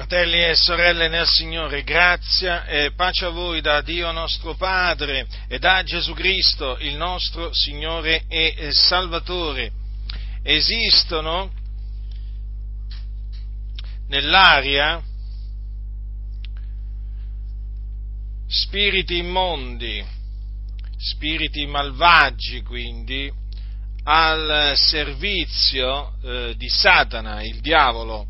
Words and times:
Fratelli 0.00 0.42
e 0.42 0.54
sorelle 0.54 1.08
nel 1.08 1.26
Signore, 1.26 1.82
grazia 1.82 2.64
e 2.64 2.92
pace 2.92 3.26
a 3.26 3.28
voi 3.28 3.60
da 3.60 3.82
Dio 3.82 4.10
nostro 4.12 4.54
Padre 4.54 5.26
e 5.46 5.58
da 5.58 5.82
Gesù 5.82 6.14
Cristo, 6.14 6.78
il 6.80 6.96
nostro 6.96 7.52
Signore 7.52 8.24
e 8.26 8.70
Salvatore. 8.72 9.70
Esistono 10.42 11.52
nell'aria 14.08 15.02
spiriti 18.48 19.18
immondi, 19.18 20.02
spiriti 20.96 21.66
malvagi 21.66 22.62
quindi, 22.62 23.30
al 24.04 24.72
servizio 24.76 26.14
eh, 26.22 26.54
di 26.56 26.70
Satana, 26.70 27.42
il 27.42 27.60
diavolo 27.60 28.29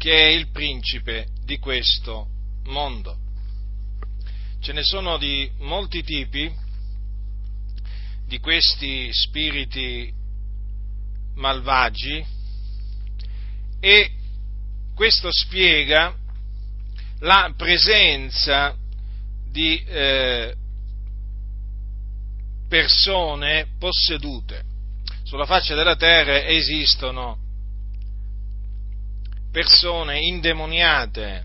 che 0.00 0.18
è 0.18 0.28
il 0.28 0.48
principe 0.50 1.26
di 1.44 1.58
questo 1.58 2.26
mondo. 2.68 3.18
Ce 4.62 4.72
ne 4.72 4.82
sono 4.82 5.18
di 5.18 5.50
molti 5.58 6.02
tipi 6.02 6.50
di 8.24 8.38
questi 8.38 9.12
spiriti 9.12 10.10
malvagi 11.34 12.24
e 13.78 14.10
questo 14.94 15.28
spiega 15.30 16.16
la 17.18 17.52
presenza 17.54 18.74
di 19.50 19.84
eh, 19.84 20.56
persone 22.70 23.66
possedute. 23.78 24.62
Sulla 25.24 25.44
faccia 25.44 25.74
della 25.74 25.96
terra 25.96 26.46
esistono 26.46 27.39
persone 29.50 30.20
indemoniate 30.20 31.44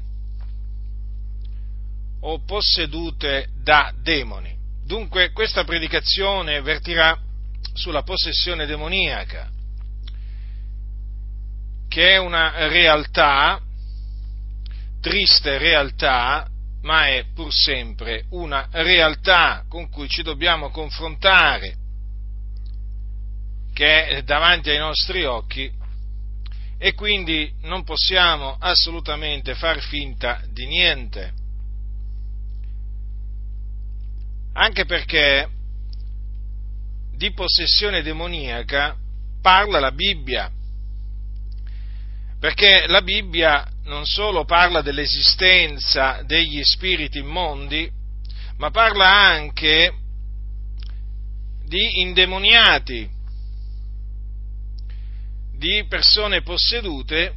o 2.21 2.39
possedute 2.43 3.49
da 3.61 3.93
demoni. 4.01 4.55
Dunque 4.83 5.31
questa 5.31 5.63
predicazione 5.63 6.61
vertirà 6.61 7.17
sulla 7.73 8.03
possessione 8.03 8.65
demoniaca, 8.65 9.49
che 11.87 12.11
è 12.11 12.17
una 12.17 12.67
realtà, 12.67 13.59
triste 15.01 15.57
realtà, 15.57 16.47
ma 16.81 17.07
è 17.07 17.25
pur 17.33 17.51
sempre 17.51 18.25
una 18.29 18.67
realtà 18.71 19.63
con 19.67 19.89
cui 19.89 20.07
ci 20.07 20.21
dobbiamo 20.21 20.69
confrontare, 20.69 21.75
che 23.73 24.07
è 24.07 24.21
davanti 24.23 24.69
ai 24.69 24.77
nostri 24.77 25.25
occhi 25.25 25.71
e 26.85 26.93
quindi 26.93 27.51
non 27.61 27.83
possiamo 27.83 28.57
assolutamente 28.59 29.55
far 29.55 29.79
finta 29.79 30.43
di 30.51 30.67
niente. 30.67 31.33
Anche 34.53 34.85
perché 34.85 35.49
di 37.17 37.31
possessione 37.31 38.03
demoniaca 38.03 38.95
parla 39.41 39.79
la 39.79 39.91
Bibbia, 39.91 40.51
perché 42.39 42.85
la 42.85 43.01
Bibbia 43.01 43.67
non 43.85 44.05
solo 44.05 44.45
parla 44.45 44.83
dell'esistenza 44.83 46.21
degli 46.23 46.61
spiriti 46.63 47.17
immondi, 47.17 47.89
ma 48.57 48.69
parla 48.69 49.09
anche 49.09 49.91
di 51.65 52.01
indemoniati, 52.01 53.09
di 55.57 55.85
persone 55.87 56.41
possedute 56.41 57.35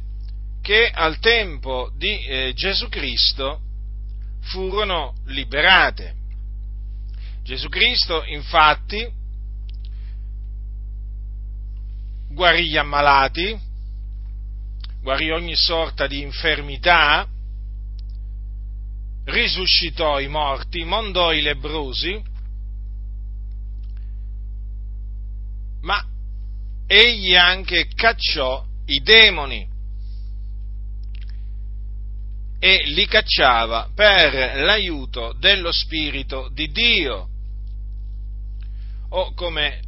che 0.61 0.89
al 0.89 1.19
tempo 1.19 1.91
di 1.95 2.25
eh, 2.25 2.53
Gesù 2.53 2.89
Cristo 2.89 3.61
furono 4.41 5.15
liberate. 5.25 6.15
Gesù 7.43 7.69
Cristo 7.69 8.23
infatti 8.25 9.07
guarì 12.29 12.69
gli 12.69 12.77
ammalati, 12.77 13.59
guarì 15.01 15.31
ogni 15.31 15.55
sorta 15.55 16.05
di 16.07 16.21
infermità, 16.21 17.27
risuscitò 19.25 20.19
i 20.19 20.27
morti, 20.27 20.83
mondò 20.83 21.33
i 21.33 21.41
lebrosi, 21.41 22.21
ma 25.81 26.03
egli 26.91 27.35
anche 27.35 27.87
cacciò 27.93 28.65
i 28.87 28.99
demoni 29.01 29.67
e 32.59 32.81
li 32.87 33.05
cacciava 33.05 33.91
per 33.93 34.57
l'aiuto 34.61 35.33
dello 35.39 35.71
Spirito 35.71 36.49
di 36.51 36.71
Dio, 36.71 37.27
o 39.09 39.33
come, 39.35 39.81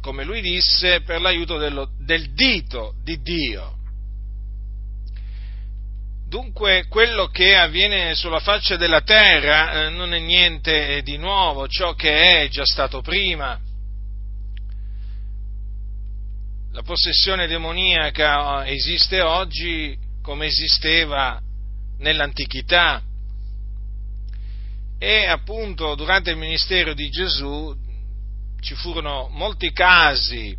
come 0.00 0.24
lui 0.24 0.40
disse, 0.40 1.02
per 1.02 1.20
l'aiuto 1.20 1.58
dello, 1.58 1.90
del 1.98 2.32
dito 2.34 2.94
di 3.02 3.20
Dio. 3.20 3.74
Dunque 6.28 6.86
quello 6.88 7.26
che 7.26 7.56
avviene 7.56 8.14
sulla 8.14 8.40
faccia 8.40 8.76
della 8.76 9.02
terra 9.02 9.86
eh, 9.86 9.90
non 9.90 10.14
è 10.14 10.20
niente 10.20 11.02
di 11.02 11.16
nuovo, 11.16 11.66
ciò 11.66 11.94
che 11.94 12.42
è 12.42 12.48
già 12.48 12.64
stato 12.64 13.00
prima. 13.00 13.60
La 16.76 16.82
possessione 16.82 17.46
demoniaca 17.46 18.66
esiste 18.66 19.22
oggi 19.22 19.96
come 20.20 20.44
esisteva 20.44 21.40
nell'antichità. 22.00 23.02
E 24.98 25.24
appunto 25.24 25.94
durante 25.94 26.32
il 26.32 26.36
ministero 26.36 26.92
di 26.92 27.08
Gesù 27.08 27.74
ci 28.60 28.74
furono 28.74 29.28
molti 29.30 29.72
casi 29.72 30.54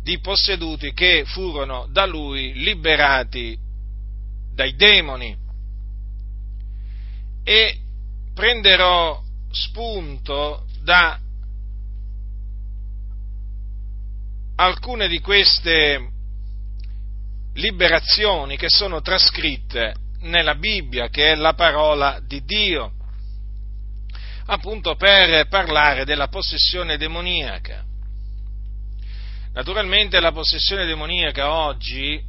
di 0.00 0.20
posseduti 0.20 0.92
che 0.92 1.24
furono 1.26 1.88
da 1.90 2.06
lui 2.06 2.52
liberati 2.54 3.58
dai 4.54 4.76
demoni. 4.76 5.36
E 7.42 7.76
prenderò 8.32 9.20
spunto 9.50 10.64
da 10.84 11.18
alcune 14.60 15.08
di 15.08 15.20
queste 15.20 16.08
liberazioni 17.54 18.58
che 18.58 18.68
sono 18.68 19.00
trascritte 19.00 19.94
nella 20.20 20.54
Bibbia, 20.54 21.08
che 21.08 21.32
è 21.32 21.34
la 21.34 21.54
parola 21.54 22.20
di 22.22 22.44
Dio, 22.44 22.92
appunto 24.46 24.96
per 24.96 25.48
parlare 25.48 26.04
della 26.04 26.28
possessione 26.28 26.98
demoniaca. 26.98 27.84
Naturalmente 29.52 30.20
la 30.20 30.32
possessione 30.32 30.84
demoniaca 30.84 31.52
oggi 31.52 32.22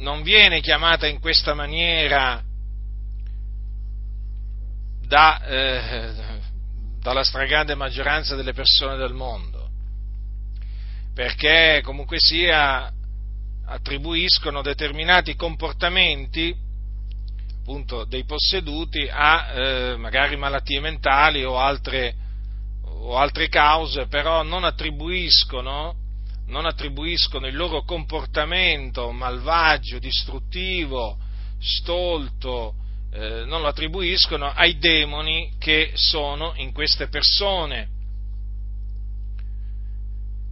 non 0.00 0.22
viene 0.22 0.60
chiamata 0.60 1.06
in 1.06 1.20
questa 1.20 1.54
maniera 1.54 2.42
da, 5.06 5.44
eh, 5.46 6.12
dalla 7.00 7.22
stragrande 7.22 7.76
maggioranza 7.76 8.34
delle 8.34 8.52
persone 8.52 8.96
del 8.96 9.14
mondo 9.14 9.51
perché 11.14 11.80
comunque 11.84 12.18
sia 12.18 12.90
attribuiscono 13.66 14.62
determinati 14.62 15.34
comportamenti 15.34 16.54
appunto 17.62 18.04
dei 18.04 18.24
posseduti 18.24 19.08
a 19.08 19.52
eh, 19.52 19.96
magari 19.96 20.36
malattie 20.36 20.80
mentali 20.80 21.44
o 21.44 21.58
altre, 21.58 22.14
o 22.84 23.16
altre 23.16 23.48
cause, 23.48 24.06
però 24.08 24.42
non 24.42 24.64
attribuiscono, 24.64 25.94
non 26.46 26.66
attribuiscono 26.66 27.46
il 27.46 27.54
loro 27.54 27.84
comportamento 27.84 29.12
malvagio, 29.12 30.00
distruttivo, 30.00 31.16
stolto, 31.60 32.74
eh, 33.12 33.44
non 33.44 33.60
lo 33.60 33.68
attribuiscono 33.68 34.50
ai 34.50 34.78
demoni 34.78 35.52
che 35.58 35.92
sono 35.94 36.54
in 36.56 36.72
queste 36.72 37.06
persone 37.06 38.00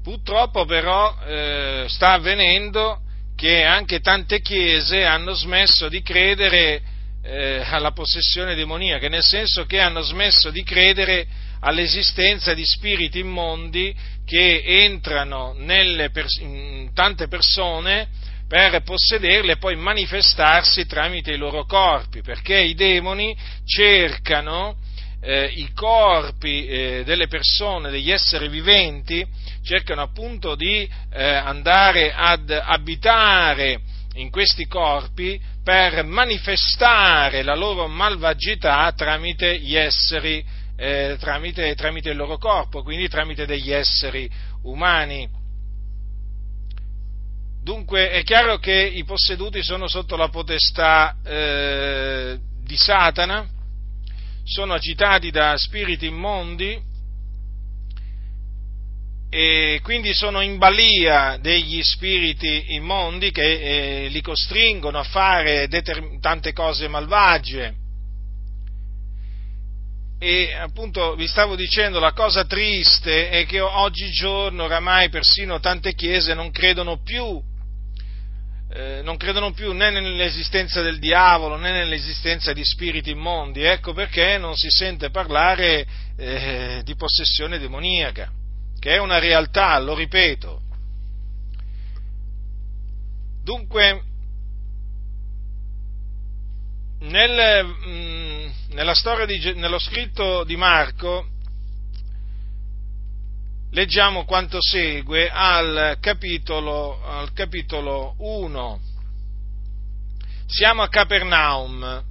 Purtroppo 0.02 0.64
però 0.64 1.14
eh, 1.26 1.84
sta 1.88 2.12
avvenendo 2.12 3.00
che 3.36 3.64
anche 3.64 4.00
tante 4.00 4.40
chiese 4.40 5.04
hanno 5.04 5.34
smesso 5.34 5.88
di 5.88 6.02
credere 6.02 6.82
eh, 7.22 7.62
alla 7.66 7.92
possessione 7.92 8.54
demoniaca, 8.54 9.08
nel 9.08 9.22
senso 9.22 9.66
che 9.66 9.78
hanno 9.78 10.00
smesso 10.00 10.50
di 10.50 10.62
credere 10.62 11.26
all'esistenza 11.60 12.54
di 12.54 12.64
spiriti 12.64 13.18
immondi 13.18 13.94
che 14.24 14.62
entrano 14.64 15.54
pers- 16.12 16.38
in 16.40 16.90
tante 16.94 17.28
persone 17.28 18.08
per 18.48 18.82
possederle 18.82 19.52
e 19.52 19.58
poi 19.58 19.76
manifestarsi 19.76 20.86
tramite 20.86 21.32
i 21.32 21.36
loro 21.36 21.66
corpi, 21.66 22.22
perché 22.22 22.58
i 22.58 22.74
demoni 22.74 23.36
cercano 23.64 24.76
eh, 25.22 25.52
i 25.54 25.72
corpi 25.72 26.66
eh, 26.66 27.02
delle 27.04 27.28
persone, 27.28 27.90
degli 27.90 28.10
esseri 28.10 28.48
viventi, 28.48 29.24
cercano 29.70 30.02
appunto 30.02 30.56
di 30.56 30.90
eh, 31.12 31.24
andare 31.24 32.12
ad 32.12 32.50
abitare 32.50 33.80
in 34.14 34.28
questi 34.28 34.66
corpi 34.66 35.40
per 35.62 36.02
manifestare 36.02 37.44
la 37.44 37.54
loro 37.54 37.86
malvagità 37.86 38.92
tramite 38.96 39.60
gli 39.60 39.76
esseri, 39.76 40.44
eh, 40.76 41.16
tramite, 41.20 41.72
tramite 41.76 42.10
il 42.10 42.16
loro 42.16 42.36
corpo, 42.36 42.82
quindi 42.82 43.08
tramite 43.08 43.46
degli 43.46 43.70
esseri 43.70 44.28
umani. 44.64 45.28
Dunque 47.62 48.10
è 48.10 48.24
chiaro 48.24 48.58
che 48.58 48.72
i 48.72 49.04
posseduti 49.04 49.62
sono 49.62 49.86
sotto 49.86 50.16
la 50.16 50.30
potestà 50.30 51.14
eh, 51.24 52.40
di 52.64 52.76
Satana, 52.76 53.46
sono 54.42 54.74
agitati 54.74 55.30
da 55.30 55.56
spiriti 55.56 56.06
immondi 56.06 56.88
e 59.32 59.78
quindi 59.84 60.12
sono 60.12 60.40
in 60.40 60.58
balia 60.58 61.38
degli 61.40 61.80
spiriti 61.84 62.74
immondi 62.74 63.30
che 63.30 64.04
eh, 64.04 64.08
li 64.08 64.20
costringono 64.20 64.98
a 64.98 65.04
fare 65.04 65.68
determ- 65.68 66.18
tante 66.18 66.52
cose 66.52 66.88
malvagie. 66.88 67.74
E 70.18 70.52
appunto 70.52 71.14
vi 71.14 71.28
stavo 71.28 71.54
dicendo, 71.54 72.00
la 72.00 72.12
cosa 72.12 72.44
triste 72.44 73.30
è 73.30 73.46
che 73.46 73.60
oggigiorno 73.60 74.64
oramai 74.64 75.08
persino 75.10 75.60
tante 75.60 75.94
chiese 75.94 76.34
non 76.34 76.50
credono 76.50 77.00
più, 77.00 77.40
eh, 78.72 79.00
non 79.02 79.16
credono 79.16 79.52
più 79.52 79.72
né 79.72 79.90
nell'esistenza 79.90 80.82
del 80.82 80.98
diavolo 80.98 81.56
né 81.56 81.70
nell'esistenza 81.70 82.52
di 82.52 82.64
spiriti 82.64 83.10
immondi, 83.10 83.62
ecco 83.62 83.92
perché 83.92 84.38
non 84.38 84.56
si 84.56 84.68
sente 84.70 85.10
parlare 85.10 85.86
eh, 86.16 86.80
di 86.82 86.96
possessione 86.96 87.60
demoniaca 87.60 88.32
che 88.80 88.94
è 88.94 88.98
una 88.98 89.18
realtà, 89.18 89.78
lo 89.78 89.94
ripeto. 89.94 90.62
Dunque, 93.44 94.02
nel, 97.00 97.64
mh, 97.64 97.88
mm, 97.88 98.50
nella 98.70 98.94
storia 98.94 99.26
di, 99.26 99.54
nello 99.54 99.78
scritto 99.78 100.44
di 100.44 100.56
Marco 100.56 101.28
leggiamo 103.72 104.24
quanto 104.24 104.58
segue 104.60 105.30
al 105.30 105.98
capitolo, 106.00 107.04
al 107.04 107.32
capitolo 107.32 108.14
1. 108.18 108.80
Siamo 110.46 110.82
a 110.82 110.88
Capernaum 110.88 112.09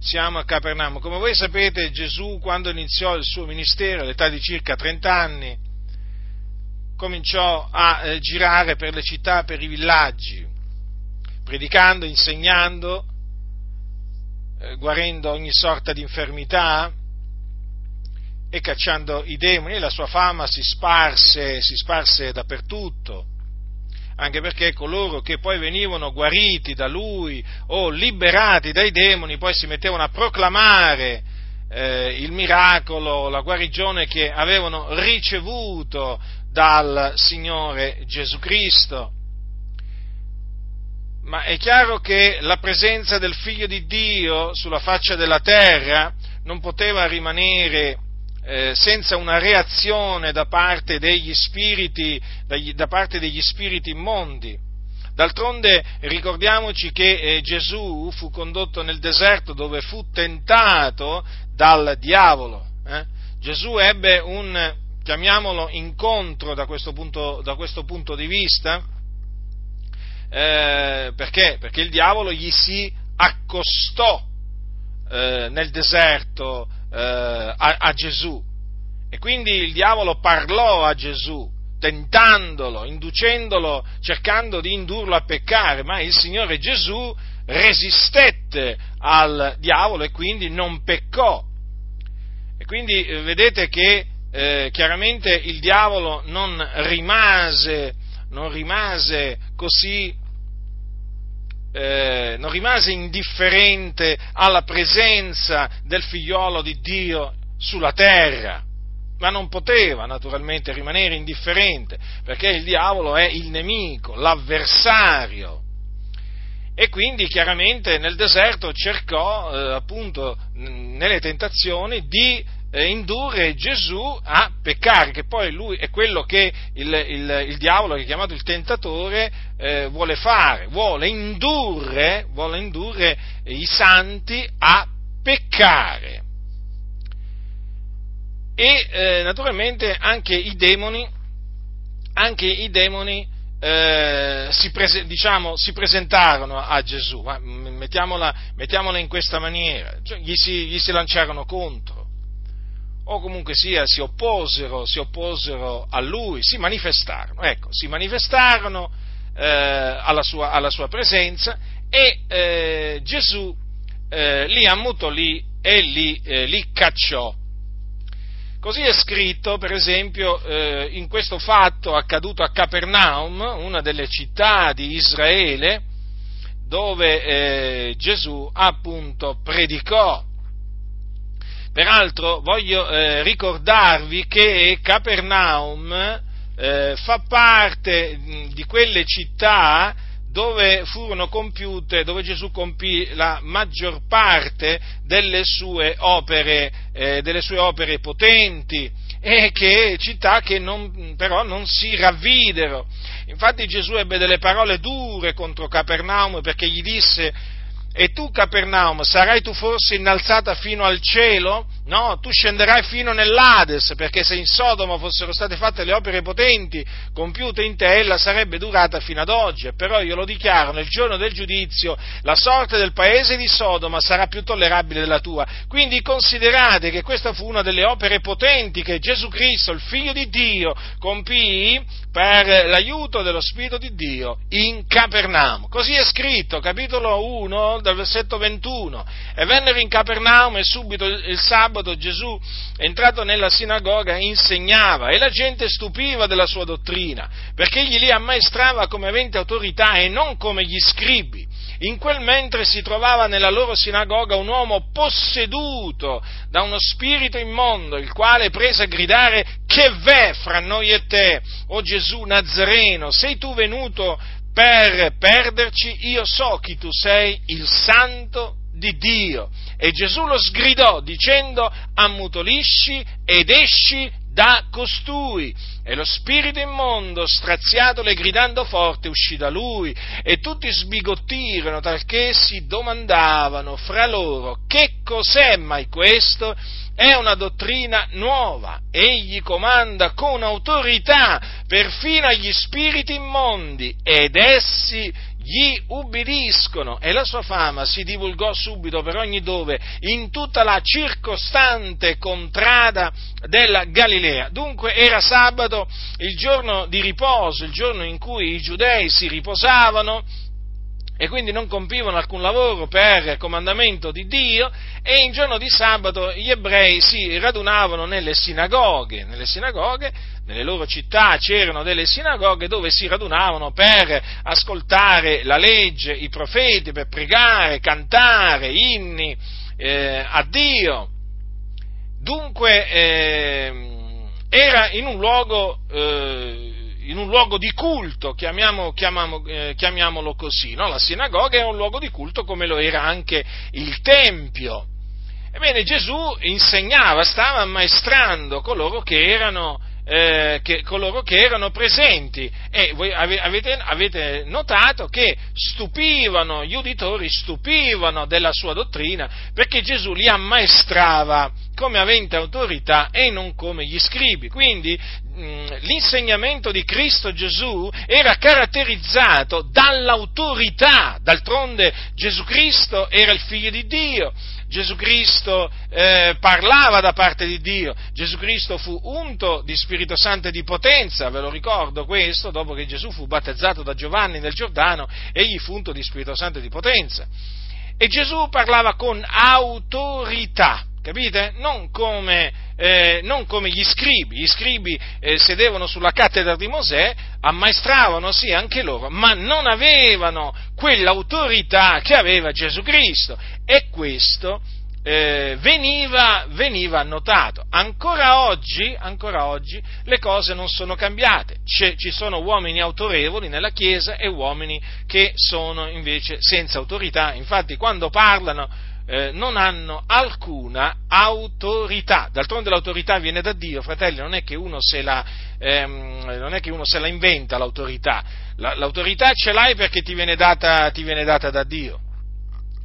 siamo 0.00 0.38
a 0.38 0.44
Capernaum. 0.44 0.98
Come 1.00 1.18
voi 1.18 1.34
sapete, 1.34 1.90
Gesù, 1.90 2.38
quando 2.40 2.70
iniziò 2.70 3.16
il 3.16 3.24
suo 3.24 3.46
ministero, 3.46 4.02
all'età 4.02 4.28
di 4.28 4.40
circa 4.40 4.76
30 4.76 5.12
anni, 5.12 5.58
cominciò 6.96 7.68
a 7.70 8.04
eh, 8.04 8.18
girare 8.18 8.76
per 8.76 8.94
le 8.94 9.02
città, 9.02 9.44
per 9.44 9.62
i 9.62 9.66
villaggi, 9.66 10.46
predicando, 11.44 12.04
insegnando, 12.04 13.04
eh, 14.60 14.76
guarendo 14.76 15.30
ogni 15.30 15.52
sorta 15.52 15.92
di 15.92 16.00
infermità 16.00 16.92
e 18.50 18.60
cacciando 18.60 19.24
i 19.24 19.36
demoni 19.36 19.78
la 19.78 19.90
sua 19.90 20.06
fama 20.06 20.46
si 20.46 20.62
sparse, 20.62 21.60
si 21.60 21.76
sparse 21.76 22.32
dappertutto 22.32 23.27
anche 24.20 24.40
perché 24.40 24.72
coloro 24.72 25.20
che 25.20 25.38
poi 25.38 25.58
venivano 25.58 26.12
guariti 26.12 26.74
da 26.74 26.88
lui 26.88 27.44
o 27.68 27.88
liberati 27.88 28.72
dai 28.72 28.90
demoni 28.90 29.38
poi 29.38 29.54
si 29.54 29.66
mettevano 29.66 30.02
a 30.02 30.08
proclamare 30.08 31.22
eh, 31.70 32.16
il 32.18 32.32
miracolo, 32.32 33.28
la 33.28 33.42
guarigione 33.42 34.06
che 34.06 34.32
avevano 34.32 34.94
ricevuto 35.00 36.20
dal 36.50 37.12
Signore 37.14 38.02
Gesù 38.06 38.38
Cristo. 38.38 39.12
Ma 41.24 41.42
è 41.42 41.56
chiaro 41.58 41.98
che 42.00 42.38
la 42.40 42.56
presenza 42.56 43.18
del 43.18 43.34
Figlio 43.34 43.66
di 43.66 43.86
Dio 43.86 44.52
sulla 44.54 44.80
faccia 44.80 45.14
della 45.14 45.40
terra 45.40 46.12
non 46.44 46.58
poteva 46.58 47.06
rimanere 47.06 47.98
eh, 48.48 48.74
senza 48.74 49.16
una 49.16 49.36
reazione 49.36 50.32
da 50.32 50.46
parte 50.46 50.98
degli 50.98 51.34
spiriti, 51.34 52.18
da 52.74 52.86
parte 52.86 53.18
degli 53.18 53.42
spiriti 53.42 53.90
immondi. 53.90 54.58
D'altronde 55.14 55.84
ricordiamoci 56.00 56.90
che 56.90 57.18
eh, 57.18 57.40
Gesù 57.42 58.10
fu 58.10 58.30
condotto 58.30 58.82
nel 58.82 59.00
deserto 59.00 59.52
dove 59.52 59.82
fu 59.82 60.02
tentato 60.10 61.26
dal 61.54 61.98
diavolo. 61.98 62.64
Eh? 62.86 63.04
Gesù 63.38 63.76
ebbe 63.76 64.18
un, 64.18 64.74
chiamiamolo, 65.02 65.68
incontro 65.68 66.54
da 66.54 66.64
questo 66.64 66.94
punto, 66.94 67.42
da 67.42 67.54
questo 67.54 67.84
punto 67.84 68.14
di 68.14 68.26
vista, 68.26 68.82
eh, 70.30 71.12
perché? 71.14 71.58
Perché 71.60 71.82
il 71.82 71.90
diavolo 71.90 72.32
gli 72.32 72.50
si 72.50 72.90
accostò 73.16 74.22
eh, 75.10 75.48
nel 75.50 75.68
deserto 75.70 76.68
eh, 76.92 77.54
a, 77.56 77.76
a 77.78 77.92
Gesù. 77.92 78.42
E 79.10 79.18
quindi 79.18 79.52
il 79.52 79.72
diavolo 79.72 80.20
parlò 80.20 80.84
a 80.84 80.94
Gesù, 80.94 81.48
tentandolo, 81.80 82.84
inducendolo, 82.84 83.84
cercando 84.00 84.60
di 84.60 84.72
indurlo 84.72 85.14
a 85.14 85.24
peccare, 85.24 85.82
ma 85.82 86.00
il 86.00 86.12
Signore 86.12 86.58
Gesù 86.58 87.14
resistette 87.46 88.76
al 88.98 89.56
diavolo 89.58 90.04
e 90.04 90.10
quindi 90.10 90.50
non 90.50 90.82
peccò. 90.82 91.42
E 92.58 92.64
quindi 92.64 93.04
eh, 93.04 93.22
vedete 93.22 93.68
che 93.68 94.04
eh, 94.30 94.68
chiaramente 94.72 95.32
il 95.32 95.58
diavolo 95.60 96.22
non 96.26 96.62
rimase, 96.74 97.94
non 98.30 98.52
rimase 98.52 99.38
così 99.56 100.14
eh, 101.72 102.36
non 102.38 102.50
rimase 102.50 102.92
indifferente 102.92 104.18
alla 104.32 104.62
presenza 104.62 105.68
del 105.84 106.02
figliolo 106.02 106.62
di 106.62 106.78
Dio 106.80 107.34
sulla 107.58 107.92
terra, 107.92 108.62
ma 109.18 109.30
non 109.30 109.48
poteva 109.48 110.06
naturalmente 110.06 110.72
rimanere 110.72 111.14
indifferente, 111.14 111.98
perché 112.24 112.48
il 112.48 112.64
diavolo 112.64 113.16
è 113.16 113.24
il 113.24 113.48
nemico, 113.48 114.14
l'avversario. 114.14 115.62
E 116.74 116.88
quindi 116.90 117.26
chiaramente 117.26 117.98
nel 117.98 118.14
deserto 118.14 118.72
cercò 118.72 119.50
eh, 119.52 119.74
appunto 119.74 120.38
nelle 120.52 121.18
tentazioni 121.18 122.06
di 122.06 122.44
eh, 122.70 122.86
indurre 122.88 123.54
Gesù 123.54 124.18
a 124.22 124.50
peccare, 124.62 125.10
che 125.10 125.24
poi 125.24 125.52
lui 125.52 125.76
è 125.76 125.88
quello 125.88 126.24
che 126.24 126.52
il, 126.74 126.92
il, 126.92 127.44
il 127.48 127.56
diavolo, 127.56 127.94
che 127.94 128.02
è 128.02 128.06
chiamato 128.06 128.34
il 128.34 128.42
tentatore, 128.42 129.32
eh, 129.56 129.86
vuole 129.86 130.16
fare, 130.16 130.66
vuole 130.66 131.08
indurre, 131.08 132.26
vuole 132.32 132.58
indurre 132.58 133.18
i 133.44 133.64
santi 133.64 134.46
a 134.58 134.86
peccare. 135.22 136.22
E 138.54 138.88
eh, 138.90 139.22
naturalmente 139.22 139.96
anche 139.98 140.34
i 140.34 140.54
demoni, 140.56 141.08
anche 142.14 142.46
i 142.46 142.68
demoni 142.70 143.26
eh, 143.60 144.48
si, 144.50 144.70
prese, 144.72 145.06
diciamo, 145.06 145.56
si, 145.56 145.72
presentarono 145.72 146.58
a 146.58 146.82
Gesù, 146.82 147.22
mettiamola, 147.22 148.34
mettiamola, 148.56 148.98
in 148.98 149.08
questa 149.08 149.38
maniera, 149.38 149.96
cioè, 150.02 150.18
gli, 150.18 150.34
si, 150.34 150.66
gli 150.66 150.78
si 150.78 150.92
lanciarono 150.92 151.44
contro 151.44 151.97
o 153.10 153.20
comunque 153.20 153.54
sia 153.54 153.86
si 153.86 154.00
opposero, 154.00 154.84
si 154.84 154.98
opposero 154.98 155.86
a 155.88 156.00
lui, 156.00 156.42
si 156.42 156.58
manifestarono, 156.58 157.40
ecco, 157.42 157.68
si 157.70 157.86
manifestarono 157.86 158.90
eh, 159.34 159.46
alla, 159.46 160.22
sua, 160.22 160.50
alla, 160.50 160.68
sua, 160.68 160.88
presenza 160.88 161.58
e 161.88 162.20
eh, 162.28 163.00
Gesù 163.02 163.54
eh, 164.10 164.46
li 164.48 164.66
ammutolì 164.66 165.42
e 165.62 165.80
li, 165.80 166.20
eh, 166.22 166.44
li, 166.46 166.66
cacciò. 166.72 167.34
Così 168.60 168.82
è 168.82 168.92
scritto, 168.92 169.56
per 169.56 169.72
esempio, 169.72 170.42
eh, 170.42 170.88
in 170.92 171.08
questo 171.08 171.38
fatto 171.38 171.94
accaduto 171.94 172.42
a 172.42 172.50
Capernaum, 172.50 173.40
una 173.40 173.80
delle 173.80 174.06
città 174.08 174.74
di 174.74 174.96
Israele, 174.96 175.82
dove 176.66 177.22
eh, 177.22 177.94
Gesù 177.96 178.50
appunto 178.52 179.38
predicò 179.42 180.22
Peraltro 181.72 182.40
voglio 182.40 182.88
eh, 182.88 183.22
ricordarvi 183.22 184.26
che 184.26 184.78
Capernaum 184.82 186.20
eh, 186.56 186.94
fa 186.96 187.22
parte 187.28 188.18
di 188.52 188.64
quelle 188.64 189.04
città 189.04 189.94
dove 190.30 190.84
furono 190.84 191.28
compiute, 191.28 192.04
dove 192.04 192.22
Gesù 192.22 192.50
compì 192.50 193.14
la 193.14 193.40
maggior 193.42 194.00
parte 194.08 194.78
delle 195.04 195.42
sue 195.44 195.96
opere, 195.98 196.70
eh, 196.92 197.22
delle 197.22 197.40
sue 197.40 197.58
opere 197.58 197.98
potenti 197.98 198.90
e 199.20 199.50
che 199.52 199.96
città 199.98 200.40
che 200.40 200.58
non, 200.58 201.14
però 201.16 201.42
non 201.42 201.66
si 201.66 201.96
ravvidero. 201.96 202.86
Infatti 203.26 203.66
Gesù 203.66 203.94
ebbe 203.94 204.18
delle 204.18 204.38
parole 204.38 204.78
dure 204.78 205.32
contro 205.32 205.66
Capernaum 205.66 206.40
perché 206.40 206.68
gli 206.68 206.82
disse 206.82 207.32
e 207.98 208.12
tu, 208.12 208.30
Capernaum, 208.30 209.02
sarai 209.02 209.42
tu 209.42 209.52
forse 209.52 209.96
innalzata 209.96 210.54
fino 210.54 210.84
al 210.84 211.00
cielo? 211.00 211.66
No, 211.88 212.18
tu 212.20 212.30
scenderai 212.30 212.82
fino 212.82 213.14
nell'Ades, 213.14 213.94
perché 213.96 214.22
se 214.22 214.34
in 214.34 214.44
Sodoma 214.44 214.98
fossero 214.98 215.32
state 215.32 215.56
fatte 215.56 215.84
le 215.84 215.94
opere 215.94 216.20
potenti 216.20 216.84
compiute 217.14 217.62
in 217.62 217.76
te, 217.76 217.96
ella 217.96 218.18
sarebbe 218.18 218.58
durata 218.58 219.00
fino 219.00 219.22
ad 219.22 219.30
oggi. 219.30 219.72
Però 219.74 220.02
io 220.02 220.14
lo 220.14 220.26
dichiaro, 220.26 220.72
nel 220.72 220.86
giorno 220.86 221.16
del 221.16 221.32
giudizio, 221.32 221.96
la 222.22 222.34
sorte 222.34 222.76
del 222.76 222.92
paese 222.92 223.38
di 223.38 223.48
Sodoma 223.48 224.00
sarà 224.00 224.26
più 224.26 224.44
tollerabile 224.44 225.00
della 225.00 225.20
tua. 225.20 225.46
Quindi 225.66 226.02
considerate 226.02 226.90
che 226.90 227.00
questa 227.00 227.32
fu 227.32 227.48
una 227.48 227.62
delle 227.62 227.84
opere 227.84 228.20
potenti 228.20 228.82
che 228.82 228.98
Gesù 228.98 229.28
Cristo, 229.28 229.72
il 229.72 229.80
Figlio 229.80 230.12
di 230.12 230.28
Dio, 230.28 230.74
compì 230.98 231.82
per 232.12 232.66
l'aiuto 232.66 233.22
dello 233.22 233.40
Spirito 233.40 233.78
di 233.78 233.94
Dio 233.94 234.40
in 234.50 234.86
Capernaum. 234.86 235.68
Così 235.68 235.94
è 235.94 236.04
scritto, 236.04 236.60
capitolo 236.60 237.24
1, 237.24 237.80
dal 237.80 237.96
versetto 237.96 238.36
21. 238.36 239.06
E 239.34 239.46
vennero 239.46 239.78
in 239.78 239.88
Capernaum 239.88 240.58
e 240.58 240.64
subito 240.64 241.06
il 241.06 241.38
sabato 241.38 241.76
sabato 241.78 241.96
Gesù, 241.96 242.38
entrato 242.76 243.22
nella 243.24 243.48
sinagoga, 243.48 244.16
insegnava 244.16 245.10
e 245.10 245.18
la 245.18 245.30
gente 245.30 245.68
stupiva 245.68 246.26
della 246.26 246.46
sua 246.46 246.64
dottrina, 246.64 247.28
perché 247.54 247.80
egli 247.80 247.98
li 247.98 248.10
ammaestrava 248.10 248.88
come 248.88 249.08
avente 249.08 249.38
autorità 249.38 249.94
e 249.94 250.08
non 250.08 250.36
come 250.36 250.64
gli 250.64 250.78
scribi. 250.78 251.46
In 251.82 251.98
quel 251.98 252.20
mentre 252.20 252.64
si 252.64 252.82
trovava 252.82 253.28
nella 253.28 253.50
loro 253.50 253.76
sinagoga 253.76 254.34
un 254.34 254.48
uomo 254.48 254.90
posseduto 254.92 256.22
da 256.50 256.62
uno 256.62 256.76
spirito 256.78 257.38
immondo, 257.38 257.96
il 257.96 258.12
quale 258.12 258.50
prese 258.50 258.84
a 258.84 258.86
gridare 258.86 259.46
che 259.66 259.90
v'è 259.90 260.32
fra 260.34 260.58
noi 260.58 260.90
e 260.90 261.06
te, 261.06 261.40
o 261.68 261.80
Gesù 261.82 262.22
Nazareno, 262.24 263.12
sei 263.12 263.38
tu 263.38 263.54
venuto 263.54 264.18
per 264.52 265.12
perderci, 265.18 266.08
io 266.08 266.24
so 266.24 266.58
chi 266.60 266.76
tu 266.76 266.88
sei, 266.90 267.40
il 267.46 267.64
santo 267.68 268.54
di 268.74 268.96
Dio. 268.96 269.50
E 269.78 269.92
Gesù 269.92 270.26
lo 270.26 270.38
sgridò 270.38 271.00
dicendo 271.00 271.72
ammutolisci 271.94 273.04
ed 273.24 273.48
esci 273.48 274.10
da 274.32 274.66
costui. 274.70 275.54
E 275.84 275.94
lo 275.94 276.04
spirito 276.04 276.60
immondo, 276.60 277.26
straziatole 277.26 278.14
gridando 278.14 278.64
forte, 278.64 279.08
uscì 279.08 279.36
da 279.36 279.50
lui, 279.50 279.94
e 280.22 280.38
tutti 280.38 280.70
sbigottirono, 280.70 281.80
talché 281.80 282.32
si 282.32 282.66
domandavano 282.66 283.76
fra 283.76 284.06
loro 284.06 284.58
che 284.68 285.00
cos'è 285.02 285.56
mai 285.56 285.88
questo? 285.88 286.54
È 286.94 287.14
una 287.14 287.34
dottrina 287.34 288.06
nuova, 288.12 288.80
egli 288.90 289.40
comanda 289.40 290.12
con 290.12 290.42
autorità 290.42 291.40
perfino 291.66 292.26
agli 292.26 292.52
spiriti 292.52 293.14
immondi, 293.14 293.96
ed 294.02 294.36
essi 294.36 295.12
gli 295.48 295.80
ubbidiscono 295.86 297.00
e 297.00 297.10
la 297.12 297.24
sua 297.24 297.40
fama 297.40 297.86
si 297.86 298.04
divulgò 298.04 298.52
subito 298.52 299.02
per 299.02 299.16
ogni 299.16 299.40
dove, 299.40 299.80
in 300.00 300.30
tutta 300.30 300.62
la 300.62 300.78
circostante 300.82 302.18
contrada 302.18 303.10
della 303.48 303.84
Galilea. 303.84 304.50
Dunque 304.50 304.94
era 304.94 305.20
sabato, 305.20 305.88
il 306.18 306.36
giorno 306.36 306.84
di 306.84 307.00
riposo, 307.00 307.64
il 307.64 307.72
giorno 307.72 308.04
in 308.04 308.18
cui 308.18 308.56
i 308.56 308.60
giudei 308.60 309.08
si 309.08 309.26
riposavano, 309.26 310.22
e 311.20 311.26
quindi 311.28 311.50
non 311.50 311.66
compivano 311.66 312.16
alcun 312.16 312.40
lavoro 312.40 312.86
per 312.86 313.36
comandamento 313.38 314.12
di 314.12 314.28
Dio 314.28 314.70
e 315.02 315.24
in 315.24 315.32
giorno 315.32 315.58
di 315.58 315.68
sabato 315.68 316.32
gli 316.32 316.48
ebrei 316.48 317.00
si 317.00 317.36
radunavano 317.38 318.06
nelle 318.06 318.34
sinagoghe, 318.34 319.24
nelle 319.24 319.44
sinagoghe, 319.44 320.12
nelle 320.46 320.62
loro 320.62 320.86
città 320.86 321.36
c'erano 321.36 321.82
delle 321.82 322.06
sinagoghe 322.06 322.68
dove 322.68 322.90
si 322.90 323.08
radunavano 323.08 323.72
per 323.72 324.22
ascoltare 324.44 325.42
la 325.42 325.56
legge, 325.56 326.12
i 326.12 326.28
profeti, 326.28 326.92
per 326.92 327.08
pregare, 327.08 327.80
cantare 327.80 328.68
inni 328.68 329.36
eh, 329.76 330.24
a 330.24 330.46
Dio. 330.48 331.08
Dunque 332.20 332.88
eh, 332.88 333.72
era 334.48 334.90
in 334.90 335.06
un 335.06 335.18
luogo 335.18 335.78
eh, 335.90 336.77
in 337.08 337.16
un 337.16 337.28
luogo 337.28 337.56
di 337.56 337.72
culto, 337.72 338.34
chiamiamo, 338.34 338.92
chiamiamo, 338.92 339.42
eh, 339.46 339.74
chiamiamolo 339.76 340.34
così, 340.34 340.74
no? 340.74 340.88
la 340.88 340.98
sinagoga 340.98 341.58
è 341.58 341.64
un 341.64 341.76
luogo 341.76 341.98
di 341.98 342.10
culto 342.10 342.44
come 342.44 342.66
lo 342.66 342.76
era 342.76 343.02
anche 343.02 343.44
il 343.72 344.00
Tempio. 344.00 344.86
Ebbene 345.50 345.82
Gesù 345.84 346.36
insegnava, 346.40 347.24
stava 347.24 347.60
ammaestrando 347.60 348.60
coloro 348.60 349.00
che 349.00 349.26
erano, 349.26 349.80
eh, 350.04 350.60
che, 350.62 350.82
coloro 350.82 351.22
che 351.22 351.38
erano 351.38 351.70
presenti 351.70 352.50
e 352.70 352.92
voi 352.94 353.10
avete, 353.12 353.72
avete, 353.72 354.44
notato 354.46 355.06
che 355.06 355.34
stupivano, 355.54 356.62
gli 356.66 356.74
uditori 356.74 357.30
stupivano 357.30 358.26
della 358.26 358.52
sua 358.52 358.74
dottrina 358.74 359.28
perché 359.54 359.80
Gesù 359.80 360.12
li 360.12 360.28
ammaestrava 360.28 361.50
come 361.74 361.98
avente 361.98 362.36
autorità 362.36 363.08
e 363.10 363.30
non 363.30 363.54
come 363.54 363.86
gli 363.86 363.98
scribi. 363.98 364.50
Quindi 364.50 364.98
l'insegnamento 365.38 366.72
di 366.72 366.84
Cristo 366.84 367.32
Gesù 367.32 367.88
era 368.06 368.36
caratterizzato 368.36 369.62
dall'autorità, 369.70 371.18
d'altronde 371.22 371.92
Gesù 372.14 372.44
Cristo 372.44 373.08
era 373.08 373.32
il 373.32 373.40
figlio 373.40 373.70
di 373.70 373.86
Dio, 373.86 374.32
Gesù 374.68 374.96
Cristo 374.96 375.70
eh, 375.90 376.36
parlava 376.40 377.00
da 377.00 377.12
parte 377.12 377.46
di 377.46 377.60
Dio, 377.60 377.94
Gesù 378.12 378.36
Cristo 378.36 378.76
fu 378.76 378.98
unto 379.04 379.62
di 379.64 379.76
Spirito 379.76 380.16
Santo 380.16 380.48
e 380.48 380.50
di 380.50 380.64
potenza, 380.64 381.30
ve 381.30 381.40
lo 381.40 381.50
ricordo 381.50 382.04
questo, 382.04 382.50
dopo 382.50 382.74
che 382.74 382.86
Gesù 382.86 383.10
fu 383.10 383.26
battezzato 383.26 383.82
da 383.82 383.94
Giovanni 383.94 384.40
nel 384.40 384.52
Giordano, 384.52 385.08
egli 385.32 385.58
fu 385.58 385.74
unto 385.74 385.92
di 385.92 386.02
Spirito 386.02 386.34
Santo 386.34 386.58
e 386.58 386.62
di 386.62 386.68
potenza. 386.68 387.26
E 387.96 388.06
Gesù 388.06 388.48
parlava 388.48 388.94
con 388.94 389.24
autorità, 389.26 390.84
capite? 391.08 391.52
Non 391.56 391.90
come, 391.90 392.52
eh, 392.76 393.20
non 393.22 393.46
come, 393.46 393.70
gli 393.70 393.82
scribi, 393.82 394.36
gli 394.36 394.46
scribi 394.46 394.98
eh, 395.20 395.38
sedevano 395.38 395.86
sulla 395.86 396.10
cattedra 396.12 396.54
di 396.54 396.66
Mosè, 396.66 397.14
ammaestravano 397.40 398.30
sì 398.30 398.52
anche 398.52 398.82
loro, 398.82 399.08
ma 399.08 399.32
non 399.32 399.66
avevano 399.66 400.54
quell'autorità 400.76 402.00
che 402.02 402.14
aveva 402.14 402.52
Gesù 402.52 402.82
Cristo 402.82 403.38
e 403.64 403.88
questo 403.90 404.60
eh, 405.02 405.56
veniva, 405.60 406.44
veniva, 406.50 407.02
notato. 407.02 407.64
Ancora 407.70 408.40
oggi, 408.40 408.94
ancora 408.98 409.46
oggi, 409.46 409.82
le 410.04 410.18
cose 410.18 410.52
non 410.52 410.68
sono 410.68 410.94
cambiate, 410.94 411.60
C'è, 411.64 411.94
ci 411.96 412.10
sono 412.10 412.42
uomini 412.42 412.80
autorevoli 412.80 413.48
nella 413.48 413.70
Chiesa 413.70 414.16
e 414.16 414.28
uomini 414.28 414.78
che 415.06 415.32
sono 415.34 415.88
invece 415.88 416.36
senza 416.40 416.76
autorità, 416.76 417.32
infatti 417.32 417.76
quando 417.76 418.10
parlano 418.10 418.68
eh, 419.10 419.30
non 419.32 419.56
hanno 419.56 420.04
alcuna 420.06 420.96
autorità. 421.08 422.28
D'altronde 422.30 422.68
l'autorità 422.68 423.18
viene 423.18 423.40
da 423.40 423.54
Dio, 423.54 423.80
fratelli, 423.80 424.18
non 424.18 424.34
è 424.34 424.44
che 424.44 424.54
uno 424.54 424.76
se 424.80 425.00
la, 425.00 425.24
ehm, 425.58 426.60
uno 426.66 426.84
se 426.84 426.98
la 426.98 427.06
inventa 427.06 427.56
l'autorità. 427.56 428.22
La, 428.56 428.74
l'autorità 428.74 429.32
ce 429.32 429.52
l'hai 429.52 429.74
perché 429.74 430.02
ti 430.02 430.12
viene 430.12 430.36
data, 430.36 430.90
ti 430.90 431.02
viene 431.02 431.24
data 431.24 431.48
da 431.48 431.64
Dio. 431.64 432.00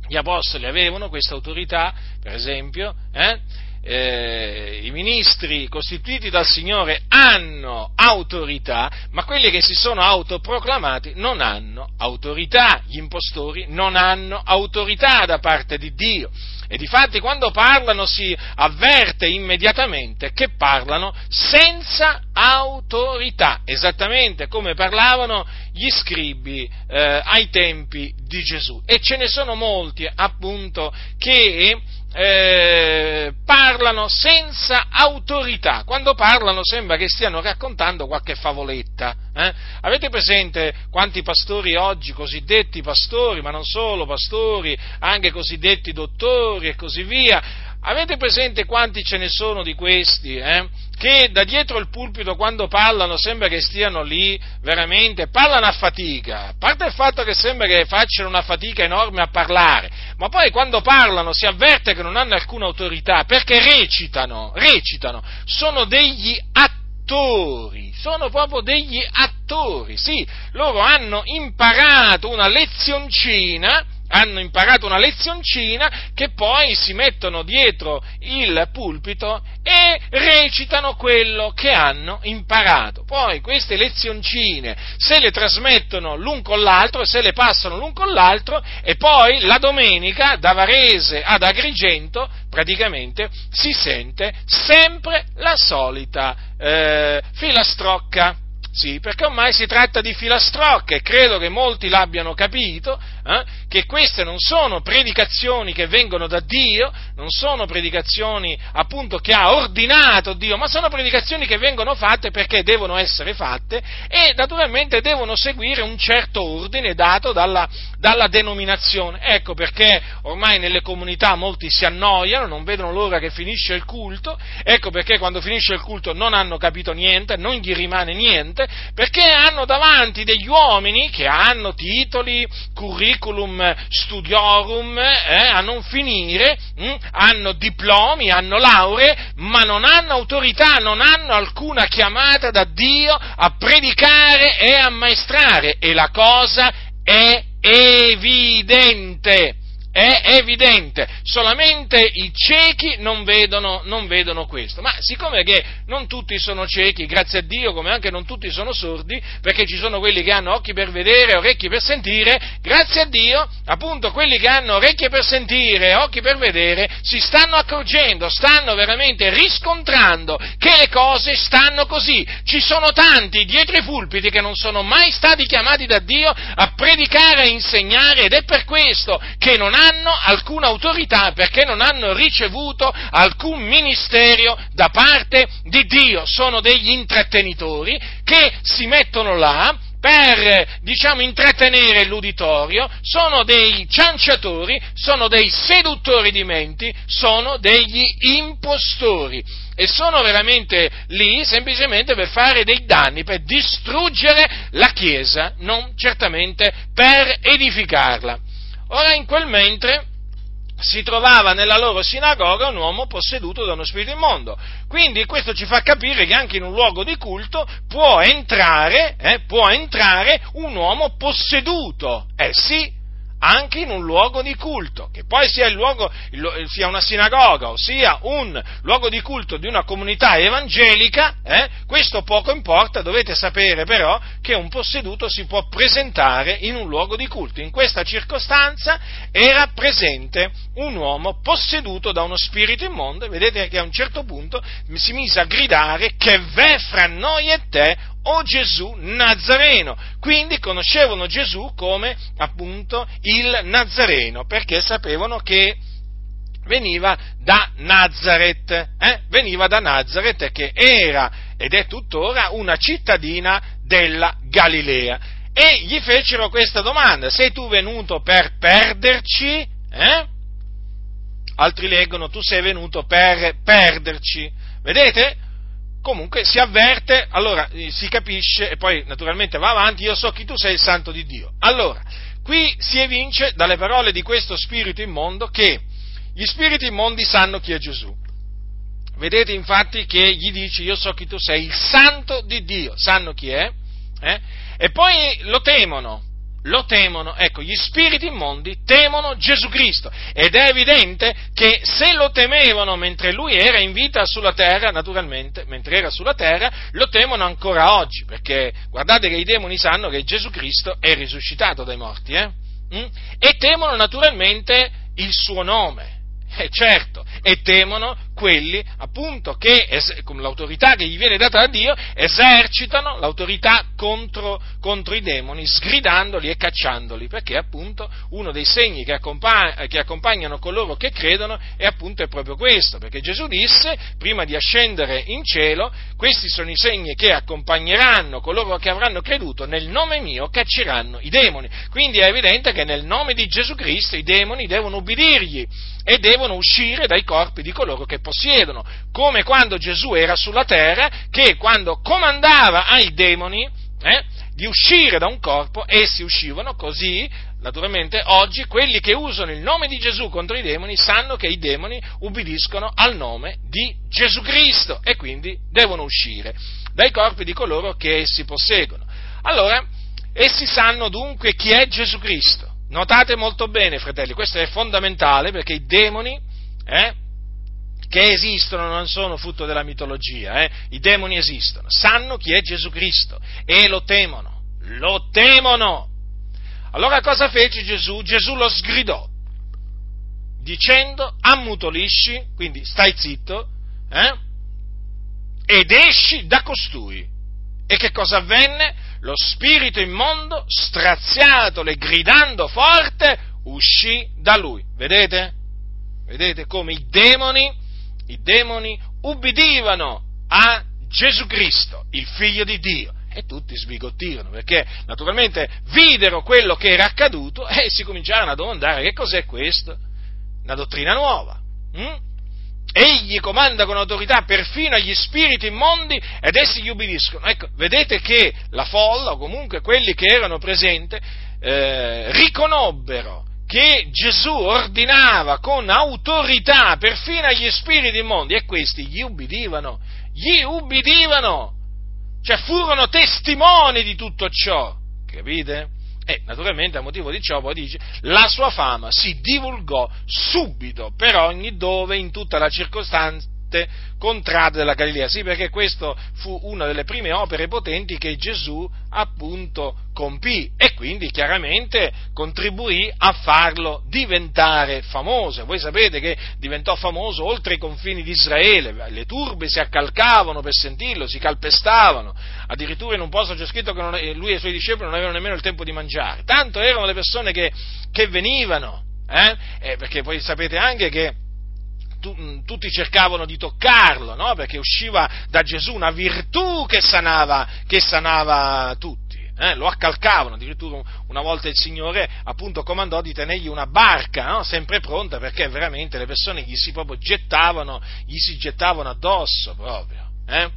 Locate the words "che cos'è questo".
419.03-419.97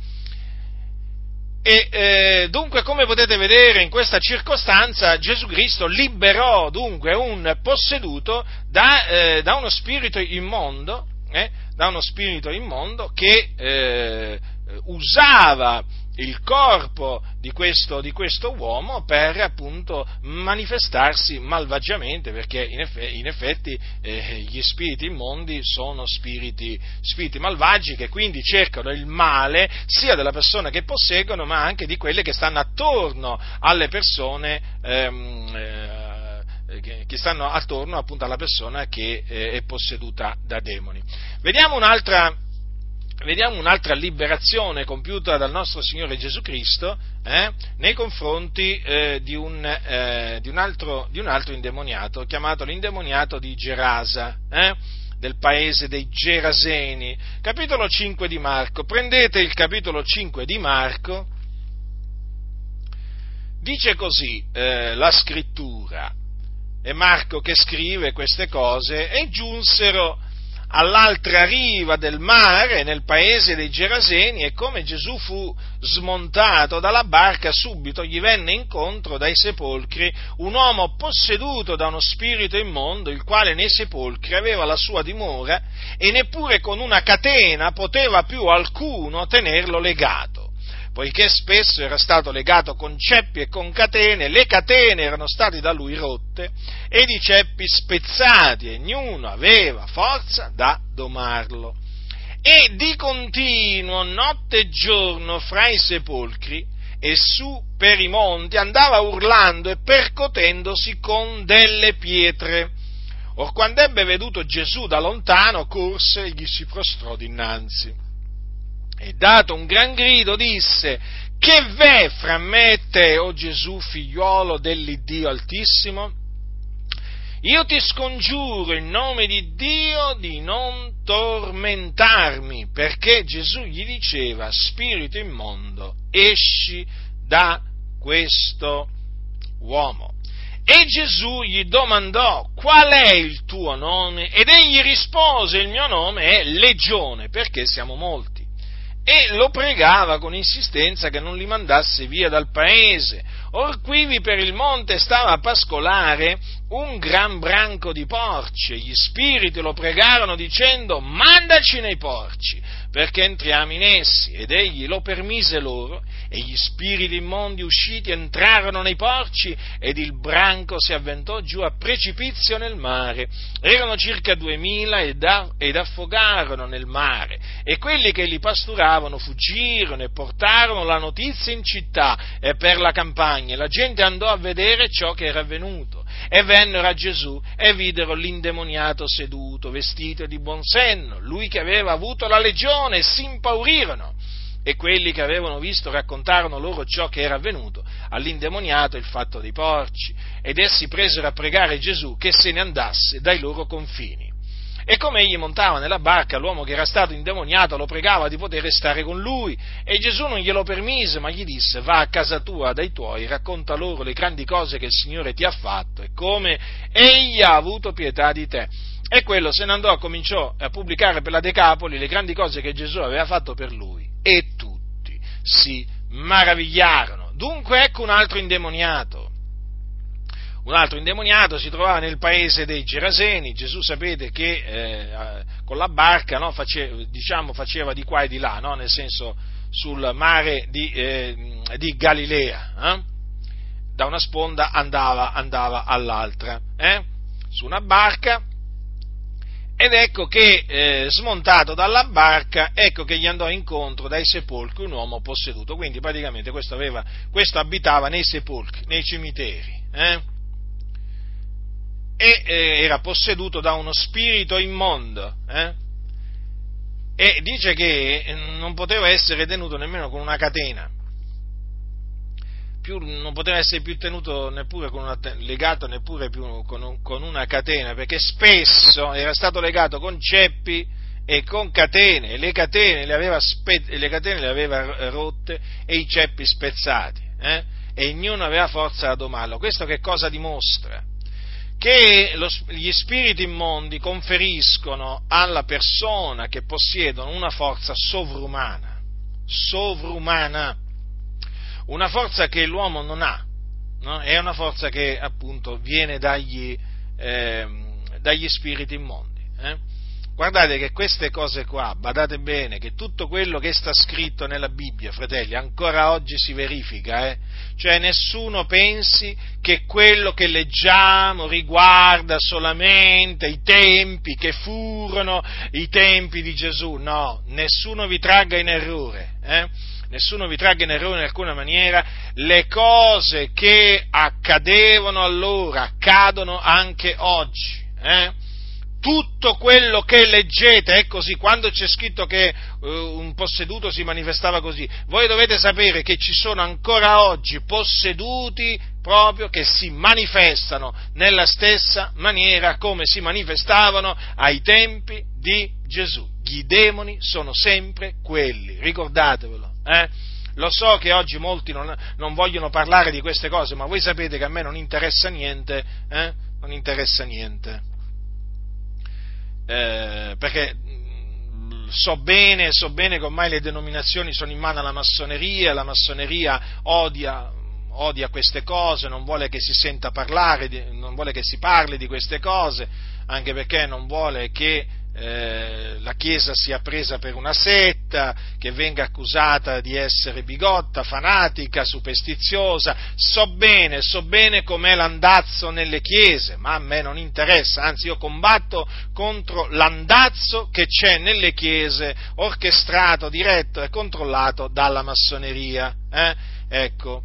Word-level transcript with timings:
E 1.63 1.89
eh, 1.91 2.49
dunque, 2.51 2.83
come 2.83 3.07
potete 3.07 3.37
vedere 3.37 3.83
in 3.83 3.89
questa 3.89 4.19
circostanza, 4.19 5.19
Gesù 5.19 5.47
Cristo 5.47 5.87
liberò 5.87 6.71
dunque 6.71 7.15
un 7.15 7.59
posseduto 7.63 8.45
da, 8.69 9.07
eh, 9.07 9.43
da 9.43 9.55
uno 9.55 9.71
spirito 9.71 10.19
immondo 10.19 11.07
eh, 11.37 11.51
da 11.75 11.89
uno 11.89 12.01
spirito 12.01 12.51
immondo 12.51 13.11
che 13.15 13.51
eh, 13.57 14.41
usava 14.87 15.85
il 16.17 16.41
corpo 16.41 17.23
di 17.41 17.51
questo, 17.51 18.01
di 18.01 18.11
questo, 18.11 18.55
uomo 18.55 19.05
per 19.05 19.39
appunto 19.41 20.07
manifestarsi 20.23 21.39
malvagiamente, 21.39 22.33
perché 22.33 22.65
in, 22.65 22.81
eff- 22.81 23.13
in 23.13 23.27
effetti 23.27 23.79
eh, 24.01 24.45
gli 24.49 24.63
spiriti 24.63 25.07
immondi 25.07 25.61
sono 25.63 26.07
spiriti, 26.07 26.81
spiriti, 27.03 27.39
malvagi 27.39 27.97
che 27.97 28.09
quindi 28.09 28.43
cercano 28.43 28.91
il 28.91 29.05
male 29.05 29.71
sia 29.87 30.15
della 30.15 30.33
persona 30.33 30.71
che 30.71 30.85
posseggono, 30.85 31.45
ma 31.45 31.63
anche 31.63 31.87
di 31.87 31.97
quelle 31.97 32.23
che 32.23 32.33
stanno 32.33 32.61
attorno 32.61 33.39
alle 33.61 33.89
persone. 33.89 34.79
Ehm, 34.83 35.53
eh, 35.55 35.67
eh, 35.67 36.06
che, 36.67 37.17
stanno 37.17 37.49
attorno 37.49 37.97
appunto 37.97 38.25
alla 38.25 38.37
persona 38.37 38.87
che 38.87 39.23
eh, 39.27 39.53
è 39.53 39.63
posseduta 39.63 40.37
da 40.45 40.61
demoni. 40.61 41.01
Vediamo 41.41 41.77
un'altra, 41.77 42.35
vediamo 43.25 43.59
un'altra 43.59 43.95
liberazione 43.95 44.85
compiuta 44.85 45.37
dal 45.37 45.53
nostro 45.53 45.81
Signore 45.81 46.17
Gesù 46.17 46.41
Cristo 46.43 46.99
eh, 47.25 47.53
nei 47.79 47.95
confronti 47.95 48.81
eh, 48.81 49.21
di, 49.23 49.35
un, 49.35 49.65
eh, 49.65 50.39
di, 50.43 50.49
un 50.49 50.59
altro, 50.59 51.09
di, 51.11 51.21
un, 51.21 51.29
altro, 51.29 51.55
indemoniato, 51.55 52.25
chiamato 52.25 52.65
l'indemoniato 52.65 53.39
di 53.39 53.55
Gerasa, 53.55 54.37
eh, 54.51 54.75
del 55.19 55.39
paese 55.39 55.89
dei 55.89 56.09
Geraseni. 56.09 57.17
Capitolo 57.41 57.89
5 57.89 58.27
di 58.29 58.39
Marco. 58.39 58.85
Prendete 58.85 59.41
il 59.41 59.55
capitolo 59.55 60.03
5 60.03 60.45
di 60.45 60.59
Marco. 60.59 61.29
Dice 63.63 63.95
così 63.97 64.45
eh, 64.53 64.95
la 64.95 65.11
scrittura 65.11 66.13
è 66.87 66.93
Marco 66.93 67.41
che 67.41 67.57
scrive 67.57 68.13
queste 68.13 68.47
cose, 68.47 69.11
e 69.11 69.29
giunsero 69.29 70.21
all'altra 70.69 71.45
riva 71.45 71.97
del 71.97 72.21
mare, 72.21 72.85
nel 72.85 73.03
paese 73.05 73.57
dei 73.57 73.71
Geraseni, 73.71 74.45
e 74.45 74.53
come 74.53 74.85
Gesù 74.85 75.19
fu 75.19 75.53
smontato 75.81 76.79
dalla 76.79 77.03
barca, 77.03 77.51
subito 77.51 78.05
gli 78.05 78.21
venne 78.21 78.53
incontro 78.53 79.19
dai 79.19 79.35
sepolcri 79.35 80.15
un 80.37 80.55
uomo 80.55 80.95
posseduto 80.97 81.75
da 81.75 81.89
uno 81.89 81.99
spirito 81.99 82.57
immondo, 82.57 83.11
il 83.11 83.25
quale 83.25 83.55
nei 83.55 83.69
sepolcri 83.69 84.35
aveva 84.35 84.65
la 84.65 84.77
sua 84.77 85.03
dimora, 85.03 85.61
e 85.99 86.13
neppure 86.13 86.61
con 86.61 86.79
una 86.79 87.03
catena 87.03 87.73
poteva 87.73 88.23
più 88.23 88.47
alcuno 88.47 89.27
tenerlo 89.27 89.81
legato 89.81 90.36
poiché 90.97 91.29
spesso 91.29 91.83
era 91.83 91.99
stato 91.99 92.31
legato 92.31 92.75
con 92.75 92.99
ceppi 92.99 93.41
e 93.41 93.49
con 93.49 93.71
catene, 93.71 94.29
le 94.29 94.47
catene 94.47 95.03
erano 95.03 95.29
state 95.29 95.61
da 95.61 95.71
lui 95.71 95.95
rotte 95.95 96.49
ed 96.89 97.11
i 97.11 97.21
ceppi 97.21 97.69
spezzati 97.69 98.71
e 98.71 98.77
ognuno 98.77 99.29
aveva 99.29 99.87
forza 99.87 100.51
da 100.55 100.81
domarlo. 100.95 101.75
E 102.41 102.77
di 102.77 102.97
continuo, 102.97 104.05
notte 104.05 104.61
e 104.61 104.69
giorno, 104.71 105.39
fra 105.39 105.69
i 105.69 105.77
sepolcri 105.77 106.65
e 106.99 107.15
su 107.15 107.63
per 107.77 108.01
i 108.01 108.09
monti 108.09 108.57
andava 108.57 108.99
urlando 109.01 109.69
e 109.69 109.77
percotendosi 109.85 110.99
con 110.99 111.45
delle 111.45 111.97
pietre. 111.97 112.71
Or 113.35 113.53
quando 113.53 113.83
ebbe 113.83 114.05
veduto 114.05 114.47
Gesù 114.47 114.87
da 114.87 114.99
lontano, 114.99 115.67
corse 115.67 116.25
e 116.25 116.31
gli 116.31 116.47
si 116.47 116.65
prostrò 116.65 117.17
dinanzi 117.17 118.05
e 118.99 119.13
dato 119.15 119.55
un 119.55 119.67
gran 119.67 119.95
grido 119.95 120.37
disse, 120.37 120.99
che 121.39 121.63
v'è 121.75 122.09
fra 122.19 122.39
me 122.39 122.73
e 122.73 122.81
te, 122.91 123.19
o 123.19 123.33
Gesù, 123.33 123.79
figliuolo 123.79 124.59
dell'Iddio 124.59 125.29
Altissimo? 125.29 126.13
Io 127.43 127.65
ti 127.65 127.79
scongiuro 127.79 128.75
in 128.75 128.89
nome 128.89 129.27
di 129.27 129.55
Dio 129.55 130.17
di 130.19 130.41
non 130.41 131.03
tormentarmi, 131.05 132.71
perché 132.73 133.25
Gesù 133.25 133.61
gli 133.61 133.85
diceva, 133.85 134.51
spirito 134.51 135.19
immondo, 135.19 135.95
esci 136.11 136.85
da 137.27 137.61
questo 138.01 138.89
uomo. 139.61 140.15
E 140.65 140.85
Gesù 140.87 141.43
gli 141.43 141.65
domandò 141.65 142.49
qual 142.57 142.89
è 142.89 143.13
il 143.13 143.45
tuo 143.45 143.77
nome 143.77 144.29
ed 144.33 144.49
egli 144.49 144.81
rispose 144.81 145.59
il 145.59 145.69
mio 145.69 145.87
nome 145.87 146.41
è 146.41 146.45
Legione 146.45 147.29
perché 147.29 147.67
siamo 147.67 147.95
molti 147.95 148.36
e 149.09 149.29
lo 149.37 149.51
pregava 149.51 150.19
con 150.19 150.35
insistenza 150.35 151.11
che 151.11 151.21
non 151.21 151.37
li 151.37 151.47
mandasse 151.47 152.09
via 152.09 152.29
dal 152.29 152.51
paese. 152.51 153.23
Or 153.53 153.81
quivi 153.81 154.21
per 154.21 154.41
il 154.41 154.53
monte 154.53 154.99
stava 154.99 155.31
a 155.31 155.39
pascolare 155.39 156.37
un 156.71 156.99
gran 156.99 157.39
branco 157.39 157.93
di 157.93 158.05
porci, 158.05 158.75
gli 158.83 158.93
spiriti 158.93 159.61
lo 159.61 159.75
pregarono 159.75 160.35
dicendo, 160.35 160.99
mandaci 160.99 161.79
nei 161.79 161.97
porci, 161.97 162.61
perché 162.91 163.23
entriamo 163.23 163.71
in 163.71 163.83
essi. 163.83 164.33
Ed 164.33 164.51
egli 164.51 164.89
lo 164.89 165.01
permise 165.01 165.61
loro, 165.61 166.03
e 166.29 166.39
gli 166.39 166.57
spiriti 166.57 167.17
immondi 167.17 167.63
usciti 167.63 168.11
entrarono 168.11 168.83
nei 168.83 168.97
porci, 168.97 169.57
ed 169.79 169.99
il 169.99 170.19
branco 170.19 170.81
si 170.81 170.93
avventò 170.93 171.41
giù 171.41 171.61
a 171.61 171.75
precipizio 171.77 172.59
nel 172.59 172.77
mare. 172.77 173.29
Erano 173.61 173.97
circa 173.97 174.35
duemila 174.35 175.01
ed, 175.01 175.77
affogarono 175.77 176.67
nel 176.67 176.87
mare, 176.87 177.39
e 177.63 177.79
quelli 177.79 178.13
che 178.13 178.25
li 178.25 178.39
pasturavano 178.39 179.19
fuggirono 179.19 180.03
e 180.03 180.11
portarono 180.11 180.85
la 180.85 180.99
notizia 180.99 181.53
in 181.53 181.63
città 181.63 182.19
e 182.41 182.57
per 182.57 182.79
la 182.79 182.93
campagna, 182.93 183.55
e 183.55 183.57
la 183.57 183.69
gente 183.69 184.03
andò 184.03 184.27
a 184.27 184.37
vedere 184.37 184.89
ciò 184.89 185.13
che 185.13 185.27
era 185.27 185.41
avvenuto 185.41 186.05
e 186.29 186.43
vennero 186.43 186.87
a 186.87 186.95
Gesù 186.95 187.41
e 187.57 187.75
videro 187.75 188.15
l'indemoniato 188.15 189.07
seduto, 189.07 189.71
vestito 189.71 190.27
di 190.27 190.41
buon 190.41 190.63
senno, 190.63 191.19
lui 191.21 191.49
che 191.49 191.61
aveva 191.61 191.93
avuto 191.93 192.27
la 192.27 192.39
legione, 192.39 192.99
e 192.99 193.03
si 193.03 193.25
impaurirono. 193.25 194.15
E 194.69 194.75
quelli 194.75 195.13
che 195.13 195.23
avevano 195.23 195.61
visto 195.61 195.93
raccontarono 195.93 196.59
loro 196.59 196.85
ciò 196.85 197.09
che 197.09 197.21
era 197.21 197.37
avvenuto 197.37 197.85
all'indemoniato 198.09 198.97
il 198.97 199.05
fatto 199.05 199.39
dei 199.39 199.53
porci, 199.53 200.13
ed 200.43 200.59
essi 200.59 200.89
presero 200.89 201.29
a 201.29 201.31
pregare 201.31 201.79
Gesù 201.79 202.17
che 202.17 202.33
se 202.33 202.51
ne 202.51 202.59
andasse 202.59 203.21
dai 203.21 203.39
loro 203.39 203.67
confini. 203.67 204.29
E 204.85 204.97
come 204.97 205.21
egli 205.21 205.37
montava 205.37 205.79
nella 205.79 206.01
barca, 206.01 206.39
l'uomo 206.39 206.65
che 206.65 206.73
era 206.73 206.85
stato 206.85 207.13
indemoniato 207.13 207.77
lo 207.77 207.87
pregava 207.87 208.27
di 208.27 208.37
poter 208.37 208.69
stare 208.73 209.05
con 209.05 209.21
lui, 209.21 209.57
e 209.85 209.99
Gesù 209.99 210.27
non 210.27 210.41
glielo 210.41 210.65
permise, 210.65 211.21
ma 211.21 211.31
gli 211.31 211.45
disse, 211.45 211.81
va 211.81 212.01
a 212.01 212.09
casa 212.09 212.41
tua 212.41 212.73
dai 212.73 212.91
tuoi, 212.91 213.25
racconta 213.27 213.77
loro 213.77 214.03
le 214.03 214.15
grandi 214.15 214.45
cose 214.45 214.79
che 214.79 214.87
il 214.87 214.93
Signore 214.93 215.33
ti 215.33 215.45
ha 215.45 215.53
fatto 215.53 216.03
e 216.03 216.11
come 216.13 216.59
egli 216.91 217.41
ha 217.41 217.55
avuto 217.55 217.93
pietà 217.93 218.33
di 218.33 218.49
te. 218.49 218.67
E 219.09 219.23
quello 219.23 219.53
se 219.53 219.65
ne 219.65 219.71
andò 219.71 219.93
e 219.93 219.99
cominciò 219.99 220.53
a 220.59 220.71
pubblicare 220.71 221.23
per 221.23 221.31
la 221.31 221.39
Decapoli 221.39 221.99
le 221.99 222.09
grandi 222.09 222.35
cose 222.35 222.61
che 222.61 222.73
Gesù 222.73 222.99
aveva 222.99 223.25
fatto 223.25 223.55
per 223.55 223.71
lui, 223.71 224.15
e 224.27 224.56
si 225.47 225.87
maravigliarono. 226.11 227.33
Dunque 227.35 227.85
ecco 227.85 228.03
un 228.03 228.11
altro 228.11 228.39
indemoniato 228.39 229.31
un 230.67 230.75
altro 230.75 230.99
indemoniato 230.99 231.59
si 231.59 231.71
trovava 231.71 232.01
nel 232.01 232.19
paese 232.19 232.67
dei 232.67 232.83
Geraseni, 232.83 233.53
Gesù 233.53 233.81
sapete 233.83 234.33
che 234.33 234.65
eh, 234.67 235.45
con 235.65 235.77
la 235.77 235.89
barca 235.89 236.39
no, 236.39 236.51
face, 236.51 237.07
diciamo, 237.09 237.53
faceva 237.53 237.93
di 237.93 238.03
qua 238.03 238.23
e 238.23 238.29
di 238.29 238.39
là, 238.39 238.59
no, 238.59 238.75
nel 238.75 238.91
senso 238.91 239.37
sul 239.71 240.11
mare 240.13 240.67
di, 240.71 240.91
eh, 240.91 241.63
di 241.77 241.97
Galilea, 241.97 242.73
eh? 242.81 243.03
da 243.95 244.07
una 244.07 244.19
sponda 244.19 244.73
andava, 244.73 245.33
andava 245.35 245.85
all'altra, 245.85 246.61
eh? 246.77 247.01
su 247.49 247.65
una 247.65 247.81
barca, 247.81 248.43
ed 249.77 249.93
ecco 249.93 250.27
che, 250.27 250.65
eh, 250.67 251.07
smontato 251.11 251.75
dalla 251.75 252.05
barca, 252.05 252.71
ecco 252.73 253.05
che 253.05 253.19
gli 253.19 253.27
andò 253.27 253.51
incontro 253.51 254.09
dai 254.09 254.25
sepolcri 254.25 254.85
un 254.85 254.93
uomo 254.93 255.21
posseduto. 255.21 255.77
Quindi 255.77 256.01
praticamente 256.01 256.51
questo, 256.51 256.75
aveva, 256.75 257.05
questo 257.31 257.59
abitava 257.59 258.09
nei 258.09 258.25
sepolcri, 258.25 258.85
nei 258.87 259.03
cimiteri. 259.03 259.85
Eh? 259.93 260.35
e 262.17 262.43
eh, 262.47 262.83
era 262.83 263.01
posseduto 263.01 263.61
da 263.61 263.75
uno 263.75 263.93
spirito 263.93 264.57
immondo. 264.59 265.35
Eh? 265.49 265.73
E 267.15 267.41
dice 267.43 267.75
che 267.75 268.25
eh, 268.27 268.35
non 268.35 268.75
poteva 268.75 269.09
essere 269.09 269.47
tenuto 269.47 269.77
nemmeno 269.77 270.09
con 270.09 270.21
una 270.21 270.37
catena, 270.37 270.89
più, 272.87 272.99
non 272.99 273.33
poteva 273.33 273.57
essere 273.57 273.81
più 273.81 273.99
tenuto 273.99 274.49
neppure 274.49 274.91
con 274.91 275.03
una, 275.03 275.19
legato 275.39 275.89
neppure 275.89 276.31
più 276.31 276.63
con, 276.63 276.83
un, 276.83 277.03
con 277.03 277.25
una 277.25 277.45
catena, 277.45 277.95
perché 277.95 278.17
spesso 278.21 279.13
era 279.13 279.35
stato 279.35 279.59
legato 279.59 279.99
con 279.99 280.21
ceppi 280.21 280.87
e 281.27 281.43
con 281.43 281.73
catene, 281.73 282.31
e 282.31 282.37
le 282.37 282.53
catene 282.53 283.05
le 283.05 283.13
aveva, 283.13 283.41
spe, 283.41 283.83
le 283.89 284.09
catene 284.09 284.39
le 284.39 284.47
aveva 284.47 285.11
rotte 285.11 285.59
e 285.85 285.97
i 285.97 286.07
ceppi 286.09 286.47
spezzati, 286.47 287.21
eh? 287.41 287.65
e 287.93 288.11
ognuno 288.11 288.45
aveva 288.45 288.69
forza 288.69 289.09
da 289.09 289.17
domarlo. 289.17 289.59
Questo 289.59 289.85
che 289.85 289.99
cosa 289.99 290.29
dimostra? 290.29 291.03
che 291.79 292.33
lo, 292.37 292.49
gli 292.69 292.91
spiriti 292.91 293.43
immondi 293.43 293.99
conferiscono 293.99 295.25
alla 295.29 295.65
persona 295.65 296.47
che 296.47 296.63
possiedono 296.65 297.33
una 297.33 297.51
forza 297.51 297.93
sovrumana, 297.95 298.99
sovrumana, 299.45 300.75
una 301.87 302.09
forza 302.09 302.49
che 302.49 302.67
l'uomo 302.67 303.03
non 303.03 303.23
ha, 303.23 303.45
no? 304.01 304.21
è 304.21 304.39
una 304.39 304.53
forza 304.53 304.89
che 304.89 305.19
appunto 305.19 305.79
viene 305.79 306.19
dagli, 306.19 306.77
eh, 307.17 307.67
dagli 308.21 308.49
spiriti 308.49 308.95
immondi. 308.95 309.43
Eh? 309.59 309.95
Guardate 310.37 310.77
che 310.77 310.93
queste 310.93 311.31
cose 311.31 311.65
qua, 311.65 311.95
badate 311.99 312.39
bene, 312.39 312.77
che 312.79 312.95
tutto 312.95 313.27
quello 313.27 313.59
che 313.59 313.73
sta 313.73 313.95
scritto 313.95 314.47
nella 314.47 314.69
Bibbia, 314.69 315.11
fratelli, 315.11 315.55
ancora 315.55 316.11
oggi 316.11 316.35
si 316.37 316.53
verifica, 316.53 317.31
eh? 317.31 317.39
Cioè 317.79 317.99
nessuno 317.99 318.67
pensi 318.67 319.35
che 319.63 319.87
quello 319.87 320.35
che 320.35 320.47
leggiamo 320.47 321.49
riguarda 321.49 322.37
solamente 322.39 323.47
i 323.47 323.63
tempi 323.63 324.35
che 324.35 324.53
furono 324.53 325.43
i 325.71 325.89
tempi 325.89 326.43
di 326.43 326.55
Gesù, 326.55 326.97
no, 326.97 327.43
nessuno 327.47 328.07
vi 328.07 328.19
tragga 328.19 328.59
in 328.59 328.69
errore, 328.69 329.37
eh? 329.43 329.67
Nessuno 330.09 330.47
vi 330.47 330.57
tragga 330.57 330.85
in 330.85 330.91
errore 330.91 331.19
in 331.19 331.25
alcuna 331.25 331.55
maniera, 331.55 332.05
le 332.35 332.67
cose 332.67 333.51
che 333.53 334.07
accadevano 334.11 335.23
allora 335.23 335.83
accadono 335.83 336.59
anche 336.61 337.15
oggi, 337.19 337.85
eh? 338.03 338.33
tutto 339.07 339.55
quello 339.55 340.03
che 340.03 340.27
leggete 340.27 340.99
è 340.99 341.07
così, 341.07 341.37
quando 341.37 341.71
c'è 341.71 341.87
scritto 341.87 342.27
che 342.27 342.53
uh, 342.81 342.89
un 342.89 343.35
posseduto 343.35 343.89
si 343.89 344.03
manifestava 344.03 344.61
così, 344.61 344.89
voi 345.07 345.29
dovete 345.29 345.59
sapere 345.59 346.03
che 346.03 346.17
ci 346.17 346.33
sono 346.33 346.61
ancora 346.61 347.23
oggi 347.23 347.61
posseduti 347.63 348.81
proprio 349.01 349.49
che 349.49 349.65
si 349.65 349.91
manifestano 349.91 350.93
nella 351.15 351.47
stessa 351.47 352.11
maniera 352.17 352.79
come 352.79 353.05
si 353.05 353.21
manifestavano 353.21 354.17
ai 354.35 354.61
tempi 354.63 355.23
di 355.39 355.71
Gesù. 355.87 356.27
Gli 356.43 356.65
demoni 356.65 357.19
sono 357.21 357.53
sempre 357.53 358.15
quelli, 358.25 358.79
ricordatevelo. 358.81 359.76
Eh? 359.87 360.09
Lo 360.55 360.71
so 360.71 360.97
che 360.99 361.13
oggi 361.13 361.39
molti 361.39 361.73
non, 361.73 361.95
non, 362.17 362.35
vogliono 362.35 362.71
parlare 362.71 363.11
di 363.11 363.21
queste 363.21 363.49
cose, 363.49 363.75
ma 363.75 363.85
voi 363.85 364.01
sapete 364.01 364.39
che 364.39 364.45
a 364.45 364.49
me 364.49 364.63
non 364.63 364.77
interessa 364.77 365.29
niente, 365.29 365.85
eh? 366.09 366.33
non 366.61 366.73
interessa 366.73 367.25
niente 367.25 367.95
eh, 369.67 370.37
perché 370.39 370.75
mm, 370.75 371.89
so 371.89 372.17
bene, 372.19 372.69
so 372.71 372.91
bene 372.91 373.19
che 373.19 373.25
ormai 373.25 373.51
le 373.51 373.61
denominazioni 373.61 374.33
sono 374.33 374.53
in 374.53 374.59
mano 374.59 374.79
alla 374.79 374.93
massoneria, 374.93 375.75
la 375.75 375.83
massoneria 375.83 376.61
odia, 376.85 377.51
odia 377.91 378.29
queste 378.29 378.63
cose, 378.63 379.09
non 379.09 379.25
vuole 379.25 379.49
che 379.49 379.61
si 379.61 379.73
senta 379.73 380.11
parlare, 380.11 380.69
non 380.93 381.15
vuole 381.15 381.33
che 381.33 381.43
si 381.43 381.59
parli 381.59 381.99
di 381.99 382.07
queste 382.07 382.39
cose, 382.39 382.89
anche 383.27 383.53
perché 383.53 383.87
non 383.87 384.07
vuole 384.07 384.51
che 384.51 384.87
eh, 385.19 385.97
la 386.01 386.13
Chiesa 386.13 386.53
sia 386.55 386.81
presa 386.81 387.19
per 387.19 387.35
una 387.35 387.53
setta, 387.53 388.35
che 388.59 388.71
venga 388.71 389.05
accusata 389.05 389.81
di 389.81 389.97
essere 389.97 390.43
bigotta, 390.43 391.03
fanatica, 391.03 391.85
superstiziosa. 391.85 392.97
So 393.15 393.55
bene, 393.55 394.03
so 394.03 394.23
bene 394.23 394.63
com'è 394.63 394.95
l'andazzo 394.95 395.71
nelle 395.71 396.01
chiese, 396.01 396.57
ma 396.57 396.75
a 396.75 396.79
me 396.79 397.01
non 397.03 397.17
interessa, 397.17 397.83
anzi 397.83 398.07
io 398.07 398.19
combatto 398.19 398.89
contro 399.13 399.69
l'andazzo 399.71 400.69
che 400.71 400.87
c'è 400.87 401.19
nelle 401.19 401.55
chiese, 401.55 402.15
orchestrato, 402.37 403.29
diretto 403.29 403.83
e 403.83 403.89
controllato 403.89 404.69
dalla 404.69 405.03
massoneria. 405.03 405.95
Eh? 406.13 406.35
Ecco. 406.69 407.23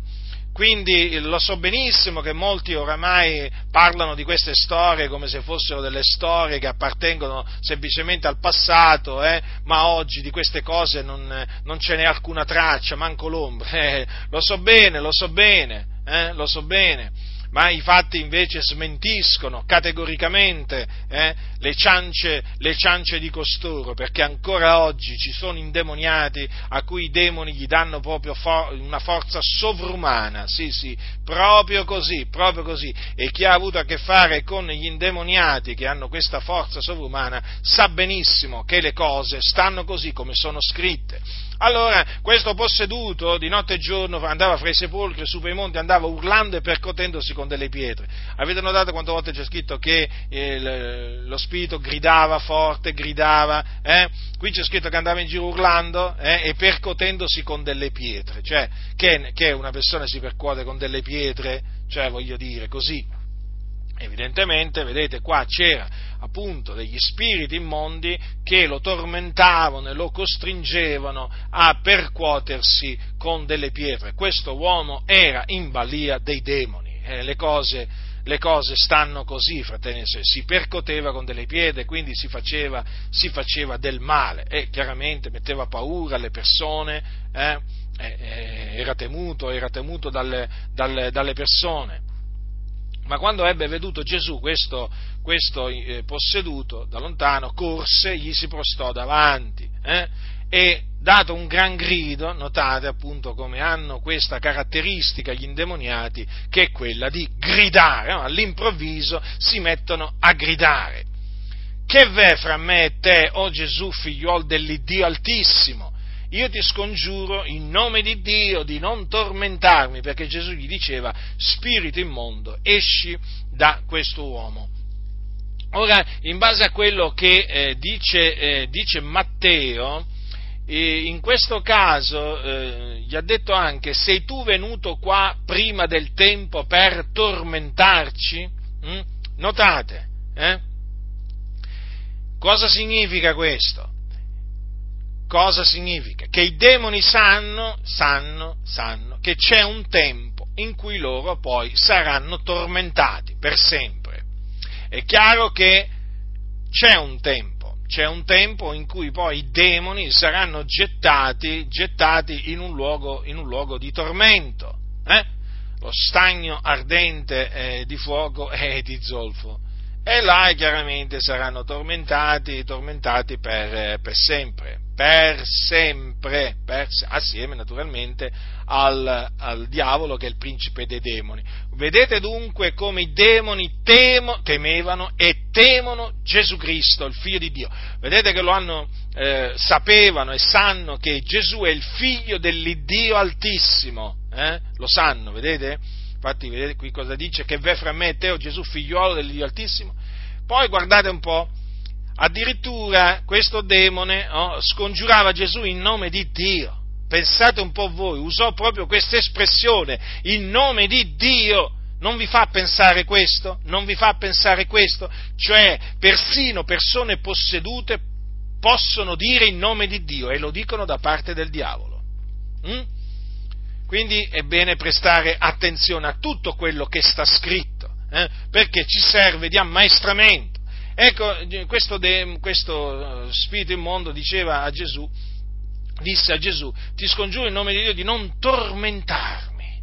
Quindi 0.62 1.20
lo 1.22 1.40
so 1.40 1.58
benissimo 1.58 2.22
che 2.22 2.34
molti 2.34 2.76
oramai 2.76 3.50
parlano 3.72 4.14
di 4.14 4.24
queste 4.24 4.54
storie 4.54 5.08
come 5.08 5.26
se 5.26 5.42
fossero 5.42 5.82
delle 5.82 6.04
storie 6.04 6.60
che 6.60 6.68
appartengono 6.68 7.44
semplicemente 7.62 8.28
al 8.28 8.38
passato, 8.38 9.24
eh? 9.24 9.42
ma 9.64 9.88
oggi 9.88 10.22
di 10.22 10.30
queste 10.30 10.62
cose 10.62 11.02
non, 11.02 11.48
non, 11.64 11.80
ce 11.80 11.96
n'è 11.96 12.04
alcuna 12.04 12.46
traccia, 12.46 12.96
manco 12.96 13.28
l'ombra. 13.28 13.70
Eh, 13.82 14.06
lo 14.30 14.40
so 14.40 14.60
bene, 14.60 15.00
lo 15.00 15.10
so 15.12 15.30
bene, 15.30 15.88
eh? 16.06 16.32
lo 16.34 16.46
so 16.46 16.62
bene 16.62 17.12
ma 17.52 17.70
i 17.70 17.82
fatti 17.82 18.20
invece 18.20 18.62
smentiscono 18.62 19.64
categoricamente 19.66 20.88
eh, 21.10 21.36
le, 21.60 21.76
ciance, 21.76 22.44
le, 22.58 22.76
ciance, 22.76 23.20
di 23.20 23.30
costoro, 23.30 23.94
perché 23.94 24.22
ancora 24.22 24.80
oggi 24.80 25.18
ci 25.18 25.32
sono 25.32 25.58
indemoniati 25.58 26.48
a 26.70 26.82
cui 26.84 27.06
i 27.06 27.10
demoni 27.10 27.54
gli 27.54 27.68
danno 27.68 28.00
proprio 28.00 28.34
for- 28.34 28.74
una 28.74 29.00
forza 29.00 29.40
sovrumana, 29.42 30.46
sì 30.48 30.72
sì, 30.72 30.98
proprio 31.24 31.84
così, 31.84 32.28
proprio 32.30 32.64
così, 32.64 32.94
e 33.16 33.30
chi 33.32 33.44
ha 33.44 33.54
avuto 33.54 33.78
a 33.78 33.84
che 33.84 33.98
fare 33.98 34.44
con 34.44 34.68
gli 34.68 34.86
indemoniati 34.86 35.76
che 35.76 35.88
hanno 35.88 36.08
questa 36.08 36.40
forza 36.40 36.80
sovrumana 36.82 37.44
sa 37.62 37.90
benissimo 37.90 38.64
che 38.64 38.82
le 38.82 38.94
cose 38.94 39.38
stanno 39.42 39.84
così 39.84 40.14
come 40.14 40.34
sono 40.34 40.60
scritte. 40.62 41.50
Allora, 41.64 42.04
questo 42.24 42.56
posseduto 42.56 43.38
di 43.38 43.48
notte 43.48 43.76
e 43.76 43.78
giorno 43.78 44.20
andava 44.26 44.58
fra 44.58 44.70
i 44.70 44.74
sepolcri, 44.74 45.28
su 45.28 45.40
per 45.40 45.52
i 45.52 45.54
monti, 45.54 45.78
andava 45.78 46.08
urlando 46.08 46.58
e 46.58 46.62
percotendosi 46.62 47.34
con 47.34 47.48
delle 47.48 47.70
pietre. 47.70 48.08
Avete 48.38 48.62
notato 48.62 48.92
quante 48.92 49.12
volte 49.12 49.32
c'è 49.32 49.44
scritto 49.44 49.78
che 49.78 50.10
eh, 50.28 51.22
lo 51.24 51.38
spirito 51.38 51.80
gridava 51.80 52.40
forte, 52.40 52.94
gridava, 52.94 53.64
eh? 53.84 54.10
Qui 54.40 54.50
c'è 54.50 54.64
scritto 54.64 54.90
che 54.90 54.98
andava 54.98 55.20
in 55.20 55.28
giro 55.28 55.46
urlando 55.46 56.16
eh? 56.18 56.42
e 56.46 56.56
percotendosi 56.56 57.44
con 57.44 57.62
delle 57.62 57.92
pietre. 57.92 58.42
Cioè, 58.42 58.68
che, 58.96 59.32
che 59.36 59.52
una 59.52 59.70
persona 59.70 60.08
si 60.08 60.20
percuote 60.20 60.64
con 60.64 60.80
delle 60.80 61.04
pietre? 61.04 61.62
Cioè, 61.88 62.10
voglio 62.10 62.38
dire, 62.38 62.68
così 62.70 63.06
Evidentemente, 64.02 64.84
vedete, 64.84 65.22
qua 65.22 65.46
c'era 65.46 65.88
appunto 66.22 66.74
degli 66.74 66.98
spiriti 66.98 67.56
immondi 67.56 68.18
che 68.44 68.66
lo 68.66 68.80
tormentavano 68.80 69.90
e 69.90 69.94
lo 69.94 70.10
costringevano 70.10 71.32
a 71.52 71.80
percuotersi 71.82 72.98
con 73.20 73.46
delle 73.46 73.70
pietre. 73.70 74.14
Questo 74.14 74.58
uomo 74.58 75.04
era 75.06 75.44
in 75.48 75.70
balia 75.70 76.18
dei 76.18 76.42
demoni. 76.42 77.00
Eh, 77.04 77.22
le, 77.22 77.36
cose, 77.36 77.88
le, 78.24 78.38
cose, 78.40 78.76
stanno 78.76 79.24
così, 79.24 79.62
fratelli, 79.62 80.02
si 80.04 80.44
percoteva 80.46 81.12
con 81.12 81.24
delle 81.24 81.46
pietre, 81.46 81.86
quindi 81.86 82.16
si 82.16 82.28
faceva, 82.28 82.84
si 83.12 83.30
faceva 83.30 83.78
del 83.78 84.00
male 84.00 84.46
e 84.48 84.70
chiaramente 84.70 85.30
metteva 85.30 85.68
paura 85.68 86.16
alle 86.16 86.32
persone, 86.32 87.04
eh, 87.34 87.60
eh, 88.00 88.78
era 88.78 88.96
temuto, 88.96 89.52
era 89.52 89.70
temuto 89.70 90.10
dalle, 90.10 90.50
dalle, 90.74 91.12
dalle 91.12 91.34
persone 91.34 92.10
ma 93.06 93.18
quando 93.18 93.46
ebbe 93.46 93.68
veduto 93.68 94.04
Gesù 94.04 94.40
questo, 94.40 94.90
questo 95.22 95.68
eh, 95.68 96.04
posseduto 96.06 96.86
da 96.90 97.00
lontano, 97.00 97.52
corse, 97.54 98.18
gli 98.18 98.34
si 98.34 98.48
prostò 98.48 98.92
davanti 98.92 99.70
eh, 99.84 100.08
e 100.50 100.84
dato 101.02 101.34
un 101.34 101.48
gran 101.48 101.76
grido, 101.76 102.32
notate 102.34 102.86
appunto 102.86 103.34
come 103.34 103.60
hanno 103.60 104.00
questa 104.00 104.38
caratteristica 104.40 105.34
gli 105.34 105.44
indemoniati, 105.44 106.28
che 106.50 106.64
è 106.64 106.72
quella 106.72 107.10
di 107.10 107.28
gridare, 107.40 108.12
no? 108.14 108.22
all'improvviso 108.22 109.22
si 109.38 109.60
mettono 109.60 110.14
a 110.20 110.34
gridare. 110.34 111.06
Che 111.86 112.06
v'è 112.08 112.36
fra 112.36 112.58
me 112.58 112.86
e 112.86 113.00
te, 113.00 113.30
o 113.34 113.44
oh 113.44 113.50
Gesù, 113.50 113.92
figliuol 113.92 114.46
dell'Iddio 114.46 115.06
Altissimo? 115.06 115.91
Io 116.32 116.50
ti 116.50 116.62
scongiuro 116.62 117.46
in 117.46 117.70
nome 117.70 118.02
di 118.02 118.22
Dio 118.22 118.64
di 118.64 118.80
non 118.80 119.08
tormentarmi, 119.10 120.02
perché 120.02 120.28
Gesù 120.28 120.52
gli 120.52 120.68
diceva, 120.68 121.14
spirito 121.38 122.00
immondo, 122.00 122.58
esci 122.62 123.18
da 123.54 123.82
questo 123.86 124.26
uomo. 124.26 124.70
Ora, 125.74 126.06
in 126.22 126.38
base 126.38 126.64
a 126.64 126.72
quello 126.72 127.12
che 127.12 127.46
eh, 127.48 127.76
dice, 127.78 128.36
eh, 128.36 128.68
dice, 128.70 129.00
Matteo, 129.00 130.06
eh, 130.66 131.04
in 131.04 131.20
questo 131.20 131.62
caso 131.62 132.42
eh, 132.42 133.04
gli 133.06 133.16
ha 133.16 133.22
detto 133.22 133.54
anche, 133.54 133.94
sei 133.94 134.24
tu 134.24 134.44
venuto 134.44 134.96
qua 134.98 135.36
prima 135.46 135.86
del 135.86 136.14
tempo 136.14 136.66
per 136.66 137.08
tormentarci? 137.14 138.50
Mm? 138.86 139.00
Notate, 139.38 140.08
eh? 140.34 140.60
Cosa 142.40 142.68
significa 142.68 143.34
questo? 143.34 143.91
Cosa 145.32 145.64
significa? 145.64 146.26
Che 146.30 146.42
i 146.42 146.58
demoni 146.58 147.02
sanno, 147.02 147.78
sanno, 147.84 148.58
sanno 148.66 149.18
che 149.22 149.38
c'è 149.38 149.62
un 149.62 149.88
tempo 149.88 150.48
in 150.56 150.76
cui 150.76 150.98
loro 150.98 151.40
poi 151.40 151.72
saranno 151.74 152.42
tormentati 152.42 153.38
per 153.40 153.58
sempre. 153.58 154.24
È 154.90 155.02
chiaro 155.06 155.52
che 155.52 155.88
c'è 156.70 156.98
un 156.98 157.22
tempo, 157.22 157.78
c'è 157.88 158.06
un 158.08 158.26
tempo 158.26 158.74
in 158.74 158.86
cui 158.86 159.12
poi 159.12 159.38
i 159.38 159.50
demoni 159.52 160.12
saranno 160.12 160.66
gettati, 160.66 161.66
gettati 161.70 162.52
in, 162.52 162.60
un 162.60 162.76
luogo, 162.76 163.24
in 163.24 163.38
un 163.38 163.48
luogo 163.48 163.78
di 163.78 163.94
tormento, 163.94 164.80
eh? 165.06 165.26
lo 165.80 165.92
stagno 165.94 166.60
ardente 166.62 167.52
eh, 167.52 167.86
di 167.86 167.96
fuoco 167.96 168.52
e 168.52 168.82
di 168.82 169.00
zolfo. 169.02 169.60
E 170.04 170.20
là 170.20 170.52
chiaramente 170.58 171.22
saranno 171.22 171.64
tormentati, 171.64 172.66
tormentati 172.66 173.40
per, 173.40 173.74
eh, 173.74 174.00
per 174.02 174.14
sempre 174.14 174.90
per 175.02 175.42
sempre, 175.46 176.58
per, 176.64 176.88
assieme 177.08 177.56
naturalmente 177.56 178.32
al, 178.66 179.32
al, 179.36 179.68
diavolo 179.68 180.16
che 180.16 180.28
è 180.28 180.30
il 180.30 180.38
principe 180.38 180.86
dei 180.86 181.00
demoni. 181.00 181.42
Vedete 181.76 182.20
dunque 182.20 182.76
come 182.76 183.02
i 183.02 183.12
demoni 183.12 183.80
temo, 183.84 184.44
temevano 184.44 185.10
e 185.16 185.48
temono 185.52 186.12
Gesù 186.24 186.56
Cristo, 186.56 187.08
il 187.08 187.16
figlio 187.16 187.40
di 187.40 187.50
Dio. 187.50 187.68
Vedete 188.00 188.32
che 188.32 188.44
lo 188.44 188.52
hanno, 188.52 188.90
eh, 189.16 189.54
sapevano 189.56 190.34
e 190.34 190.38
sanno 190.38 190.98
che 190.98 191.20
Gesù 191.22 191.62
è 191.62 191.72
il 191.72 191.82
figlio 191.82 192.38
dell'Iddio 192.38 193.16
Altissimo, 193.16 194.18
eh? 194.32 194.60
lo 194.76 194.88
sanno, 194.88 195.32
vedete? 195.32 195.80
Infatti 196.14 196.48
vedete 196.48 196.76
qui 196.76 196.92
cosa 196.92 197.16
dice? 197.16 197.44
Che 197.44 197.58
v'è 197.58 197.74
fra 197.74 197.92
me 197.92 198.10
e 198.10 198.18
te, 198.18 198.30
o 198.30 198.38
Gesù 198.38 198.64
figliuolo 198.64 199.16
dell'Iddio 199.16 199.46
Altissimo. 199.46 199.96
Poi 200.46 200.68
guardate 200.68 201.10
un 201.10 201.20
po', 201.20 201.50
Addirittura 202.16 203.22
questo 203.26 203.62
demone 203.62 204.28
oh, 204.30 204.62
scongiurava 204.62 205.32
Gesù 205.32 205.64
in 205.64 205.80
nome 205.80 206.10
di 206.10 206.30
Dio. 206.32 206.78
Pensate 207.08 207.60
un 207.60 207.72
po' 207.72 207.92
voi, 207.92 208.20
usò 208.20 208.54
proprio 208.54 208.86
questa 208.86 209.18
espressione, 209.18 210.00
in 210.24 210.50
nome 210.50 210.88
di 210.88 211.16
Dio. 211.16 211.72
Non 212.00 212.18
vi 212.18 212.26
fa 212.26 212.48
pensare 212.48 213.04
questo? 213.04 213.60
Non 213.66 213.86
vi 213.86 213.96
fa 213.96 214.16
pensare 214.16 214.66
questo? 214.66 215.12
Cioè, 215.36 215.78
persino 216.00 216.64
persone 216.64 217.18
possedute 217.20 218.00
possono 218.60 219.16
dire 219.16 219.46
in 219.46 219.58
nome 219.58 219.88
di 219.88 220.04
Dio 220.04 220.30
e 220.30 220.38
lo 220.38 220.52
dicono 220.52 220.86
da 220.86 220.98
parte 221.00 221.34
del 221.34 221.50
diavolo. 221.50 222.02
Mm? 222.68 222.82
Quindi 223.88 224.24
è 224.32 224.42
bene 224.44 224.78
prestare 224.78 225.36
attenzione 225.38 226.08
a 226.08 226.16
tutto 226.20 226.54
quello 226.54 226.86
che 226.86 227.02
sta 227.02 227.26
scritto, 227.26 227.90
eh? 228.10 228.30
perché 228.50 228.86
ci 228.86 229.00
serve 229.00 229.50
di 229.50 229.58
ammaestramento 229.58 230.51
Ecco, 231.04 231.36
questo, 231.66 231.98
de, 231.98 232.38
questo 232.40 233.26
eh, 233.26 233.34
spirito 233.34 233.72
immondo 233.74 234.12
diceva 234.12 234.62
a 234.62 234.70
Gesù, 234.70 235.10
disse 236.00 236.32
a 236.32 236.38
Gesù, 236.38 236.72
ti 236.96 237.08
scongiuro 237.08 237.48
in 237.48 237.54
nome 237.54 237.74
di 237.74 237.82
Dio 237.82 237.94
di 237.94 238.04
non 238.04 238.38
tormentarmi. 238.40 239.82